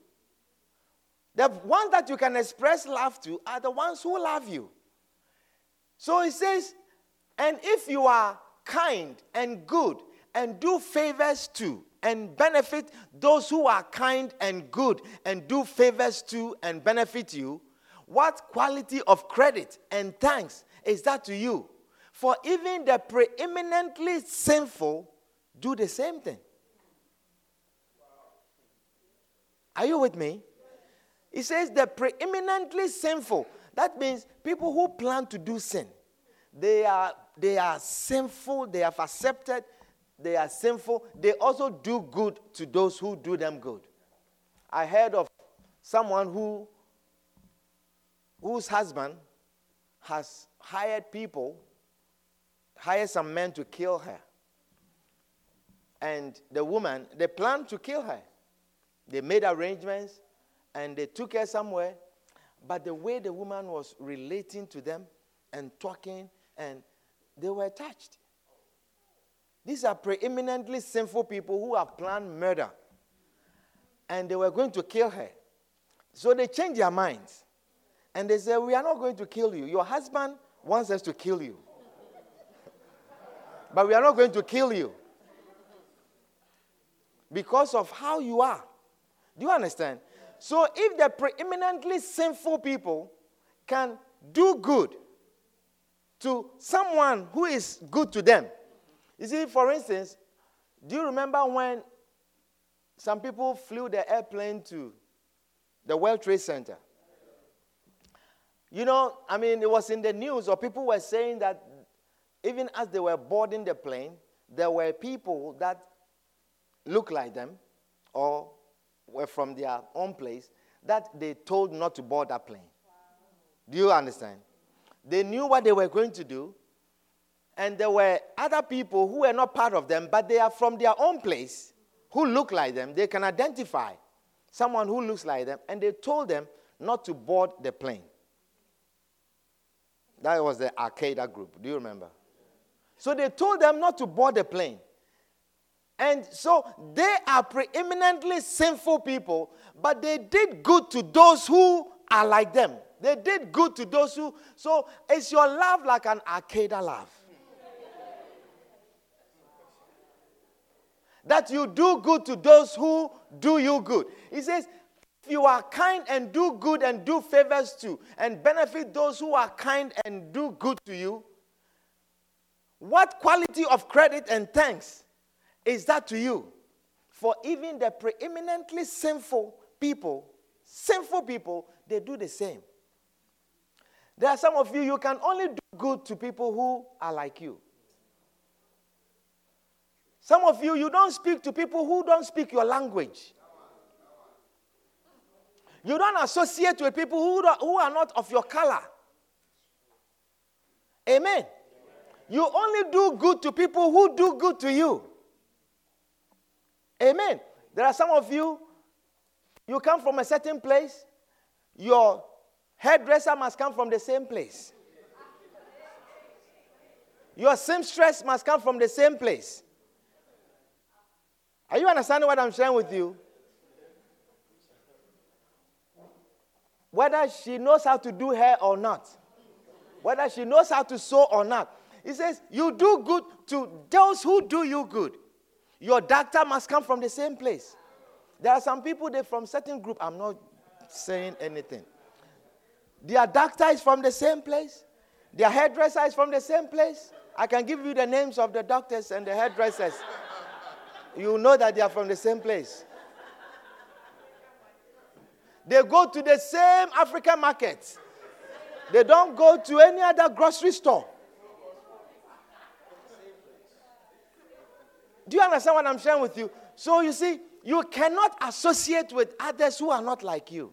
The 1.34 1.48
ones 1.64 1.90
that 1.90 2.09
you 2.09 2.16
can 2.16 2.36
express 2.36 2.86
love 2.86 3.20
to 3.22 3.40
are 3.46 3.61
the 3.61 3.70
ones 3.70 4.02
who 4.02 4.22
love 4.22 4.48
you. 4.48 4.70
So 5.96 6.22
he 6.22 6.30
says, 6.30 6.74
and 7.38 7.59
if 7.62 7.88
you 7.88 8.07
are 8.07 8.38
kind 8.64 9.16
and 9.34 9.66
good 9.66 9.96
and 10.34 10.61
do 10.61 10.78
favors 10.78 11.48
to 11.55 11.84
and 12.02 12.36
benefit 12.36 12.90
those 13.18 13.48
who 13.48 13.66
are 13.66 13.82
kind 13.82 14.32
and 14.40 14.70
good 14.70 15.00
and 15.24 15.48
do 15.48 15.64
favors 15.64 16.22
to 16.22 16.55
and 16.62 16.84
benefit 16.84 17.34
you, 17.34 17.61
what 18.14 18.42
quality 18.52 19.02
of 19.02 19.28
credit 19.28 19.78
and 19.90 20.18
thanks 20.20 20.64
is 20.84 21.02
that 21.02 21.24
to 21.24 21.36
you? 21.36 21.68
For 22.12 22.36
even 22.44 22.84
the 22.84 22.98
preeminently 22.98 24.20
sinful 24.20 25.10
do 25.58 25.74
the 25.74 25.88
same 25.88 26.20
thing. 26.20 26.38
Are 29.76 29.86
you 29.86 29.98
with 29.98 30.14
me? 30.14 30.40
He 31.32 31.42
says 31.42 31.70
the 31.70 31.88
preeminently 31.88 32.86
sinful. 32.86 33.46
That 33.74 33.98
means 33.98 34.26
people 34.44 34.72
who 34.72 34.88
plan 34.90 35.26
to 35.26 35.38
do 35.38 35.58
sin. 35.58 35.88
They 36.56 36.84
are, 36.84 37.12
they 37.36 37.58
are 37.58 37.80
sinful, 37.80 38.68
they 38.68 38.80
have 38.80 39.00
accepted, 39.00 39.64
they 40.16 40.36
are 40.36 40.48
sinful. 40.48 41.04
They 41.20 41.32
also 41.32 41.68
do 41.70 42.06
good 42.12 42.38
to 42.54 42.66
those 42.66 42.96
who 42.96 43.16
do 43.16 43.36
them 43.36 43.58
good. 43.58 43.80
I 44.70 44.86
heard 44.86 45.16
of 45.16 45.28
someone 45.82 46.32
who 46.32 46.68
whose 48.45 48.68
husband 48.68 49.14
has 50.01 50.49
hired 50.59 51.11
people, 51.11 51.57
hired 52.76 53.09
some 53.09 53.32
men 53.32 53.51
to 53.53 53.64
kill 53.64 53.99
her. 53.99 54.18
And 56.03 56.38
the 56.51 56.62
woman, 56.62 57.07
they 57.16 57.26
planned 57.26 57.68
to 57.70 57.78
kill 57.78 58.03
her. 58.03 58.20
They 59.09 59.22
made 59.22 59.45
arrangements 59.45 60.20
and 60.74 60.95
they 60.95 61.07
took 61.07 61.32
her 61.32 61.47
somewhere. 61.47 61.95
But 62.68 62.84
the 62.84 62.92
way 62.92 63.18
the 63.18 63.32
woman 63.32 63.66
was 63.66 63.95
relating 63.99 64.66
to 64.68 64.82
them 64.82 65.07
and 65.51 65.70
talking, 65.80 66.28
and 66.59 66.82
they 67.38 67.49
were 67.49 67.70
touched. 67.70 68.18
These 69.64 69.84
are 69.84 69.95
preeminently 69.95 70.80
sinful 70.80 71.24
people 71.24 71.59
who 71.59 71.76
have 71.76 71.97
planned 71.97 72.38
murder. 72.38 72.70
And 74.07 74.28
they 74.28 74.36
were 74.36 74.51
going 74.51 74.70
to 74.72 74.82
kill 74.82 75.09
her. 75.09 75.30
So 76.12 76.34
they 76.34 76.47
changed 76.47 76.78
their 76.78 76.90
minds. 76.90 77.43
And 78.14 78.30
they 78.30 78.38
said, 78.38 78.58
We 78.58 78.74
are 78.74 78.82
not 78.82 78.98
going 78.98 79.16
to 79.16 79.26
kill 79.26 79.54
you. 79.54 79.64
Your 79.66 79.84
husband 79.84 80.34
wants 80.62 80.90
us 80.90 81.02
to 81.02 81.12
kill 81.12 81.42
you. 81.42 81.58
but 83.74 83.88
we 83.88 83.94
are 83.94 84.02
not 84.02 84.16
going 84.16 84.32
to 84.32 84.42
kill 84.42 84.72
you. 84.72 84.92
Because 87.32 87.74
of 87.74 87.90
how 87.90 88.20
you 88.20 88.40
are. 88.40 88.62
Do 89.36 89.46
you 89.46 89.50
understand? 89.50 89.98
So 90.38 90.66
if 90.74 90.96
the 90.96 91.08
preeminently 91.08 91.98
sinful 91.98 92.58
people 92.58 93.10
can 93.66 93.98
do 94.32 94.58
good 94.60 94.94
to 96.20 96.50
someone 96.58 97.26
who 97.32 97.44
is 97.44 97.80
good 97.90 98.12
to 98.12 98.22
them. 98.22 98.46
You 99.18 99.26
see, 99.26 99.46
for 99.46 99.70
instance, 99.72 100.16
do 100.86 100.96
you 100.96 101.04
remember 101.04 101.44
when 101.46 101.82
some 102.96 103.20
people 103.20 103.54
flew 103.54 103.88
the 103.88 104.10
airplane 104.10 104.62
to 104.62 104.92
the 105.84 105.96
World 105.96 106.22
Trade 106.22 106.40
Center? 106.40 106.76
You 108.75 108.85
know, 108.85 109.18
I 109.29 109.39
mean, 109.39 109.62
it 109.62 109.70
was 109.70 109.89
in 109.89 110.03
the 110.03 110.12
news, 110.12 110.49
or 110.49 110.57
people 110.57 110.87
were 110.87 110.99
saying 110.99 111.39
that 111.39 111.62
even 112.43 112.68
as 112.75 112.89
they 112.89 112.99
were 112.99 113.16
boarding 113.16 113.62
the 113.62 113.72
plane, 113.72 114.14
there 114.53 114.68
were 114.68 114.93
people 114.93 115.55
that 115.61 115.81
looked 116.85 117.12
like 117.12 117.35
them 117.35 117.51
or 118.12 118.51
were 119.07 119.29
from 119.29 119.55
their 119.55 119.79
own 119.95 120.12
place 120.14 120.51
that 120.85 121.09
they 121.16 121.35
told 121.35 121.72
not 121.72 121.95
to 121.95 122.03
board 122.03 122.31
that 122.31 122.49
plane. 122.49 122.62
Wow. 122.85 122.93
Do 123.70 123.79
you 123.79 123.93
understand? 123.93 124.41
They 125.09 125.22
knew 125.22 125.47
what 125.47 125.62
they 125.62 125.72
were 125.72 125.87
going 125.87 126.11
to 126.11 126.25
do, 126.25 126.53
and 127.57 127.79
there 127.79 127.91
were 127.91 128.18
other 128.37 128.61
people 128.61 129.07
who 129.07 129.20
were 129.20 129.33
not 129.33 129.55
part 129.55 129.75
of 129.75 129.87
them, 129.87 130.09
but 130.11 130.29
they 130.29 130.41
are 130.41 130.51
from 130.51 130.79
their 130.79 131.01
own 131.01 131.20
place 131.20 131.72
who 132.11 132.27
look 132.27 132.51
like 132.51 132.75
them. 132.75 132.93
They 132.93 133.07
can 133.07 133.22
identify 133.22 133.93
someone 134.51 134.89
who 134.89 135.01
looks 135.01 135.25
like 135.25 135.47
them, 135.47 135.61
and 135.68 135.81
they 135.81 135.93
told 135.93 136.27
them 136.27 136.49
not 136.81 137.05
to 137.05 137.14
board 137.14 137.51
the 137.62 137.70
plane. 137.70 138.03
That 140.25 140.43
was 140.43 140.57
the 140.57 140.72
Al 140.81 140.91
Qaeda 140.91 141.31
group. 141.31 141.61
Do 141.61 141.68
you 141.68 141.75
remember? 141.75 142.09
So 142.97 143.14
they 143.14 143.29
told 143.29 143.61
them 143.61 143.79
not 143.79 143.99
to 143.99 144.07
board 144.07 144.37
the 144.37 144.45
plane. 144.45 144.79
And 145.99 146.25
so 146.33 146.64
they 146.95 147.16
are 147.29 147.43
preeminently 147.43 148.41
sinful 148.41 149.01
people, 149.01 149.51
but 149.81 150.01
they 150.01 150.16
did 150.16 150.62
good 150.62 150.91
to 150.93 151.03
those 151.03 151.47
who 151.47 151.87
are 152.11 152.27
like 152.27 152.55
them. 152.55 152.72
They 153.03 153.16
did 153.16 153.53
good 153.53 153.77
to 153.77 153.85
those 153.85 154.14
who. 154.14 154.35
So 154.57 154.89
is 155.12 155.31
your 155.31 155.47
love 155.47 155.85
like 155.85 156.07
an 156.07 156.22
Al 156.27 156.41
Qaeda 156.41 156.83
love? 156.83 157.11
that 161.27 161.51
you 161.51 161.66
do 161.66 162.01
good 162.03 162.25
to 162.25 162.37
those 162.37 162.75
who 162.75 163.11
do 163.39 163.59
you 163.59 163.83
good. 163.83 164.07
He 164.31 164.41
says, 164.41 164.66
if 165.25 165.31
you 165.31 165.45
are 165.45 165.62
kind 165.62 166.05
and 166.09 166.33
do 166.33 166.57
good 166.61 166.83
and 166.83 167.05
do 167.05 167.20
favors 167.20 167.72
to 167.81 167.99
and 168.18 168.43
benefit 168.43 168.93
those 168.93 169.18
who 169.18 169.35
are 169.35 169.49
kind 169.51 169.93
and 170.05 170.33
do 170.33 170.55
good 170.59 170.79
to 170.85 170.95
you, 170.95 171.25
what 172.79 173.18
quality 173.20 173.64
of 173.70 173.89
credit 173.89 174.27
and 174.29 174.53
thanks 174.53 175.05
is 175.64 175.85
that 175.87 176.07
to 176.09 176.18
you? 176.18 176.53
For 177.09 177.35
even 177.45 177.79
the 177.79 177.91
preeminently 177.91 178.85
sinful 178.85 179.55
people, 179.81 180.31
sinful 180.64 181.22
people, 181.22 181.66
they 181.89 182.01
do 182.01 182.16
the 182.16 182.29
same. 182.29 182.61
There 184.18 184.31
are 184.31 184.37
some 184.37 184.55
of 184.57 184.75
you, 184.75 184.83
you 184.83 184.99
can 184.99 185.18
only 185.22 185.49
do 185.49 185.79
good 185.79 186.05
to 186.07 186.16
people 186.16 186.53
who 186.53 186.85
are 187.01 187.12
like 187.12 187.41
you. 187.41 187.59
Some 190.20 190.45
of 190.45 190.62
you, 190.62 190.75
you 190.75 190.91
don't 190.91 191.12
speak 191.12 191.43
to 191.43 191.53
people 191.53 191.85
who 191.85 192.05
don't 192.05 192.25
speak 192.25 192.53
your 192.53 192.64
language. 192.64 193.34
You 195.85 195.99
don't 195.99 196.22
associate 196.22 196.80
with 196.80 196.97
people 196.97 197.18
who, 197.18 197.43
who 197.61 197.78
are 197.78 197.91
not 197.91 198.11
of 198.16 198.30
your 198.30 198.43
color. 198.43 198.80
Amen. 201.09 201.45
You 202.28 202.49
only 202.53 202.91
do 202.91 203.16
good 203.18 203.43
to 203.43 203.53
people 203.53 203.93
who 203.93 204.16
do 204.16 204.37
good 204.41 204.59
to 204.61 204.72
you. 204.72 205.03
Amen. 207.03 207.39
There 207.74 207.85
are 207.85 207.93
some 207.93 208.11
of 208.11 208.32
you, 208.32 208.59
you 209.66 209.78
come 209.80 210.01
from 210.01 210.18
a 210.18 210.24
certain 210.24 210.59
place, 210.59 211.05
your 211.76 212.24
hairdresser 212.76 213.37
must 213.37 213.59
come 213.59 213.74
from 213.74 213.91
the 213.91 213.99
same 213.99 214.26
place. 214.26 214.72
Your 217.37 217.57
seamstress 217.57 218.24
must 218.24 218.47
come 218.47 218.61
from 218.61 218.78
the 218.78 218.89
same 218.89 219.18
place. 219.18 219.62
Are 221.68 221.78
you 221.78 221.89
understanding 221.89 222.28
what 222.28 222.39
I'm 222.39 222.53
sharing 222.53 222.74
with 222.74 222.93
you? 222.93 223.16
Whether 226.95 227.28
she 227.28 227.59
knows 227.59 227.82
how 227.82 227.97
to 227.97 228.12
do 228.12 228.30
hair 228.30 228.57
or 228.62 228.76
not, 228.76 229.09
whether 230.03 230.28
she 230.30 230.45
knows 230.45 230.70
how 230.70 230.84
to 230.84 230.97
sew 230.97 231.24
or 231.24 231.45
not. 231.45 231.76
He 232.05 232.12
says, 232.12 232.40
You 232.51 232.70
do 232.72 233.03
good 233.05 233.24
to 233.49 233.68
those 233.90 234.22
who 234.22 234.47
do 234.47 234.62
you 234.62 234.86
good. 234.86 235.16
Your 235.80 236.01
doctor 236.01 236.45
must 236.45 236.68
come 236.68 236.84
from 236.84 237.01
the 237.01 237.09
same 237.09 237.36
place. 237.36 237.74
There 238.40 238.53
are 238.53 238.61
some 238.61 238.80
people 238.82 239.11
they 239.11 239.22
from 239.22 239.45
certain 239.45 239.80
group. 239.80 239.97
I'm 240.01 240.16
not 240.16 240.36
saying 240.88 241.34
anything. 241.40 241.82
Their 243.03 243.26
doctor 243.26 243.64
is 243.66 243.80
from 243.80 244.01
the 244.01 244.12
same 244.12 244.40
place. 244.40 244.84
Their 245.32 245.51
hairdresser 245.51 246.07
is 246.07 246.14
from 246.14 246.30
the 246.30 246.40
same 246.40 246.68
place. 246.68 247.11
I 247.36 247.49
can 247.49 247.64
give 247.66 247.84
you 247.84 247.92
the 247.92 248.07
names 248.07 248.38
of 248.38 248.53
the 248.53 248.62
doctors 248.62 249.11
and 249.11 249.26
the 249.26 249.34
hairdressers. 249.34 249.95
you 251.16 251.38
know 251.38 251.57
that 251.57 251.74
they 251.74 251.80
are 251.80 251.88
from 251.88 252.07
the 252.07 252.14
same 252.16 252.38
place. 252.38 252.84
They 255.66 255.82
go 255.82 256.08
to 256.08 256.22
the 256.22 256.38
same 256.38 256.88
African 256.96 257.40
market. 257.40 257.96
They 258.92 259.02
don't 259.02 259.34
go 259.36 259.58
to 259.58 259.78
any 259.80 260.00
other 260.02 260.28
grocery 260.28 260.72
store. 260.72 261.06
Do 265.26 265.36
you 265.38 265.42
understand 265.42 265.76
what 265.76 265.86
I'm 265.86 265.98
sharing 265.98 266.20
with 266.20 266.36
you? 266.36 266.50
So 266.76 267.00
you 267.00 267.12
see, 267.12 267.40
you 267.62 267.82
cannot 267.90 268.36
associate 268.42 269.12
with 269.12 269.34
others 269.40 269.78
who 269.78 269.90
are 269.90 270.02
not 270.02 270.22
like 270.22 270.52
you. 270.52 270.72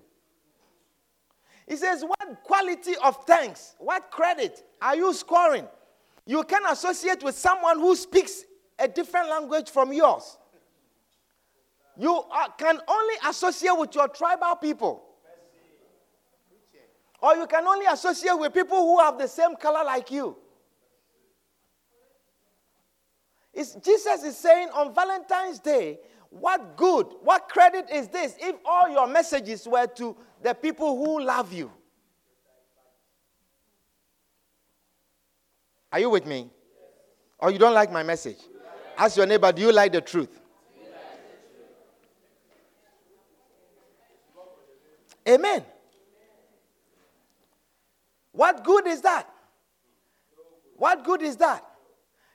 He 1.68 1.78
says, 1.78 2.04
What 2.04 2.44
quality 2.44 2.96
of 3.02 3.24
thanks, 3.26 3.76
what 3.80 4.12
credit 4.12 4.62
are 4.82 4.96
you 4.96 5.14
scoring? 5.14 5.68
You 6.26 6.44
can 6.44 6.66
associate 6.66 7.24
with 7.24 7.36
someone 7.36 7.80
who 7.80 7.96
speaks 7.96 8.44
a 8.78 8.88
different 8.88 9.30
language 9.30 9.70
from 9.70 9.94
yours. 9.94 10.38
You 12.02 12.16
are, 12.32 12.50
can 12.58 12.80
only 12.88 13.14
associate 13.28 13.78
with 13.78 13.94
your 13.94 14.08
tribal 14.08 14.56
people. 14.56 15.04
Or 17.22 17.36
you 17.36 17.46
can 17.46 17.64
only 17.68 17.86
associate 17.86 18.40
with 18.40 18.56
people 18.56 18.78
who 18.78 19.00
have 19.02 19.20
the 19.20 19.28
same 19.28 19.56
color 19.56 19.84
like 19.86 20.10
you. 20.10 20.36
It's, 23.54 23.76
Jesus 23.76 24.24
is 24.24 24.36
saying 24.36 24.70
on 24.74 24.96
Valentine's 24.96 25.60
Day, 25.60 26.00
what 26.32 26.76
good, 26.76 27.06
what 27.22 27.48
credit 27.48 27.92
is 27.94 28.08
this 28.08 28.36
if 28.40 28.56
all 28.66 28.90
your 28.90 29.06
messages 29.06 29.68
were 29.68 29.86
to 29.86 30.18
the 30.42 30.56
people 30.56 31.06
who 31.06 31.22
love 31.22 31.54
you? 31.54 31.72
Are 35.92 36.00
you 36.00 36.10
with 36.10 36.26
me? 36.26 36.50
Or 37.38 37.52
you 37.52 37.60
don't 37.60 37.76
like 37.76 37.92
my 37.92 38.02
message? 38.02 38.40
Ask 38.98 39.18
your 39.18 39.28
neighbor, 39.28 39.52
do 39.52 39.62
you 39.62 39.72
like 39.72 39.92
the 39.92 40.02
truth? 40.02 40.41
Amen. 45.28 45.64
What 48.32 48.64
good 48.64 48.88
is 48.88 49.02
that? 49.02 49.30
What 50.78 51.04
good 51.04 51.22
is 51.22 51.36
that? 51.38 51.64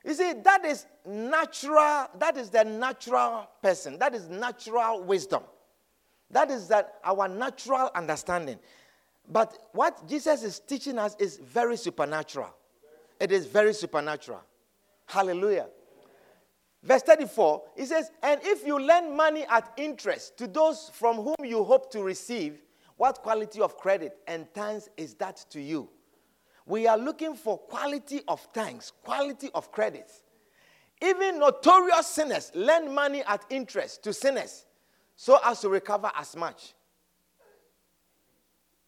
You 0.05 0.13
see, 0.13 0.33
that 0.43 0.63
is 0.63 0.85
natural, 1.05 2.07
that 2.17 2.37
is 2.37 2.49
the 2.49 2.63
natural 2.63 3.49
person. 3.61 3.99
That 3.99 4.15
is 4.15 4.29
natural 4.29 5.03
wisdom. 5.03 5.43
That 6.31 6.49
is 6.49 6.67
that 6.69 6.95
our 7.03 7.27
natural 7.27 7.89
understanding. 7.93 8.59
But 9.29 9.69
what 9.73 10.07
Jesus 10.07 10.43
is 10.43 10.59
teaching 10.59 10.97
us 10.97 11.15
is 11.19 11.37
very 11.37 11.75
supernatural. 11.75 12.55
It 13.19 13.31
is 13.31 13.45
very 13.45 13.73
supernatural. 13.73 14.41
Hallelujah. 15.07 15.67
Verse 16.83 17.01
34, 17.01 17.63
he 17.75 17.85
says, 17.85 18.11
And 18.23 18.39
if 18.43 18.65
you 18.65 18.79
lend 18.79 19.15
money 19.15 19.45
at 19.49 19.73
interest 19.75 20.37
to 20.37 20.47
those 20.47 20.89
from 20.93 21.17
whom 21.17 21.35
you 21.43 21.63
hope 21.63 21.91
to 21.91 22.01
receive, 22.01 22.61
what 22.97 23.21
quality 23.21 23.61
of 23.61 23.77
credit 23.77 24.17
and 24.27 24.51
thanks 24.53 24.89
is 24.97 25.13
that 25.15 25.45
to 25.51 25.61
you? 25.61 25.89
We 26.65 26.87
are 26.87 26.97
looking 26.97 27.35
for 27.35 27.57
quality 27.57 28.21
of 28.27 28.45
thanks, 28.53 28.91
quality 29.03 29.49
of 29.53 29.71
credit. 29.71 30.11
Even 31.01 31.39
notorious 31.39 32.07
sinners 32.07 32.51
lend 32.55 32.93
money 32.93 33.23
at 33.25 33.45
interest 33.49 34.03
to 34.03 34.13
sinners 34.13 34.65
so 35.15 35.39
as 35.45 35.61
to 35.61 35.69
recover 35.69 36.11
as 36.15 36.35
much. 36.35 36.73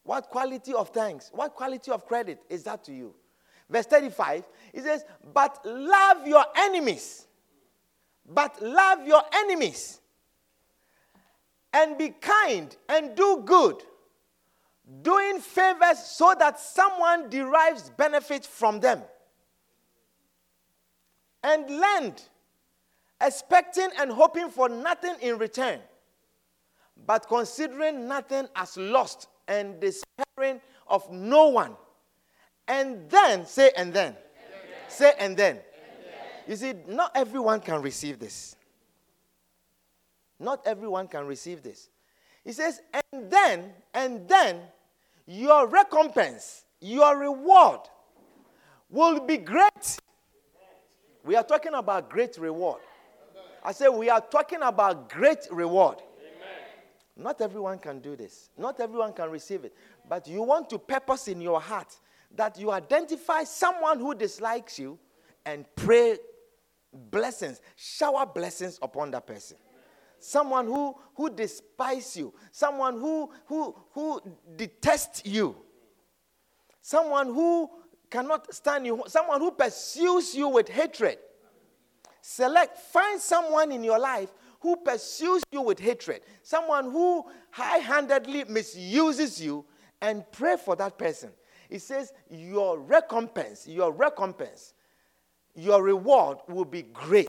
What 0.04 0.30
quality 0.30 0.74
of 0.74 0.90
thanks, 0.90 1.30
what 1.34 1.54
quality 1.54 1.92
of 1.92 2.06
credit 2.06 2.42
is 2.50 2.64
that 2.64 2.84
to 2.86 2.92
you? 2.92 3.14
Verse 3.70 3.86
35, 3.86 4.44
it 4.74 4.84
says, 4.84 5.06
But 5.34 5.64
love 5.64 6.28
your 6.28 6.44
enemies. 6.58 7.28
But 8.28 8.60
love 8.62 9.06
your 9.06 9.22
enemies. 9.32 10.02
And 11.72 11.96
be 11.96 12.10
kind 12.10 12.76
and 12.90 13.16
do 13.16 13.44
good 13.46 13.84
doing 15.02 15.40
favors 15.40 16.00
so 16.00 16.34
that 16.40 16.60
someone 16.60 17.30
derives 17.30 17.90
benefit 17.92 18.46
from 18.46 18.80
them. 18.80 19.02
And 21.44 21.70
lend, 21.70 22.24
expecting 23.22 23.90
and 24.00 24.12
hoping 24.12 24.50
for 24.50 24.68
nothing 24.68 25.16
in 25.22 25.38
return, 25.38 25.80
but 27.06 27.28
considering 27.28 28.08
nothing 28.08 28.48
as 28.56 28.76
lost 28.76 29.28
and 29.48 29.80
despairing 29.80 30.60
of 30.88 31.10
no 31.12 31.48
one. 31.48 31.76
And 32.68 33.10
then, 33.10 33.46
say, 33.46 33.72
and 33.78 33.94
then. 33.94 34.16
Say, 34.90 35.14
and 35.20 35.38
then. 35.38 35.60
You 36.48 36.56
see, 36.56 36.74
not 36.88 37.12
everyone 37.16 37.62
can 37.62 37.82
receive 37.82 38.20
this. 38.20 38.56
Not 40.40 40.66
everyone 40.66 41.08
can 41.08 41.26
receive 41.26 41.62
this. 41.62 41.90
He 42.44 42.54
says, 42.54 42.82
and 43.14 43.30
then, 43.30 43.72
and 43.94 44.28
then 44.28 44.62
your 45.30 45.68
recompense, 45.68 46.66
your 46.82 47.16
reward 47.16 47.82
will 48.90 49.20
be 49.20 49.38
great. 49.38 50.00
We 51.24 51.36
are 51.36 51.44
talking 51.44 51.76
about 51.76 52.10
great 52.10 52.36
reward. 52.40 52.82
I 53.64 53.72
say 53.74 53.88
we 53.90 54.10
are 54.10 54.22
talking 54.22 54.64
about 54.64 55.08
great 55.08 55.48
reward. 55.52 55.98
Not 57.16 57.42
everyone 57.42 57.78
can 57.78 58.00
do 58.00 58.16
this. 58.16 58.50
Not 58.58 58.80
everyone 58.80 59.14
can 59.14 59.30
receive 59.30 59.66
it. 59.66 59.76
But 60.08 60.28
you 60.28 60.42
want 60.42 60.68
to 60.72 60.80
purpose 60.80 61.28
in 61.28 61.42
your 61.42 61.62
heart 61.62 61.96
that 62.36 62.60
you 62.60 62.72
identify 62.72 63.44
someone 63.44 64.00
who 64.00 64.16
dislikes 64.16 64.80
you 64.80 64.98
and 65.46 65.66
pray 65.76 66.18
blessings, 67.12 67.62
shower 67.76 68.26
blessings 68.26 68.80
upon 68.82 69.12
that 69.12 69.28
person 69.28 69.58
someone 70.20 70.66
who, 70.66 70.96
who 71.16 71.30
despises 71.30 72.18
you, 72.18 72.34
someone 72.52 73.00
who, 73.00 73.32
who, 73.46 73.76
who 73.92 74.22
detests 74.56 75.22
you, 75.26 75.56
someone 76.82 77.28
who 77.28 77.70
cannot 78.10 78.54
stand 78.54 78.86
you, 78.86 79.04
someone 79.08 79.40
who 79.40 79.52
pursues 79.52 80.36
you 80.36 80.48
with 80.48 80.68
hatred. 80.68 81.18
Select, 82.22 82.78
find 82.78 83.20
someone 83.20 83.72
in 83.72 83.84
your 83.84 84.00
life 84.00 84.30
who 84.60 84.76
pursues 84.76 85.42
you 85.52 85.62
with 85.62 85.80
hatred, 85.80 86.22
someone 86.44 86.86
who 86.92 87.26
high 87.52 87.78
handedly 87.78 88.44
misuses 88.44 89.42
you, 89.42 89.66
and 90.02 90.30
pray 90.32 90.56
for 90.58 90.76
that 90.76 90.98
person. 90.98 91.30
It 91.70 91.82
says, 91.82 92.14
Your 92.30 92.80
recompense, 92.80 93.68
your 93.68 93.92
recompense, 93.92 94.74
your 95.56 95.84
reward 95.84 96.40
will 96.48 96.66
be 96.66 96.84
great. 96.84 97.28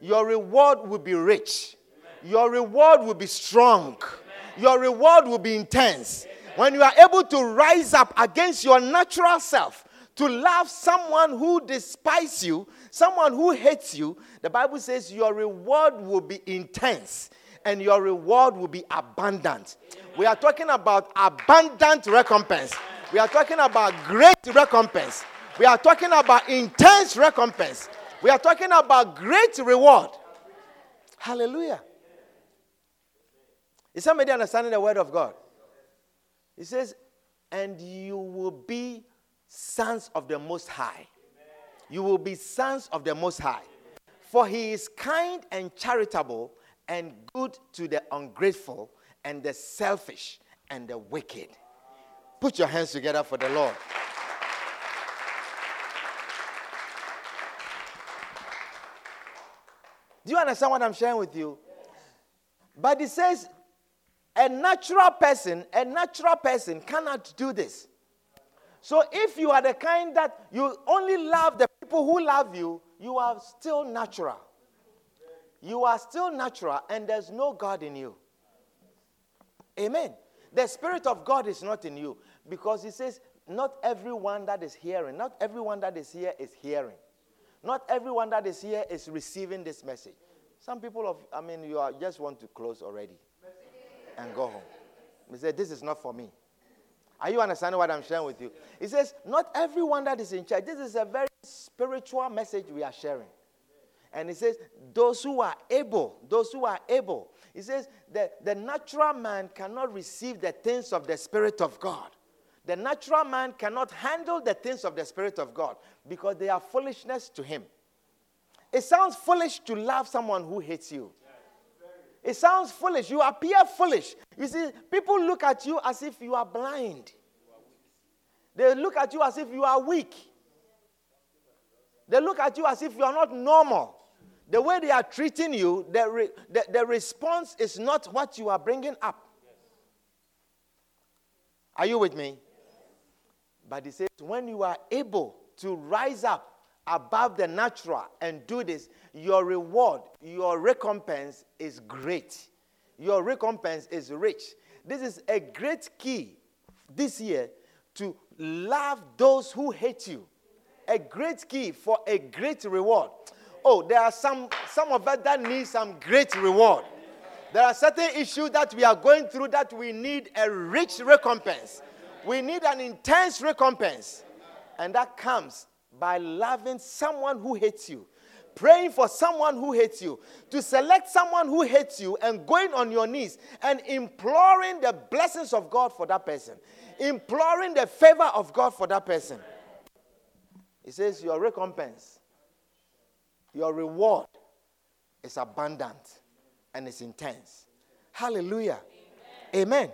Your 0.00 0.26
reward 0.26 0.88
will 0.88 0.98
be 0.98 1.14
rich 1.14 1.76
your 2.24 2.50
reward 2.50 3.02
will 3.02 3.14
be 3.14 3.26
strong. 3.26 3.96
Your 4.56 4.80
reward 4.80 5.26
will 5.26 5.38
be 5.38 5.56
intense. 5.56 6.26
When 6.56 6.74
you 6.74 6.82
are 6.82 6.92
able 7.02 7.22
to 7.24 7.44
rise 7.44 7.94
up 7.94 8.12
against 8.18 8.64
your 8.64 8.80
natural 8.80 9.38
self, 9.38 9.84
to 10.16 10.28
love 10.28 10.68
someone 10.68 11.30
who 11.38 11.64
despises 11.64 12.44
you, 12.44 12.66
someone 12.90 13.32
who 13.32 13.52
hates 13.52 13.94
you, 13.94 14.16
the 14.42 14.50
Bible 14.50 14.80
says 14.80 15.12
your 15.12 15.32
reward 15.32 15.94
will 16.00 16.20
be 16.20 16.40
intense 16.46 17.30
and 17.64 17.80
your 17.80 18.02
reward 18.02 18.56
will 18.56 18.66
be 18.66 18.82
abundant. 18.90 19.76
We 20.16 20.26
are 20.26 20.34
talking 20.34 20.70
about 20.70 21.12
abundant 21.14 22.06
recompense. 22.08 22.74
We 23.12 23.20
are 23.20 23.28
talking 23.28 23.60
about 23.60 23.94
great 24.06 24.34
recompense. 24.52 25.24
We 25.58 25.66
are 25.66 25.78
talking 25.78 26.10
about 26.12 26.48
intense 26.48 27.16
recompense. 27.16 27.88
We 28.20 28.30
are 28.30 28.38
talking 28.38 28.72
about 28.72 29.14
great 29.14 29.58
reward. 29.58 30.10
Hallelujah. 31.18 31.80
Is 33.98 34.04
somebody 34.04 34.30
understanding 34.30 34.70
the 34.70 34.80
word 34.80 34.96
of 34.96 35.10
God? 35.10 35.34
He 36.56 36.62
says, 36.62 36.94
and 37.50 37.80
you 37.80 38.16
will 38.16 38.52
be 38.52 39.02
sons 39.48 40.08
of 40.14 40.28
the 40.28 40.38
Most 40.38 40.68
High. 40.68 41.08
You 41.90 42.04
will 42.04 42.16
be 42.16 42.36
sons 42.36 42.88
of 42.92 43.02
the 43.02 43.16
Most 43.16 43.40
High. 43.40 43.64
For 44.30 44.46
he 44.46 44.70
is 44.70 44.86
kind 44.86 45.42
and 45.50 45.74
charitable 45.74 46.52
and 46.86 47.12
good 47.32 47.58
to 47.72 47.88
the 47.88 48.00
ungrateful 48.12 48.92
and 49.24 49.42
the 49.42 49.52
selfish 49.52 50.38
and 50.70 50.86
the 50.86 50.96
wicked. 50.96 51.48
Put 52.40 52.56
your 52.56 52.68
hands 52.68 52.92
together 52.92 53.24
for 53.24 53.36
the 53.36 53.48
Lord. 53.48 53.74
Do 60.24 60.30
you 60.30 60.38
understand 60.38 60.70
what 60.70 60.82
I'm 60.84 60.92
sharing 60.92 61.16
with 61.16 61.34
you? 61.34 61.58
But 62.80 63.00
it 63.00 63.08
says, 63.08 63.48
a 64.38 64.48
natural 64.48 65.10
person, 65.10 65.66
a 65.72 65.84
natural 65.84 66.36
person 66.36 66.80
cannot 66.80 67.34
do 67.36 67.52
this. 67.52 67.88
So 68.80 69.02
if 69.12 69.36
you 69.36 69.50
are 69.50 69.60
the 69.60 69.74
kind 69.74 70.16
that 70.16 70.46
you 70.52 70.76
only 70.86 71.16
love 71.16 71.58
the 71.58 71.68
people 71.80 72.06
who 72.06 72.24
love 72.24 72.54
you, 72.54 72.80
you 73.00 73.18
are 73.18 73.40
still 73.40 73.84
natural. 73.84 74.38
You 75.60 75.84
are 75.84 75.98
still 75.98 76.30
natural, 76.30 76.80
and 76.88 77.08
there's 77.08 77.30
no 77.30 77.52
God 77.52 77.82
in 77.82 77.96
you. 77.96 78.14
Amen. 79.78 80.14
The 80.52 80.68
Spirit 80.68 81.06
of 81.06 81.24
God 81.24 81.48
is 81.48 81.62
not 81.62 81.84
in 81.84 81.96
you 81.96 82.16
because 82.48 82.84
He 82.84 82.90
says, 82.90 83.20
Not 83.48 83.74
everyone 83.82 84.46
that 84.46 84.62
is 84.62 84.72
hearing, 84.72 85.16
not 85.16 85.34
everyone 85.40 85.80
that 85.80 85.96
is 85.96 86.12
here 86.12 86.32
is 86.38 86.50
hearing. 86.62 86.96
Not 87.64 87.82
everyone 87.88 88.30
that 88.30 88.46
is 88.46 88.62
here 88.62 88.84
is 88.88 89.08
receiving 89.08 89.64
this 89.64 89.82
message. 89.82 90.14
Some 90.60 90.80
people 90.80 91.08
of, 91.08 91.24
I 91.32 91.40
mean, 91.40 91.64
you 91.64 91.80
are, 91.80 91.92
just 91.92 92.20
want 92.20 92.38
to 92.40 92.46
close 92.46 92.82
already 92.82 93.16
and 94.18 94.34
go 94.34 94.48
home. 94.48 94.62
He 95.30 95.36
said, 95.38 95.56
This 95.56 95.70
is 95.70 95.82
not 95.82 96.02
for 96.02 96.12
me. 96.12 96.30
Are 97.20 97.30
you 97.30 97.40
understanding 97.40 97.78
what 97.78 97.90
I'm 97.90 98.02
sharing 98.02 98.26
with 98.26 98.40
you? 98.40 98.52
He 98.80 98.86
says, 98.86 99.14
Not 99.26 99.50
everyone 99.54 100.04
that 100.04 100.20
is 100.20 100.32
in 100.32 100.44
church. 100.44 100.64
This 100.64 100.78
is 100.78 100.94
a 100.94 101.04
very 101.04 101.28
spiritual 101.42 102.28
message 102.30 102.66
we 102.70 102.82
are 102.82 102.92
sharing. 102.92 103.28
And 104.12 104.28
he 104.28 104.34
says, 104.34 104.56
Those 104.94 105.22
who 105.22 105.40
are 105.40 105.56
able, 105.70 106.18
those 106.28 106.50
who 106.52 106.64
are 106.64 106.78
able. 106.88 107.30
He 107.54 107.62
says, 107.62 107.88
the, 108.12 108.30
the 108.44 108.54
natural 108.54 109.14
man 109.14 109.50
cannot 109.54 109.92
receive 109.92 110.40
the 110.40 110.52
things 110.52 110.92
of 110.92 111.06
the 111.06 111.16
Spirit 111.16 111.60
of 111.60 111.80
God. 111.80 112.10
The 112.66 112.76
natural 112.76 113.24
man 113.24 113.54
cannot 113.58 113.90
handle 113.90 114.40
the 114.40 114.54
things 114.54 114.84
of 114.84 114.94
the 114.94 115.04
Spirit 115.04 115.38
of 115.38 115.54
God 115.54 115.76
because 116.06 116.36
they 116.36 116.48
are 116.48 116.60
foolishness 116.60 117.28
to 117.30 117.42
him. 117.42 117.64
It 118.72 118.82
sounds 118.82 119.16
foolish 119.16 119.60
to 119.60 119.74
love 119.74 120.06
someone 120.06 120.44
who 120.44 120.60
hates 120.60 120.92
you. 120.92 121.10
It 122.22 122.34
sounds 122.36 122.72
foolish. 122.72 123.10
You 123.10 123.20
appear 123.20 123.64
foolish. 123.64 124.14
You 124.36 124.46
see, 124.48 124.70
people 124.90 125.20
look 125.20 125.42
at 125.42 125.64
you 125.64 125.80
as 125.84 126.02
if 126.02 126.20
you 126.20 126.34
are 126.34 126.46
blind. 126.46 127.12
They 128.54 128.74
look 128.74 128.96
at 128.96 129.12
you 129.12 129.22
as 129.22 129.38
if 129.38 129.52
you 129.52 129.64
are 129.64 129.80
weak. 129.80 130.14
They 132.08 132.20
look 132.20 132.38
at 132.38 132.56
you 132.58 132.66
as 132.66 132.82
if 132.82 132.96
you 132.96 133.04
are 133.04 133.12
not 133.12 133.32
normal. 133.32 133.98
the 134.50 134.60
way 134.60 134.80
they 134.80 134.90
are 134.90 135.02
treating 135.02 135.52
you, 135.52 135.86
the, 135.90 136.08
re, 136.08 136.28
the, 136.50 136.64
the 136.72 136.86
response 136.86 137.54
is 137.58 137.78
not 137.78 138.12
what 138.12 138.38
you 138.38 138.48
are 138.48 138.58
bringing 138.58 138.96
up. 139.02 139.28
Are 141.76 141.86
you 141.86 141.98
with 141.98 142.16
me? 142.16 142.38
But 143.68 143.84
he 143.84 143.90
says, 143.90 144.08
when 144.20 144.48
you 144.48 144.62
are 144.62 144.76
able 144.90 145.36
to 145.58 145.74
rise 145.74 146.24
up 146.24 146.57
above 146.90 147.36
the 147.36 147.46
natural 147.46 148.04
and 148.20 148.46
do 148.46 148.64
this, 148.64 148.88
your 149.14 149.44
reward, 149.44 150.02
your 150.22 150.58
recompense 150.58 151.44
is 151.58 151.80
great. 151.80 152.48
Your 152.98 153.22
recompense 153.22 153.86
is 153.90 154.12
rich. 154.12 154.42
This 154.84 155.02
is 155.02 155.22
a 155.28 155.40
great 155.40 155.88
key 155.98 156.36
this 156.94 157.20
year 157.20 157.50
to 157.94 158.16
love 158.38 159.02
those 159.16 159.52
who 159.52 159.70
hate 159.70 160.06
you. 160.08 160.26
A 160.88 160.98
great 160.98 161.46
key 161.48 161.72
for 161.72 161.98
a 162.06 162.18
great 162.18 162.64
reward. 162.64 163.10
Oh, 163.64 163.82
there 163.82 164.00
are 164.00 164.12
some 164.12 164.48
some 164.70 164.90
of 164.90 165.06
us 165.06 165.18
that 165.24 165.42
need 165.42 165.66
some 165.66 165.96
great 166.00 166.34
reward. 166.36 166.84
There 167.52 167.62
are 167.62 167.74
certain 167.74 168.10
issues 168.16 168.50
that 168.50 168.74
we 168.74 168.84
are 168.84 168.96
going 168.96 169.26
through 169.26 169.48
that 169.48 169.72
we 169.72 169.92
need 169.92 170.30
a 170.36 170.50
rich 170.50 171.00
recompense. 171.00 171.82
We 172.26 172.42
need 172.42 172.62
an 172.64 172.80
intense 172.80 173.40
recompense. 173.40 174.22
And 174.78 174.94
that 174.94 175.16
comes 175.16 175.66
by 175.98 176.18
loving 176.18 176.78
someone 176.78 177.40
who 177.40 177.54
hates 177.54 177.88
you, 177.88 178.06
praying 178.54 178.90
for 178.90 179.08
someone 179.08 179.54
who 179.54 179.72
hates 179.72 180.02
you, 180.02 180.18
to 180.50 180.60
select 180.60 181.08
someone 181.08 181.46
who 181.46 181.62
hates 181.62 182.00
you 182.00 182.16
and 182.22 182.46
going 182.46 182.72
on 182.74 182.90
your 182.90 183.06
knees 183.06 183.38
and 183.62 183.80
imploring 183.86 184.80
the 184.80 184.92
blessings 185.10 185.52
of 185.52 185.70
God 185.70 185.92
for 185.92 186.06
that 186.06 186.26
person, 186.26 186.56
imploring 186.98 187.74
the 187.74 187.86
favor 187.86 188.30
of 188.34 188.52
God 188.52 188.70
for 188.70 188.86
that 188.86 189.06
person. 189.06 189.38
He 190.84 190.90
says, 190.90 191.22
Your 191.22 191.40
recompense, 191.40 192.18
your 193.52 193.72
reward 193.72 194.26
is 195.22 195.36
abundant 195.36 196.20
and 196.74 196.88
it's 196.88 197.00
intense. 197.00 197.66
Hallelujah. 198.12 198.80
Amen. 199.54 199.68
Amen. 199.68 199.90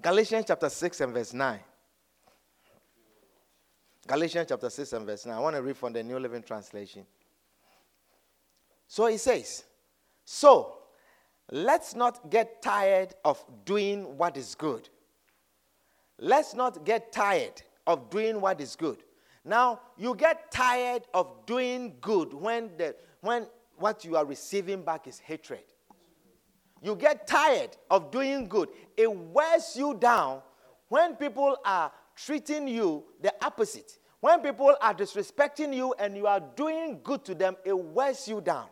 Galatians 0.00 0.44
chapter 0.46 0.68
6 0.68 1.00
and 1.00 1.12
verse 1.12 1.32
9. 1.32 1.58
Galatians 4.06 4.46
chapter 4.48 4.68
6 4.68 4.92
and 4.92 5.06
verse 5.06 5.24
9. 5.24 5.34
I 5.34 5.40
want 5.40 5.56
to 5.56 5.62
read 5.62 5.76
from 5.76 5.92
the 5.92 6.02
New 6.02 6.18
Living 6.18 6.42
Translation. 6.42 7.06
So 8.86 9.06
he 9.06 9.16
says, 9.16 9.64
So 10.24 10.78
let's 11.50 11.94
not 11.94 12.30
get 12.30 12.60
tired 12.60 13.14
of 13.24 13.42
doing 13.64 14.18
what 14.18 14.36
is 14.36 14.54
good. 14.54 14.88
Let's 16.18 16.54
not 16.54 16.84
get 16.84 17.12
tired 17.12 17.62
of 17.86 18.10
doing 18.10 18.40
what 18.40 18.60
is 18.60 18.76
good. 18.76 18.98
Now, 19.44 19.80
you 19.96 20.14
get 20.14 20.50
tired 20.50 21.02
of 21.12 21.44
doing 21.46 21.94
good 22.00 22.32
when, 22.32 22.70
the, 22.76 22.94
when 23.20 23.46
what 23.78 24.04
you 24.04 24.16
are 24.16 24.24
receiving 24.24 24.82
back 24.82 25.06
is 25.06 25.18
hatred. 25.18 25.64
You 26.82 26.94
get 26.94 27.26
tired 27.26 27.76
of 27.90 28.10
doing 28.10 28.48
good. 28.48 28.68
It 28.96 29.10
wears 29.10 29.74
you 29.76 29.94
down 29.94 30.42
when 30.88 31.16
people 31.16 31.56
are 31.64 31.90
treating 32.16 32.68
you 32.68 33.04
the 33.20 33.32
opposite. 33.44 33.98
When 34.20 34.40
people 34.40 34.74
are 34.80 34.94
disrespecting 34.94 35.74
you 35.74 35.94
and 35.98 36.16
you 36.16 36.26
are 36.26 36.40
doing 36.40 37.00
good 37.02 37.24
to 37.26 37.34
them, 37.34 37.56
it 37.64 37.78
wears 37.78 38.26
you 38.26 38.40
down. 38.40 38.66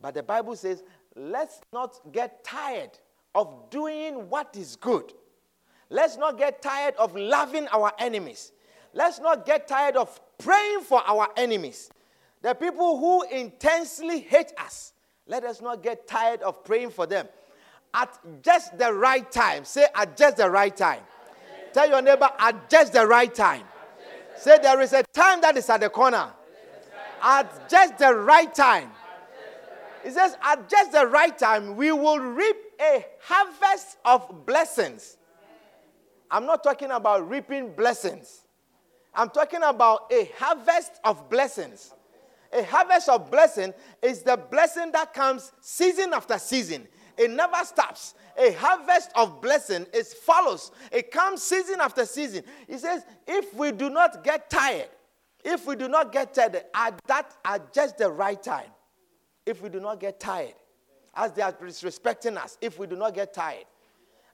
But 0.00 0.14
the 0.14 0.22
Bible 0.22 0.56
says, 0.56 0.82
let's 1.14 1.60
not 1.72 2.00
get 2.12 2.44
tired 2.44 2.98
of 3.34 3.70
doing 3.70 4.28
what 4.28 4.56
is 4.56 4.76
good. 4.76 5.12
Let's 5.88 6.16
not 6.16 6.38
get 6.38 6.62
tired 6.62 6.94
of 6.96 7.16
loving 7.16 7.66
our 7.68 7.92
enemies. 7.98 8.52
Let's 8.92 9.20
not 9.20 9.46
get 9.46 9.68
tired 9.68 9.96
of 9.96 10.20
praying 10.38 10.80
for 10.80 11.02
our 11.06 11.28
enemies. 11.36 11.90
The 12.42 12.54
people 12.54 12.98
who 12.98 13.22
intensely 13.24 14.20
hate 14.20 14.52
us, 14.58 14.92
let 15.26 15.44
us 15.44 15.60
not 15.60 15.82
get 15.82 16.06
tired 16.06 16.42
of 16.42 16.64
praying 16.64 16.90
for 16.90 17.06
them. 17.06 17.28
At 17.92 18.18
just 18.42 18.78
the 18.78 18.92
right 18.92 19.30
time, 19.30 19.64
say, 19.64 19.86
at 19.94 20.16
just 20.16 20.36
the 20.36 20.48
right 20.48 20.76
time. 20.76 21.00
Tell 21.72 21.88
your 21.88 22.02
neighbor, 22.02 22.30
at 22.38 22.68
just 22.68 22.92
the 22.92 23.06
right 23.06 23.34
time. 23.34 23.64
Say, 24.36 24.58
there 24.58 24.80
is 24.80 24.92
a 24.92 25.02
time 25.12 25.40
that 25.42 25.56
is 25.56 25.68
at 25.68 25.80
the 25.80 25.90
corner. 25.90 26.30
At 27.22 27.68
just 27.68 27.98
the 27.98 28.14
right 28.14 28.52
time. 28.54 28.90
It 30.04 30.12
says, 30.12 30.36
at 30.42 30.68
just 30.68 30.92
the 30.92 31.06
right 31.06 31.36
time, 31.36 31.76
we 31.76 31.92
will 31.92 32.18
reap 32.18 32.56
a 32.80 33.04
harvest 33.22 33.98
of 34.04 34.46
blessings. 34.46 35.18
I'm 36.30 36.46
not 36.46 36.62
talking 36.62 36.90
about 36.90 37.28
reaping 37.28 37.72
blessings. 37.74 38.42
I'm 39.14 39.28
talking 39.30 39.62
about 39.62 40.10
a 40.12 40.30
harvest 40.38 40.92
of 41.04 41.28
blessings. 41.28 41.92
A 42.52 42.64
harvest 42.64 43.08
of 43.08 43.30
blessing 43.30 43.74
is 44.02 44.22
the 44.22 44.36
blessing 44.36 44.90
that 44.92 45.12
comes 45.12 45.52
season 45.60 46.12
after 46.14 46.38
season. 46.38 46.88
It 47.20 47.30
never 47.30 47.62
stops. 47.64 48.14
A 48.38 48.52
harvest 48.52 49.10
of 49.14 49.42
blessing 49.42 49.84
is 49.92 50.14
follows. 50.14 50.70
It 50.90 51.10
comes 51.10 51.42
season 51.42 51.78
after 51.78 52.06
season. 52.06 52.44
He 52.66 52.78
says, 52.78 53.04
if 53.26 53.52
we 53.52 53.72
do 53.72 53.90
not 53.90 54.24
get 54.24 54.48
tired, 54.48 54.88
if 55.44 55.66
we 55.66 55.76
do 55.76 55.86
not 55.86 56.12
get 56.12 56.32
tired 56.32 56.62
at 56.74 56.98
that 57.08 57.36
at 57.44 57.74
just 57.74 57.98
the 57.98 58.10
right 58.10 58.42
time, 58.42 58.70
if 59.44 59.60
we 59.60 59.68
do 59.68 59.80
not 59.80 60.00
get 60.00 60.18
tired, 60.18 60.54
as 61.14 61.32
they 61.32 61.42
are 61.42 61.52
disrespecting 61.52 62.38
us, 62.38 62.56
if 62.62 62.78
we 62.78 62.86
do 62.86 62.96
not 62.96 63.12
get 63.12 63.34
tired, 63.34 63.66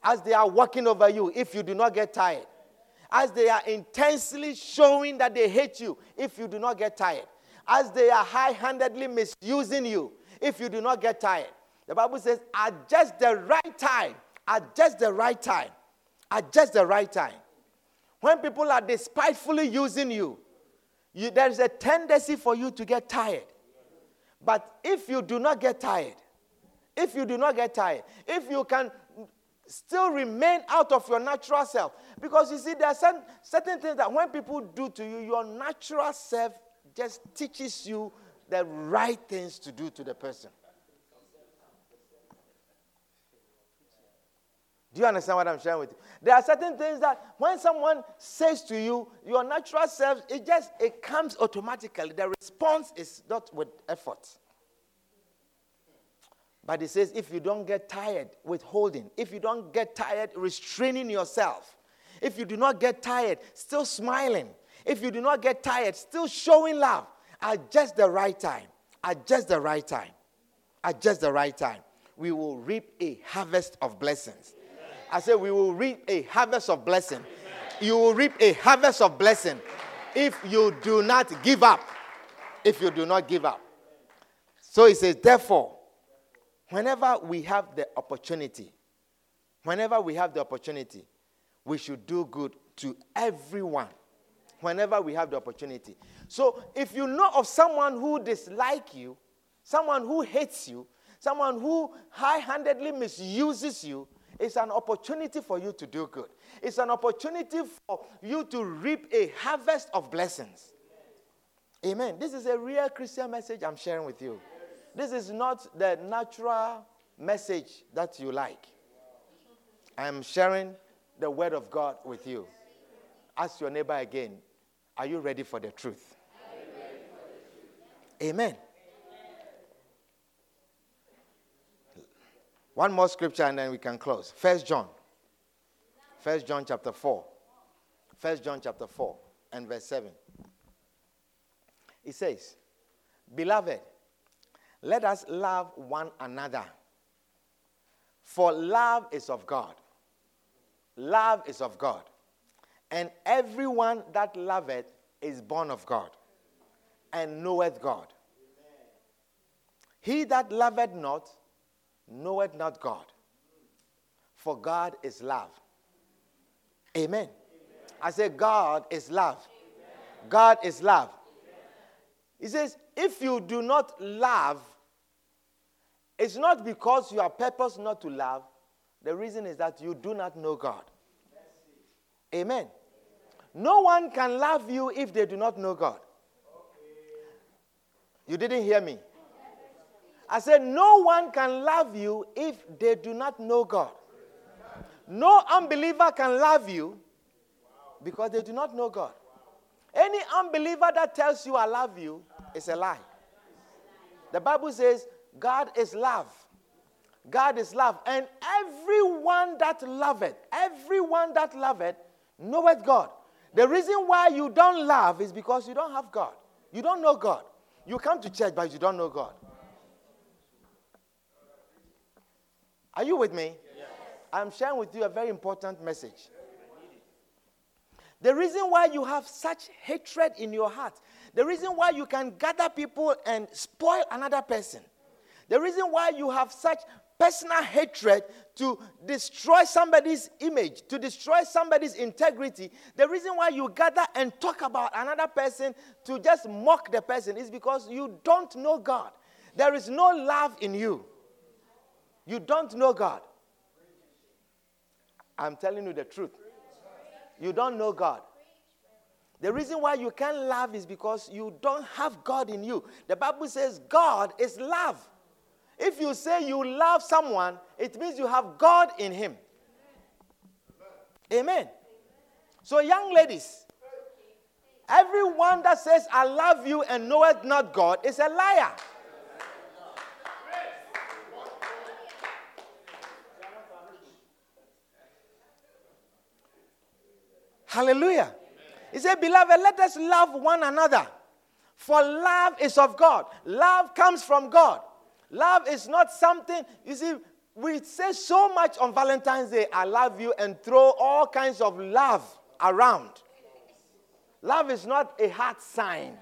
as 0.05 0.23
they 0.23 0.33
are 0.33 0.49
walking 0.49 0.87
over 0.87 1.09
you, 1.09 1.33
if 1.35 1.57
you 1.57 1.65
do 1.65 1.75
not 1.75 1.93
get 1.93 2.15
tired, 2.15 2.47
as 3.11 3.33
they 3.33 3.49
are 3.49 3.63
intensely 3.67 4.55
showing 4.55 5.19
that 5.19 5.35
they 5.35 5.49
hate 5.49 5.81
you, 5.81 5.99
if 6.17 6.39
you 6.39 6.47
do 6.47 6.61
not 6.61 6.79
get 6.79 6.97
tired, 6.97 7.27
as 7.67 7.91
they 7.91 8.11
are 8.11 8.25
high 8.25 8.53
handedly 8.53 9.09
misusing 9.09 9.87
you, 9.87 10.13
if 10.41 10.61
you 10.61 10.69
do 10.69 10.81
not 10.81 11.01
get 11.01 11.21
tired. 11.21 11.51
The 11.87 11.95
Bible 11.95 12.19
says, 12.19 12.41
at 12.55 12.89
just 12.89 13.19
the 13.19 13.37
right 13.37 13.79
time, 13.79 14.15
at 14.49 14.75
just 14.75 14.99
the 14.99 15.13
right 15.13 15.41
time, 15.41 15.71
at 16.31 16.53
just 16.53 16.73
the 16.73 16.85
right 16.85 17.11
time. 17.11 17.35
When 18.21 18.39
people 18.39 18.71
are 18.71 18.81
despitefully 18.81 19.69
using 19.69 20.11
you, 20.11 20.39
you 21.13 21.31
there 21.31 21.49
is 21.49 21.59
a 21.59 21.69
tendency 21.69 22.37
for 22.37 22.55
you 22.55 22.71
to 22.73 22.85
get 22.85 23.09
tired. 23.09 23.45
But 24.45 24.79
if 24.83 25.09
you 25.09 25.23
do 25.23 25.39
not 25.39 25.61
get 25.61 25.81
tired, 25.81 26.17
if 26.97 27.15
you 27.15 27.25
do 27.25 27.39
not 27.39 27.57
get 27.57 27.75
tired, 27.75 28.03
if 28.27 28.51
you 28.51 28.65
can 28.65 28.91
still 29.67 30.11
remain 30.11 30.61
out 30.69 30.93
of 30.93 31.09
your 31.09 31.21
natural 31.21 31.65
self, 31.65 31.93
because 32.21 32.51
you 32.51 32.59
see, 32.59 32.75
there 32.75 32.89
are 32.89 32.95
certain, 32.95 33.23
certain 33.43 33.81
things 33.81 33.97
that 33.97 34.13
when 34.13 34.29
people 34.29 34.61
do 34.61 34.89
to 34.91 35.05
you, 35.05 35.19
your 35.19 35.45
natural 35.45 36.13
self 36.13 36.53
just 36.95 37.21
teaches 37.35 37.87
you 37.87 38.13
the 38.49 38.65
right 38.65 39.19
things 39.29 39.59
to 39.59 39.73
do 39.73 39.91
to 39.91 40.05
the 40.05 40.15
person. 40.15 40.51
Do 44.97 45.03
you 45.03 45.09
understand 45.09 45.37
what 45.37 45.47
I'm 45.47 45.61
sharing 45.61 45.81
with 45.81 45.91
you? 45.91 45.99
There 46.23 46.35
are 46.35 46.43
certain 46.43 46.79
things 46.79 47.01
that 47.01 47.35
when 47.37 47.59
someone 47.59 48.03
says 48.17 48.63
to 48.65 48.81
you, 48.81 49.07
your 49.27 49.45
natural 49.45 49.87
self, 49.89 50.23
it 50.31 50.47
just 50.47 50.71
it 50.81 51.03
comes 51.03 51.37
automatically. 51.39 52.13
The 52.17 52.31
response 52.41 52.95
is 52.97 53.23
not 53.29 53.55
with 53.55 53.69
effort. 53.91 54.27
But 56.65 56.81
it 56.81 56.89
says 56.89 57.13
if 57.15 57.31
you 57.31 57.41
don't 57.41 57.67
get 57.67 57.91
tired 57.91 58.31
withholding, 58.43 59.11
if 59.19 59.35
you 59.35 59.39
don't 59.39 59.71
get 59.71 59.95
tired 59.95 60.31
restraining 60.35 61.11
yourself, 61.11 61.77
if 62.23 62.39
you 62.39 62.47
do 62.47 62.57
not 62.57 62.81
get 62.81 63.03
tired 63.03 63.37
still 63.53 63.85
smiling, 63.85 64.49
if 64.87 65.03
you 65.03 65.11
do 65.11 65.21
not 65.21 65.43
get 65.43 65.63
tired 65.63 65.95
still 65.95 66.27
showing 66.27 66.79
love 66.79 67.07
at 67.43 67.71
just 67.71 67.97
the 67.97 68.09
right 68.09 68.41
time, 68.41 68.69
at 69.05 69.27
just 69.27 69.49
the 69.49 69.61
right 69.61 69.87
time, 69.87 70.13
at 70.83 71.03
just 71.03 71.21
the 71.21 71.31
right 71.31 71.55
time, 71.55 71.81
we 72.17 72.33
will 72.33 72.57
reap 72.57 72.95
a 73.03 73.21
harvest 73.27 73.77
of 73.83 73.99
blessings. 73.99 74.55
I 75.11 75.21
said, 75.21 75.37
we 75.37 75.51
will 75.51 75.75
reap 75.75 76.05
a 76.09 76.23
harvest 76.23 76.71
of 76.71 76.85
blessing. 76.85 77.25
You 77.81 77.97
will 77.97 78.15
reap 78.15 78.33
a 78.41 78.53
harvest 78.55 79.03
of 79.03 79.19
blessing 79.19 79.61
if 80.15 80.39
you 80.49 80.75
do 80.83 81.03
not 81.03 81.43
give 81.43 81.63
up. 81.63 81.81
If 82.65 82.81
you 82.81 82.91
do 82.91 83.07
not 83.07 83.29
give 83.29 83.45
up. 83.45 83.61
So 84.61 84.87
he 84.87 84.95
says, 84.95 85.17
therefore, 85.23 85.77
whenever 86.71 87.19
we 87.23 87.43
have 87.43 87.77
the 87.77 87.87
opportunity, 87.97 88.73
whenever 89.63 90.01
we 90.01 90.15
have 90.15 90.35
the 90.35 90.41
opportunity, 90.41 91.07
we 91.65 91.79
should 91.79 92.07
do 92.07 92.27
good 92.31 92.55
to 92.77 92.97
everyone. 93.15 93.89
Whenever 94.61 95.01
we 95.01 95.13
have 95.15 95.31
the 95.31 95.37
opportunity. 95.37 95.97
So 96.29 96.63
if 96.75 96.95
you 96.95 97.07
know 97.07 97.31
of 97.35 97.47
someone 97.47 97.93
who 97.93 98.23
dislike 98.23 98.95
you, 98.95 99.17
someone 99.63 100.03
who 100.03 100.23
hates 100.23 100.67
you, 100.67 100.87
someone 101.21 101.61
who 101.61 101.93
high-handedly 102.11 102.93
misuses 102.93 103.85
you, 103.85 104.09
it's 104.39 104.57
an 104.57 104.71
opportunity 104.71 105.41
for 105.41 105.59
you 105.59 105.73
to 105.73 105.87
do 105.87 106.09
good. 106.11 106.29
It's 106.63 106.79
an 106.79 106.91
opportunity 106.91 107.59
for 107.87 108.05
you 108.23 108.45
to 108.45 108.65
reap 108.65 109.07
a 109.13 109.33
harvest 109.39 109.89
of 109.95 110.11
blessings. 110.11 110.73
Amen. 111.85 112.17
This 112.19 112.35
is 112.35 112.47
a 112.47 112.59
real 112.59 112.89
Christian 112.89 113.31
message 113.31 113.63
I'm 113.63 113.77
sharing 113.77 114.05
with 114.05 114.21
you. 114.21 114.41
This 114.95 115.13
is 115.13 115.31
not 115.31 115.79
the 115.79 115.99
natural 116.03 116.87
message 117.19 117.85
that 117.95 118.19
you 118.19 118.33
like. 118.33 118.67
I 119.97 120.09
am 120.09 120.23
sharing 120.23 120.75
the 121.19 121.31
word 121.31 121.53
of 121.53 121.71
God 121.71 121.97
with 122.05 122.27
you. 122.27 122.47
Ask 123.37 123.61
your 123.61 123.71
neighbor 123.71 123.95
again 123.95 124.39
Are 124.97 125.07
you 125.07 125.19
ready 125.19 125.43
for 125.43 125.61
the 125.61 125.71
truth? 125.71 126.17
Amen. 128.23 128.57
One 132.77 132.93
more 132.93 133.09
scripture 133.09 133.45
and 133.45 133.59
then 133.59 133.71
we 133.71 133.79
can 133.79 133.97
close. 133.97 134.35
First 134.37 134.67
John. 134.67 134.87
First 136.19 136.47
John 136.47 136.63
chapter 136.67 136.93
4. 136.93 137.25
First 138.19 138.45
John 138.45 138.61
chapter 138.63 138.87
4 138.87 139.17
and 139.53 139.67
verse 139.67 139.87
7. 139.87 140.11
It 142.05 142.15
says, 142.15 142.57
Beloved, 143.35 143.81
let 144.83 145.05
us 145.07 145.25
love 145.27 145.73
one 145.77 146.11
another. 146.21 146.67
For 148.25 148.53
love 148.53 149.07
is 149.11 149.31
of 149.31 149.47
God. 149.47 149.75
Love 150.97 151.45
is 151.47 151.63
of 151.63 151.79
God. 151.79 152.03
And 152.91 153.11
everyone 153.25 154.03
that 154.13 154.37
loveth 154.37 154.85
is 155.23 155.41
born 155.41 155.71
of 155.71 155.87
God 155.87 156.11
and 157.15 157.43
knoweth 157.43 157.81
God. 157.81 158.09
He 160.03 160.25
that 160.25 160.53
loveth 160.53 160.93
not 160.93 161.31
knoweth 162.11 162.55
not 162.55 162.81
God, 162.81 163.05
for 164.35 164.57
God 164.57 164.97
is 165.03 165.23
love. 165.23 165.51
Amen. 166.97 167.21
Amen. 167.21 167.29
I 168.01 168.11
say, 168.11 168.29
God 168.29 168.85
is 168.91 169.11
love. 169.11 169.47
Amen. 169.47 170.29
God 170.29 170.59
is 170.65 170.83
love. 170.83 171.11
Amen. 171.43 171.61
He 172.41 172.49
says, 172.49 172.77
if 172.97 173.21
you 173.21 173.41
do 173.41 173.61
not 173.61 174.01
love, 174.01 174.63
it's 176.19 176.37
not 176.37 176.65
because 176.65 177.13
you 177.13 177.21
are 177.21 177.29
purpose 177.31 177.77
not 177.79 178.01
to 178.01 178.09
love. 178.09 178.43
The 179.03 179.15
reason 179.15 179.47
is 179.47 179.57
that 179.59 179.81
you 179.81 179.95
do 179.95 180.15
not 180.15 180.37
know 180.37 180.57
God. 180.57 180.85
Amen. 182.35 182.67
No 183.55 183.81
one 183.81 184.11
can 184.11 184.39
love 184.39 184.71
you 184.71 184.91
if 184.91 185.13
they 185.13 185.27
do 185.27 185.37
not 185.37 185.59
know 185.59 185.75
God. 185.75 186.01
You 188.27 188.37
didn't 188.37 188.65
hear 188.65 188.81
me. 188.81 188.99
I 190.29 190.41
said, 190.41 190.63
No 190.63 191.03
one 191.03 191.31
can 191.31 191.63
love 191.63 191.97
you 191.97 192.27
if 192.35 192.57
they 192.79 192.95
do 192.95 193.15
not 193.15 193.39
know 193.39 193.65
God. 193.65 193.91
No 195.09 195.43
unbeliever 195.51 196.11
can 196.17 196.39
love 196.39 196.69
you 196.69 196.99
because 198.03 198.31
they 198.31 198.43
do 198.43 198.53
not 198.53 198.75
know 198.75 198.89
God. 198.89 199.13
Any 199.95 200.19
unbeliever 200.37 200.91
that 200.95 201.15
tells 201.15 201.47
you 201.47 201.57
I 201.57 201.65
love 201.65 201.99
you 201.99 202.23
is 202.55 202.69
a 202.69 202.77
lie. 202.77 202.99
The 204.33 204.41
Bible 204.41 204.73
says 204.73 205.07
God 205.39 205.71
is 205.77 205.95
love. 205.95 206.27
God 207.31 207.59
is 207.59 207.75
love. 207.75 207.99
And 208.07 208.27
everyone 208.61 209.59
that 209.59 209.83
loveth, 209.83 210.37
everyone 210.53 211.35
that 211.35 211.57
loveth, 211.57 211.97
knoweth 212.39 212.85
God. 212.85 213.11
The 213.55 213.67
reason 213.67 213.95
why 214.07 214.29
you 214.29 214.51
don't 214.51 214.87
love 214.87 215.21
is 215.21 215.33
because 215.33 215.67
you 215.67 215.75
don't 215.75 215.93
have 215.93 216.13
God. 216.13 216.35
You 216.73 216.83
don't 216.83 217.01
know 217.01 217.17
God. 217.17 217.43
You 217.87 217.99
come 217.99 218.21
to 218.21 218.31
church, 218.31 218.55
but 218.55 218.73
you 218.73 218.79
don't 218.79 218.97
know 218.97 219.09
God. 219.09 219.33
Are 222.97 223.05
you 223.05 223.17
with 223.17 223.35
me? 223.35 223.53
Yes. 223.77 223.87
I'm 224.33 224.51
sharing 224.51 224.79
with 224.79 224.95
you 224.95 225.05
a 225.05 225.09
very 225.09 225.29
important 225.29 225.83
message. 225.85 226.31
The 228.23 228.35
reason 228.35 228.63
why 228.71 228.87
you 228.87 229.05
have 229.05 229.27
such 229.27 229.69
hatred 229.83 230.33
in 230.39 230.53
your 230.53 230.71
heart, 230.71 230.99
the 231.35 231.45
reason 231.45 231.73
why 231.73 231.91
you 231.91 232.07
can 232.07 232.33
gather 232.39 232.69
people 232.71 233.15
and 233.27 233.47
spoil 233.53 234.03
another 234.11 234.41
person, 234.41 234.81
the 235.49 235.61
reason 235.61 235.85
why 235.91 236.11
you 236.17 236.31
have 236.31 236.51
such 236.51 236.79
personal 237.19 237.63
hatred 237.63 238.23
to 238.57 238.79
destroy 239.05 239.65
somebody's 239.65 240.31
image, 240.41 240.83
to 240.89 240.99
destroy 240.99 241.43
somebody's 241.45 241.95
integrity, 241.95 242.71
the 242.97 243.07
reason 243.07 243.37
why 243.37 243.51
you 243.51 243.71
gather 243.75 244.05
and 244.15 244.33
talk 244.41 244.63
about 244.63 244.91
another 244.95 245.27
person 245.27 245.75
to 246.05 246.19
just 246.19 246.49
mock 246.49 246.91
the 246.91 247.03
person 247.03 247.37
is 247.37 247.51
because 247.51 247.89
you 247.89 248.19
don't 248.25 248.57
know 248.57 248.79
God. 248.79 249.11
There 249.55 249.75
is 249.75 249.91
no 249.91 250.09
love 250.09 250.57
in 250.63 250.75
you. 250.75 251.05
You 252.27 252.41
don't 252.41 252.75
know 252.75 252.93
God. 252.93 253.21
I'm 255.39 255.57
telling 255.57 255.87
you 255.87 255.93
the 255.93 256.05
truth. 256.05 256.31
You 257.41 257.53
don't 257.53 257.79
know 257.79 257.93
God. 257.93 258.21
The 259.41 259.53
reason 259.53 259.81
why 259.81 259.95
you 259.95 260.11
can't 260.11 260.37
love 260.37 260.75
is 260.75 260.87
because 260.87 261.31
you 261.31 261.55
don't 261.61 261.85
have 261.89 262.25
God 262.25 262.49
in 262.49 262.65
you. 262.65 262.85
The 263.07 263.17
Bible 263.17 263.49
says 263.49 263.81
God 263.89 264.33
is 264.39 264.59
love. 264.59 264.99
If 265.79 266.01
you 266.01 266.15
say 266.15 266.49
you 266.49 266.67
love 266.67 267.03
someone, 267.03 267.59
it 267.79 268.01
means 268.01 268.19
you 268.19 268.27
have 268.27 268.57
God 268.57 268.91
in 268.99 269.13
him. 269.13 269.37
Amen. 271.33 271.69
So, 272.63 272.81
young 272.81 273.13
ladies, 273.13 273.67
everyone 274.89 275.63
that 275.65 275.79
says, 275.81 276.07
I 276.11 276.25
love 276.25 276.67
you 276.67 276.83
and 276.83 277.09
knoweth 277.09 277.45
not 277.45 277.75
God 277.75 277.99
is 278.05 278.19
a 278.19 278.29
liar. 278.29 278.73
Hallelujah. 287.77 288.35
He 288.91 288.99
said, 288.99 289.17
Beloved, 289.17 289.61
let 289.61 289.79
us 289.81 289.99
love 289.99 290.33
one 290.33 290.63
another. 290.63 291.07
For 291.75 292.01
love 292.01 292.55
is 292.59 292.79
of 292.79 292.97
God. 292.97 293.27
Love 293.45 293.95
comes 293.95 294.25
from 294.25 294.49
God. 294.49 294.81
Love 295.31 295.69
is 295.69 295.87
not 295.87 296.11
something, 296.11 296.63
you 296.87 296.95
see, 296.95 297.17
we 297.55 297.81
say 297.81 298.13
so 298.13 298.49
much 298.55 298.79
on 298.79 298.95
Valentine's 298.95 299.51
Day, 299.51 299.67
I 299.75 299.85
love 299.85 300.19
you, 300.19 300.33
and 300.39 300.59
throw 300.63 300.95
all 300.99 301.27
kinds 301.27 301.61
of 301.61 301.79
love 301.79 302.25
around. 302.63 303.11
Love 304.41 304.71
is 304.71 304.87
not 304.87 305.13
a 305.19 305.29
heart 305.29 305.61
sign. 305.61 306.17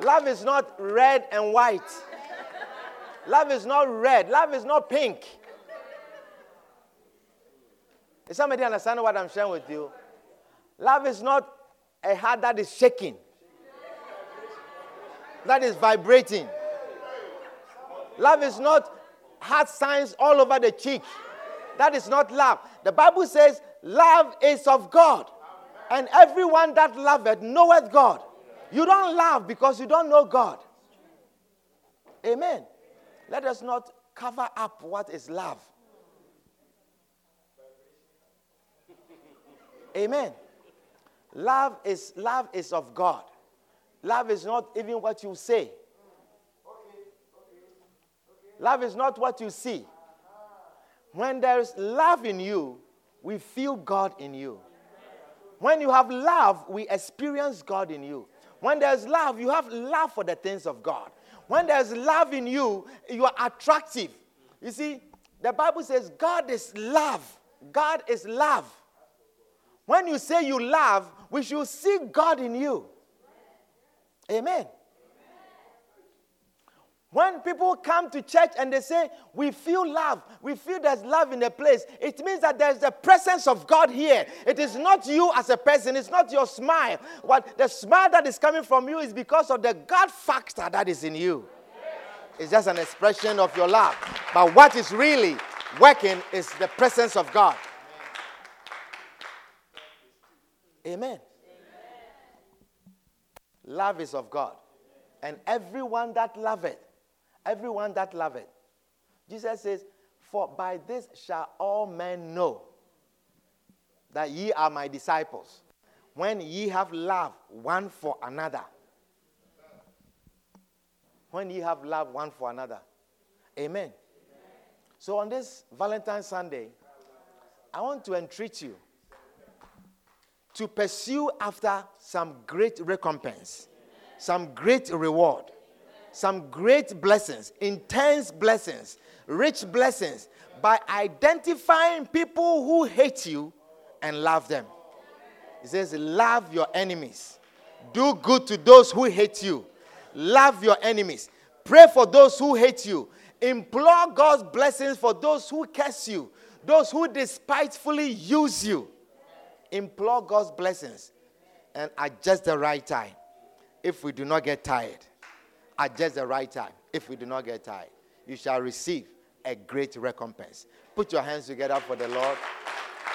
Love 0.00 0.28
is 0.28 0.44
not 0.44 0.72
red 0.78 1.24
and 1.32 1.52
white. 1.52 1.82
Love 3.26 3.50
is 3.50 3.64
not 3.64 3.84
red. 3.84 4.28
Love 4.28 4.54
is 4.54 4.64
not 4.64 4.88
pink. 4.90 5.24
Is 8.28 8.36
somebody 8.36 8.62
understand 8.64 9.02
what 9.02 9.16
I'm 9.16 9.28
sharing 9.28 9.50
with 9.50 9.68
you? 9.68 9.90
Love 10.78 11.06
is 11.06 11.22
not 11.22 11.48
a 12.02 12.14
heart 12.14 12.40
that 12.42 12.58
is 12.58 12.74
shaking, 12.74 13.16
that 15.46 15.62
is 15.62 15.74
vibrating. 15.76 16.48
Love 18.18 18.42
is 18.42 18.58
not 18.58 18.90
heart 19.40 19.68
signs 19.68 20.14
all 20.18 20.40
over 20.40 20.58
the 20.58 20.70
cheek. 20.70 21.02
That 21.78 21.94
is 21.94 22.08
not 22.08 22.30
love. 22.30 22.60
The 22.84 22.92
Bible 22.92 23.26
says 23.26 23.60
love 23.82 24.36
is 24.42 24.66
of 24.66 24.90
God. 24.90 25.28
And 25.90 26.08
everyone 26.14 26.74
that 26.74 26.96
loveth 26.96 27.42
knoweth 27.42 27.90
God. 27.92 28.22
You 28.72 28.86
don't 28.86 29.16
love 29.16 29.46
because 29.46 29.78
you 29.80 29.86
don't 29.86 30.08
know 30.08 30.24
God. 30.24 30.58
Amen. 32.24 32.64
Let 33.34 33.46
us 33.46 33.62
not 33.62 33.90
cover 34.14 34.48
up 34.56 34.80
what 34.80 35.10
is 35.10 35.28
love. 35.28 35.58
Amen. 39.96 40.32
Love 41.34 41.76
is 41.84 42.12
love 42.14 42.48
is 42.52 42.72
of 42.72 42.94
God. 42.94 43.24
Love 44.04 44.30
is 44.30 44.44
not 44.44 44.68
even 44.76 45.02
what 45.02 45.24
you 45.24 45.34
say. 45.34 45.72
Love 48.60 48.84
is 48.84 48.94
not 48.94 49.18
what 49.18 49.40
you 49.40 49.50
see. 49.50 49.84
When 51.10 51.40
there's 51.40 51.74
love 51.76 52.24
in 52.24 52.38
you, 52.38 52.78
we 53.20 53.38
feel 53.38 53.74
God 53.74 54.14
in 54.20 54.32
you. 54.32 54.60
When 55.58 55.80
you 55.80 55.90
have 55.90 56.08
love, 56.08 56.66
we 56.68 56.86
experience 56.86 57.62
God 57.62 57.90
in 57.90 58.04
you. 58.04 58.28
When 58.60 58.78
there's 58.78 59.08
love, 59.08 59.40
you 59.40 59.50
have 59.50 59.66
love 59.72 60.12
for 60.12 60.22
the 60.22 60.36
things 60.36 60.66
of 60.66 60.84
God. 60.84 61.10
When 61.46 61.66
there's 61.66 61.92
love 61.92 62.32
in 62.32 62.46
you, 62.46 62.86
you 63.10 63.24
are 63.24 63.34
attractive. 63.38 64.10
You 64.60 64.70
see, 64.70 65.02
the 65.42 65.52
Bible 65.52 65.82
says 65.82 66.10
God 66.18 66.50
is 66.50 66.76
love. 66.76 67.22
God 67.72 68.02
is 68.08 68.26
love. 68.26 68.64
When 69.86 70.06
you 70.06 70.18
say 70.18 70.46
you 70.46 70.60
love, 70.60 71.10
we 71.30 71.42
should 71.42 71.66
see 71.66 71.98
God 72.10 72.40
in 72.40 72.54
you. 72.54 72.86
Amen. 74.30 74.66
When 77.14 77.38
people 77.42 77.76
come 77.76 78.10
to 78.10 78.22
church 78.22 78.50
and 78.58 78.72
they 78.72 78.80
say, 78.80 79.08
We 79.32 79.52
feel 79.52 79.88
love, 79.88 80.20
we 80.42 80.56
feel 80.56 80.80
there's 80.80 81.04
love 81.04 81.32
in 81.32 81.38
the 81.38 81.48
place, 81.48 81.84
it 82.00 82.18
means 82.24 82.40
that 82.40 82.58
there's 82.58 82.78
the 82.78 82.90
presence 82.90 83.46
of 83.46 83.68
God 83.68 83.88
here. 83.88 84.26
It 84.44 84.58
is 84.58 84.74
not 84.74 85.06
you 85.06 85.30
as 85.36 85.48
a 85.48 85.56
person, 85.56 85.94
it's 85.94 86.10
not 86.10 86.32
your 86.32 86.44
smile. 86.44 86.98
What 87.22 87.56
the 87.56 87.68
smile 87.68 88.10
that 88.10 88.26
is 88.26 88.36
coming 88.36 88.64
from 88.64 88.88
you 88.88 88.98
is 88.98 89.12
because 89.12 89.48
of 89.52 89.62
the 89.62 89.74
God 89.74 90.10
factor 90.10 90.68
that 90.68 90.88
is 90.88 91.04
in 91.04 91.14
you. 91.14 91.48
It's 92.36 92.50
just 92.50 92.66
an 92.66 92.78
expression 92.78 93.38
of 93.38 93.56
your 93.56 93.68
love. 93.68 93.94
But 94.34 94.52
what 94.52 94.74
is 94.74 94.90
really 94.90 95.36
working 95.78 96.20
is 96.32 96.50
the 96.54 96.66
presence 96.66 97.14
of 97.14 97.32
God. 97.32 97.54
Amen. 100.84 101.10
Amen. 101.10 101.20
Love 103.66 104.00
is 104.00 104.14
of 104.14 104.30
God. 104.30 104.54
And 105.22 105.38
everyone 105.46 106.12
that 106.14 106.36
loveth 106.36 106.78
Everyone 107.46 107.92
that 107.94 108.14
loveth. 108.14 108.46
Jesus 109.28 109.60
says, 109.60 109.84
For 110.30 110.48
by 110.48 110.80
this 110.86 111.08
shall 111.14 111.50
all 111.58 111.86
men 111.86 112.34
know 112.34 112.62
that 114.12 114.30
ye 114.30 114.52
are 114.52 114.70
my 114.70 114.88
disciples, 114.88 115.62
when 116.14 116.40
ye 116.40 116.68
have 116.68 116.92
love 116.92 117.32
one 117.48 117.88
for 117.88 118.16
another. 118.22 118.62
when 121.34 121.50
ye 121.50 121.58
have 121.58 121.84
love 121.84 122.12
one 122.12 122.30
for 122.30 122.48
another. 122.48 122.78
Amen. 123.58 123.92
So 125.00 125.18
on 125.18 125.28
this 125.28 125.64
Valentine's 125.76 126.26
Sunday, 126.26 126.68
I 127.72 127.80
want 127.80 128.04
to 128.04 128.14
entreat 128.14 128.62
you 128.62 128.76
to 130.54 130.68
pursue 130.68 131.28
after 131.40 131.82
some 131.98 132.36
great 132.46 132.78
recompense, 132.78 133.66
some 134.16 134.54
great 134.54 134.90
reward, 134.90 135.46
some 136.14 136.48
great 136.48 137.00
blessings, 137.00 137.52
intense 137.60 138.30
blessings, 138.30 138.98
rich 139.26 139.64
blessings 139.70 140.28
by 140.62 140.78
identifying 140.88 142.06
people 142.06 142.64
who 142.64 142.84
hate 142.84 143.26
you 143.26 143.52
and 144.00 144.22
love 144.22 144.46
them. 144.46 144.64
He 145.60 145.66
says, 145.66 145.92
Love 145.92 146.54
your 146.54 146.68
enemies, 146.72 147.40
do 147.92 148.14
good 148.14 148.46
to 148.46 148.56
those 148.56 148.92
who 148.92 149.04
hate 149.04 149.42
you, 149.42 149.66
love 150.14 150.62
your 150.62 150.76
enemies, 150.82 151.30
pray 151.64 151.86
for 151.92 152.06
those 152.06 152.38
who 152.38 152.54
hate 152.54 152.86
you, 152.86 153.08
implore 153.40 154.12
God's 154.14 154.44
blessings 154.44 154.96
for 154.96 155.14
those 155.14 155.50
who 155.50 155.66
curse 155.66 156.06
you, 156.06 156.30
those 156.64 156.92
who 156.92 157.08
despitefully 157.08 158.08
use 158.08 158.64
you. 158.64 158.88
Implore 159.72 160.24
God's 160.24 160.52
blessings 160.52 161.10
and 161.74 161.90
at 161.98 162.22
just 162.22 162.44
the 162.44 162.56
right 162.56 162.86
time. 162.86 163.10
If 163.82 164.04
we 164.04 164.12
do 164.12 164.24
not 164.24 164.44
get 164.44 164.62
tired, 164.62 165.04
at 165.78 165.96
just 165.96 166.14
the 166.14 166.26
right 166.26 166.50
time, 166.50 166.72
if 166.92 167.08
we 167.08 167.16
do 167.16 167.26
not 167.26 167.44
get 167.44 167.64
tired, 167.64 167.88
you 168.26 168.36
shall 168.36 168.60
receive 168.60 169.06
a 169.44 169.54
great 169.54 169.96
recompense. 169.96 170.66
Put 170.94 171.12
your 171.12 171.22
hands 171.22 171.46
together 171.46 171.80
for 171.80 171.96
the 171.96 172.08
Lord 172.08 172.38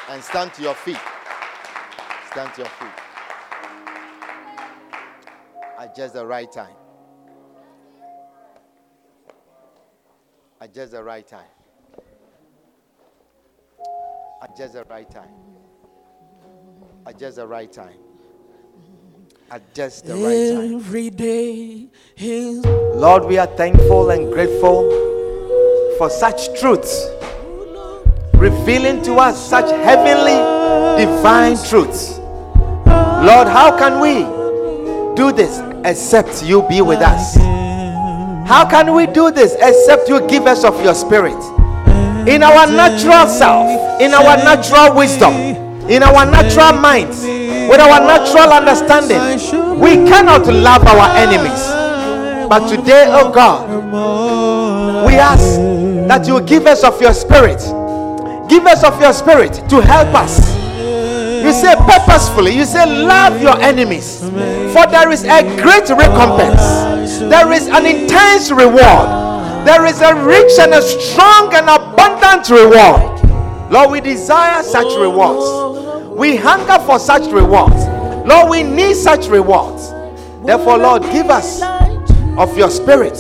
and 0.10 0.24
stand 0.24 0.54
to 0.56 0.62
your 0.62 0.76
feet. 0.76 1.00
Stand 2.32 2.54
to 2.56 2.62
your 2.62 2.70
feet. 2.70 2.90
At 5.80 5.96
just 5.96 6.14
the 6.14 6.26
right 6.26 6.52
time. 6.52 6.76
At 10.62 10.74
just 10.74 10.92
the 10.92 11.04
right 11.04 11.26
time. 11.26 11.46
At 14.42 14.56
just 14.58 14.74
the 14.74 14.84
right 14.84 15.10
time. 15.10 15.30
At 17.08 17.18
just 17.18 17.38
the 17.38 17.48
right 17.48 17.72
time. 17.72 18.09
At 19.52 19.74
just 19.74 20.06
the 20.06 20.14
right 20.14 20.54
time. 20.54 20.76
Every 20.76 21.10
day 21.10 21.88
is 22.18 22.64
Lord, 22.94 23.26
we 23.26 23.40
are 23.40 23.48
thankful 23.48 24.12
and 24.12 24.32
grateful 24.32 24.88
for 25.98 26.08
such 26.08 26.60
truths, 26.60 27.10
revealing 28.36 29.02
to 29.04 29.16
us 29.16 29.50
such 29.50 29.72
heavenly, 29.72 30.38
divine 31.04 31.58
truths. 31.68 32.20
Lord, 33.26 33.48
how 33.48 33.76
can 33.76 34.00
we 34.00 34.22
do 35.16 35.32
this 35.32 35.60
except 35.84 36.44
you 36.44 36.62
be 36.70 36.82
with 36.82 37.02
us? 37.02 37.36
How 38.48 38.70
can 38.70 38.94
we 38.94 39.08
do 39.08 39.32
this 39.32 39.56
except 39.60 40.10
you 40.10 40.22
give 40.28 40.46
us 40.46 40.64
of 40.64 40.80
your 40.84 40.94
spirit? 40.94 41.42
In 42.28 42.44
our 42.44 42.68
natural 42.68 43.26
self, 43.26 44.00
in 44.00 44.14
our 44.14 44.38
natural 44.38 44.96
wisdom, 44.96 45.34
in 45.90 46.04
our 46.04 46.26
natural 46.30 46.80
minds, 46.80 47.39
with 47.70 47.80
our 47.80 48.00
natural 48.00 48.52
understanding, 48.52 49.22
we 49.80 49.96
cannot 50.10 50.48
love 50.48 50.84
our 50.88 51.16
enemies. 51.16 51.70
But 52.50 52.68
today, 52.68 53.06
oh 53.08 53.32
God, 53.32 53.70
we 55.06 55.14
ask 55.14 55.58
that 56.08 56.28
you 56.28 56.42
give 56.42 56.66
us 56.66 56.84
of 56.84 57.00
your 57.00 57.14
spirit. 57.14 57.60
Give 58.50 58.66
us 58.66 58.84
of 58.84 59.00
your 59.00 59.14
spirit 59.14 59.54
to 59.70 59.82
help 59.82 60.16
us. 60.16 60.40
You 61.44 61.54
say 61.54 61.76
purposefully, 61.76 62.56
you 62.56 62.66
say 62.66 62.86
love 62.86 63.40
your 63.42 63.62
enemies. 63.62 64.20
For 64.20 64.88
there 64.88 65.12
is 65.12 65.24
a 65.24 65.44
great 65.62 65.88
recompense, 65.90 67.20
there 67.30 67.52
is 67.52 67.68
an 67.68 67.86
intense 67.86 68.50
reward, 68.52 69.08
there 69.66 69.86
is 69.86 70.02
a 70.02 70.16
rich 70.16 70.52
and 70.60 70.74
a 70.74 70.82
strong 70.82 71.54
and 71.54 71.70
abundant 71.70 72.50
reward. 72.50 73.72
Lord, 73.72 73.92
we 73.92 74.02
desire 74.02 74.64
such 74.64 74.98
rewards. 74.98 75.69
We 76.20 76.36
hunger 76.36 76.78
for 76.86 77.00
such 77.00 77.32
rewards. 77.32 77.88
Lord, 78.28 78.50
we 78.50 78.62
need 78.62 78.96
such 78.96 79.28
rewards. 79.28 79.92
Therefore, 80.46 80.78
Lord, 80.78 81.04
give 81.04 81.30
us 81.30 81.62
of 82.38 82.58
your 82.58 82.70
spirit 82.70 83.16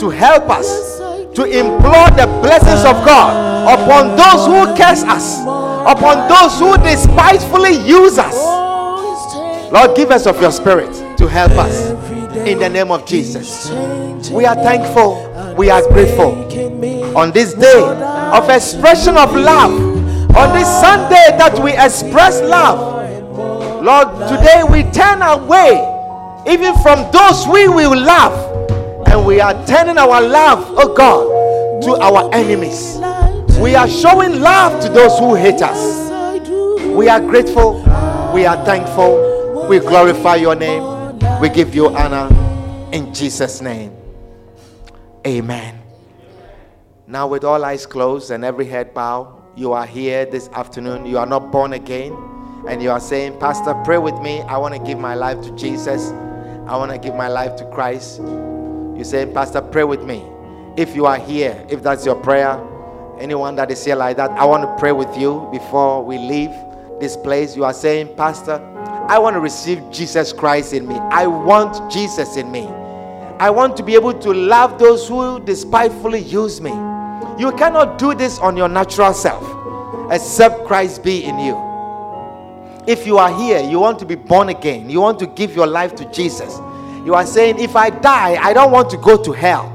to 0.00 0.10
help 0.10 0.50
us 0.50 0.98
to 1.34 1.44
implore 1.44 2.10
the 2.10 2.26
blessings 2.42 2.84
of 2.84 3.04
God 3.06 3.78
upon 3.78 4.16
those 4.16 4.46
who 4.46 4.76
curse 4.76 5.04
us, 5.04 5.40
upon 5.42 6.28
those 6.28 6.58
who 6.58 6.76
despitefully 6.82 7.74
use 7.86 8.18
us. 8.18 8.34
Lord, 9.72 9.96
give 9.96 10.10
us 10.10 10.26
of 10.26 10.40
your 10.40 10.52
spirit 10.52 10.92
to 11.18 11.26
help 11.28 11.52
us 11.52 11.90
in 12.46 12.58
the 12.58 12.68
name 12.68 12.90
of 12.90 13.06
Jesus. 13.06 13.70
We 14.30 14.44
are 14.44 14.56
thankful, 14.56 15.54
we 15.56 15.70
are 15.70 15.82
grateful 15.88 16.34
on 17.16 17.30
this 17.30 17.54
day 17.54 17.82
of 18.32 18.50
expression 18.50 19.16
of 19.16 19.34
love, 19.34 19.93
on 20.36 20.52
this 20.52 20.68
Sunday 20.80 21.36
that 21.38 21.58
we 21.62 21.72
express 21.72 22.40
love. 22.40 22.94
Lord, 23.84 24.08
today 24.28 24.62
we 24.68 24.82
turn 24.90 25.22
away 25.22 25.90
even 26.46 26.74
from 26.82 27.10
those 27.12 27.46
we 27.46 27.68
will 27.68 27.96
love 27.96 28.34
and 29.08 29.24
we 29.24 29.40
are 29.40 29.54
turning 29.66 29.96
our 29.98 30.20
love, 30.20 30.64
oh 30.76 30.94
God, 30.94 31.82
to 31.82 31.96
our 32.02 32.34
enemies. 32.34 32.96
We 33.60 33.74
are 33.76 33.88
showing 33.88 34.40
love 34.40 34.82
to 34.82 34.88
those 34.88 35.18
who 35.18 35.34
hate 35.34 35.62
us. 35.62 36.10
We 36.88 37.08
are 37.08 37.20
grateful. 37.20 37.82
We 38.34 38.44
are 38.46 38.62
thankful. 38.64 39.68
We 39.68 39.78
glorify 39.78 40.36
your 40.36 40.54
name. 40.54 40.82
We 41.40 41.48
give 41.48 41.74
you 41.74 41.88
honor 41.88 42.28
in 42.92 43.14
Jesus' 43.14 43.60
name. 43.60 43.94
Amen. 45.26 45.80
Now, 47.06 47.26
with 47.26 47.44
all 47.44 47.64
eyes 47.64 47.86
closed 47.86 48.30
and 48.30 48.44
every 48.44 48.66
head 48.66 48.92
bowed, 48.94 49.43
you 49.56 49.72
are 49.72 49.86
here 49.86 50.26
this 50.26 50.48
afternoon. 50.48 51.06
You 51.06 51.18
are 51.18 51.26
not 51.26 51.52
born 51.52 51.74
again. 51.74 52.12
And 52.66 52.82
you 52.82 52.90
are 52.90 53.00
saying, 53.00 53.38
Pastor, 53.38 53.74
pray 53.84 53.98
with 53.98 54.18
me. 54.20 54.40
I 54.42 54.56
want 54.56 54.74
to 54.74 54.80
give 54.80 54.98
my 54.98 55.14
life 55.14 55.40
to 55.42 55.50
Jesus. 55.52 56.10
I 56.66 56.76
want 56.76 56.90
to 56.90 56.98
give 56.98 57.14
my 57.14 57.28
life 57.28 57.56
to 57.56 57.70
Christ. 57.70 58.20
You 58.20 59.04
say, 59.04 59.26
Pastor, 59.26 59.60
pray 59.60 59.84
with 59.84 60.02
me. 60.02 60.24
If 60.76 60.96
you 60.96 61.06
are 61.06 61.18
here, 61.18 61.64
if 61.68 61.82
that's 61.82 62.04
your 62.04 62.16
prayer, 62.16 62.58
anyone 63.20 63.54
that 63.56 63.70
is 63.70 63.84
here 63.84 63.96
like 63.96 64.16
that, 64.16 64.30
I 64.32 64.44
want 64.44 64.64
to 64.64 64.74
pray 64.78 64.92
with 64.92 65.16
you 65.16 65.48
before 65.52 66.04
we 66.04 66.18
leave 66.18 66.50
this 67.00 67.16
place. 67.16 67.54
You 67.54 67.64
are 67.64 67.74
saying, 67.74 68.16
Pastor, 68.16 68.54
I 69.08 69.18
want 69.18 69.34
to 69.34 69.40
receive 69.40 69.82
Jesus 69.92 70.32
Christ 70.32 70.72
in 70.72 70.88
me. 70.88 70.96
I 70.96 71.26
want 71.26 71.92
Jesus 71.92 72.36
in 72.36 72.50
me. 72.50 72.66
I 73.38 73.50
want 73.50 73.76
to 73.76 73.82
be 73.82 73.94
able 73.94 74.14
to 74.14 74.32
love 74.32 74.78
those 74.78 75.06
who 75.06 75.38
despitefully 75.44 76.20
use 76.20 76.60
me. 76.60 76.72
You 77.38 77.52
cannot 77.52 77.98
do 77.98 78.14
this 78.14 78.38
on 78.38 78.56
your 78.56 78.68
natural 78.68 79.12
self 79.12 79.42
except 80.10 80.66
Christ 80.66 81.02
be 81.02 81.24
in 81.24 81.38
you. 81.38 81.56
If 82.86 83.06
you 83.06 83.18
are 83.18 83.34
here, 83.34 83.60
you 83.60 83.80
want 83.80 83.98
to 84.00 84.06
be 84.06 84.14
born 84.14 84.50
again, 84.50 84.90
you 84.90 85.00
want 85.00 85.18
to 85.20 85.26
give 85.26 85.56
your 85.56 85.66
life 85.66 85.94
to 85.96 86.04
Jesus. 86.12 86.58
You 87.04 87.14
are 87.14 87.26
saying, 87.26 87.58
If 87.58 87.76
I 87.76 87.90
die, 87.90 88.36
I 88.40 88.52
don't 88.52 88.70
want 88.70 88.90
to 88.90 88.96
go 88.98 89.22
to 89.22 89.32
hell. 89.32 89.70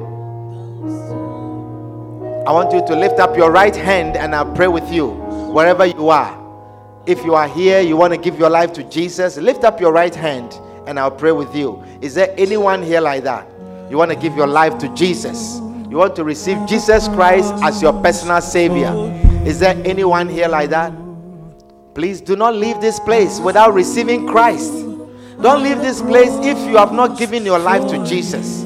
I 2.48 2.52
want 2.52 2.72
you 2.74 2.86
to 2.88 2.96
lift 2.96 3.20
up 3.20 3.36
your 3.36 3.52
right 3.52 3.76
hand 3.76 4.16
and 4.16 4.34
I'll 4.34 4.54
pray 4.56 4.68
with 4.68 4.92
you 4.92 5.10
wherever 5.52 5.86
you 5.86 6.10
are. 6.10 6.36
If 7.06 7.24
you 7.26 7.36
are 7.36 7.48
here, 7.48 7.80
you 7.82 7.98
want 7.98 8.14
to 8.14 8.20
give 8.20 8.40
your 8.40 8.50
life 8.50 8.74
to 8.74 8.84
Jesus, 8.84 9.38
lift 9.38 9.64
up 9.64 9.80
your 9.80 9.92
right 9.92 10.14
hand 10.14 10.60
and 10.88 11.00
I'll 11.00 11.12
pray 11.12 11.32
with 11.32 11.56
you. 11.56 11.84
Is 12.02 12.16
there 12.16 12.34
anyone 12.38 12.82
here 12.82 13.02
like 13.02 13.24
that? 13.24 13.48
You 13.90 13.98
want 13.98 14.12
to 14.12 14.18
give 14.18 14.36
your 14.36 14.48
life 14.48 14.78
to 14.80 14.90
Jesus? 14.96 15.60
You 15.90 15.98
want 15.98 16.16
to 16.18 16.24
receive 16.24 16.68
Jesus 16.68 17.08
Christ 17.08 17.52
as 17.64 17.82
your 17.82 17.94
personal 17.94 18.42
Savior? 18.42 18.94
Is 19.46 19.60
there 19.60 19.76
anyone 19.86 20.30
here 20.30 20.48
like 20.48 20.70
that? 20.70 20.94
Please 21.96 22.22
do 22.22 22.36
not 22.36 22.54
leave 22.56 22.80
this 22.80 23.00
place 23.00 23.40
without 23.40 23.74
receiving 23.74 24.28
Christ. 24.28 24.72
Don't 25.42 25.64
leave 25.64 25.80
this 25.80 26.02
place 26.02 26.30
if 26.46 26.58
you 26.70 26.78
have 26.78 26.94
not 26.94 27.18
given 27.18 27.44
your 27.44 27.58
life 27.58 27.90
to 27.90 28.06
Jesus. 28.06 28.64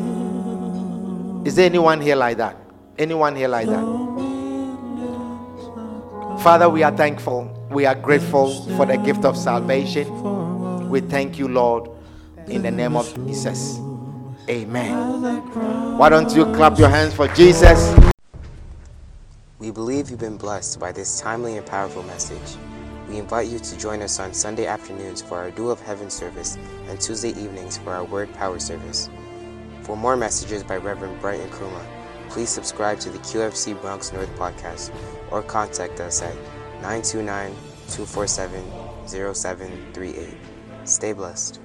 Is 1.46 1.56
there 1.56 1.66
anyone 1.66 2.02
here 2.02 2.16
like 2.18 2.38
that? 2.38 2.58
Anyone 2.98 3.36
here 3.36 3.48
like 3.48 3.68
that? 3.68 3.84
Father, 6.42 6.70
we 6.70 6.84
are 6.84 6.96
thankful. 6.96 7.50
We 7.70 7.86
are 7.86 7.96
grateful 7.96 8.52
for 8.76 8.86
the 8.86 8.98
gift 8.98 9.24
of 9.24 9.38
salvation. 9.38 10.90
We 10.90 11.00
thank 11.00 11.40
you, 11.40 11.48
Lord, 11.48 11.90
in 12.48 12.64
the 12.64 12.72
name 12.72 12.98
of 12.98 13.14
Jesus. 13.26 13.80
Amen. 14.50 15.98
Why 15.98 16.10
don't 16.10 16.36
you 16.36 16.46
clap 16.54 16.78
your 16.78 16.89
hands 16.89 17.14
for 17.14 17.28
Jesus? 17.30 17.98
We 19.60 19.72
believe 19.72 20.10
you've 20.10 20.20
been 20.20 20.38
blessed 20.38 20.80
by 20.80 20.91
this 20.91 21.22
timely 21.22 21.56
and 21.56 21.66
powerful 21.66 22.04
message. 22.04 22.58
We 23.08 23.18
invite 23.18 23.48
you 23.48 23.60
to 23.60 23.78
join 23.78 24.02
us 24.02 24.20
on 24.20 24.34
Sunday 24.34 24.66
afternoons 24.66 25.22
for 25.22 25.38
our 25.38 25.52
Duel 25.52 25.72
of 25.72 25.80
Heaven 25.80 26.10
service 26.10 26.58
and 26.88 27.00
Tuesday 27.00 27.30
evenings 27.30 27.78
for 27.78 27.91
our 27.91 28.04
Word 28.04 28.34
Power 28.34 28.60
service. 28.60 29.10
For 29.84 29.96
more 29.96 30.18
messages 30.18 30.64
by 30.64 30.78
Reverend 30.78 31.22
Brighton 31.22 31.50
Kruma, 31.50 31.86
please 32.30 32.50
subscribe 32.50 33.00
to 33.02 33.10
the 33.10 33.20
QFC 33.20 33.80
Bronx 33.80 34.12
North 34.12 34.34
podcast 34.36 34.91
or 35.32 35.41
contact 35.41 36.02
us 36.02 36.22
at 36.22 36.36
929 36.82 37.52
247 37.88 38.64
0738. 39.08 40.38
Stay 40.86 41.14
blessed. 41.14 41.62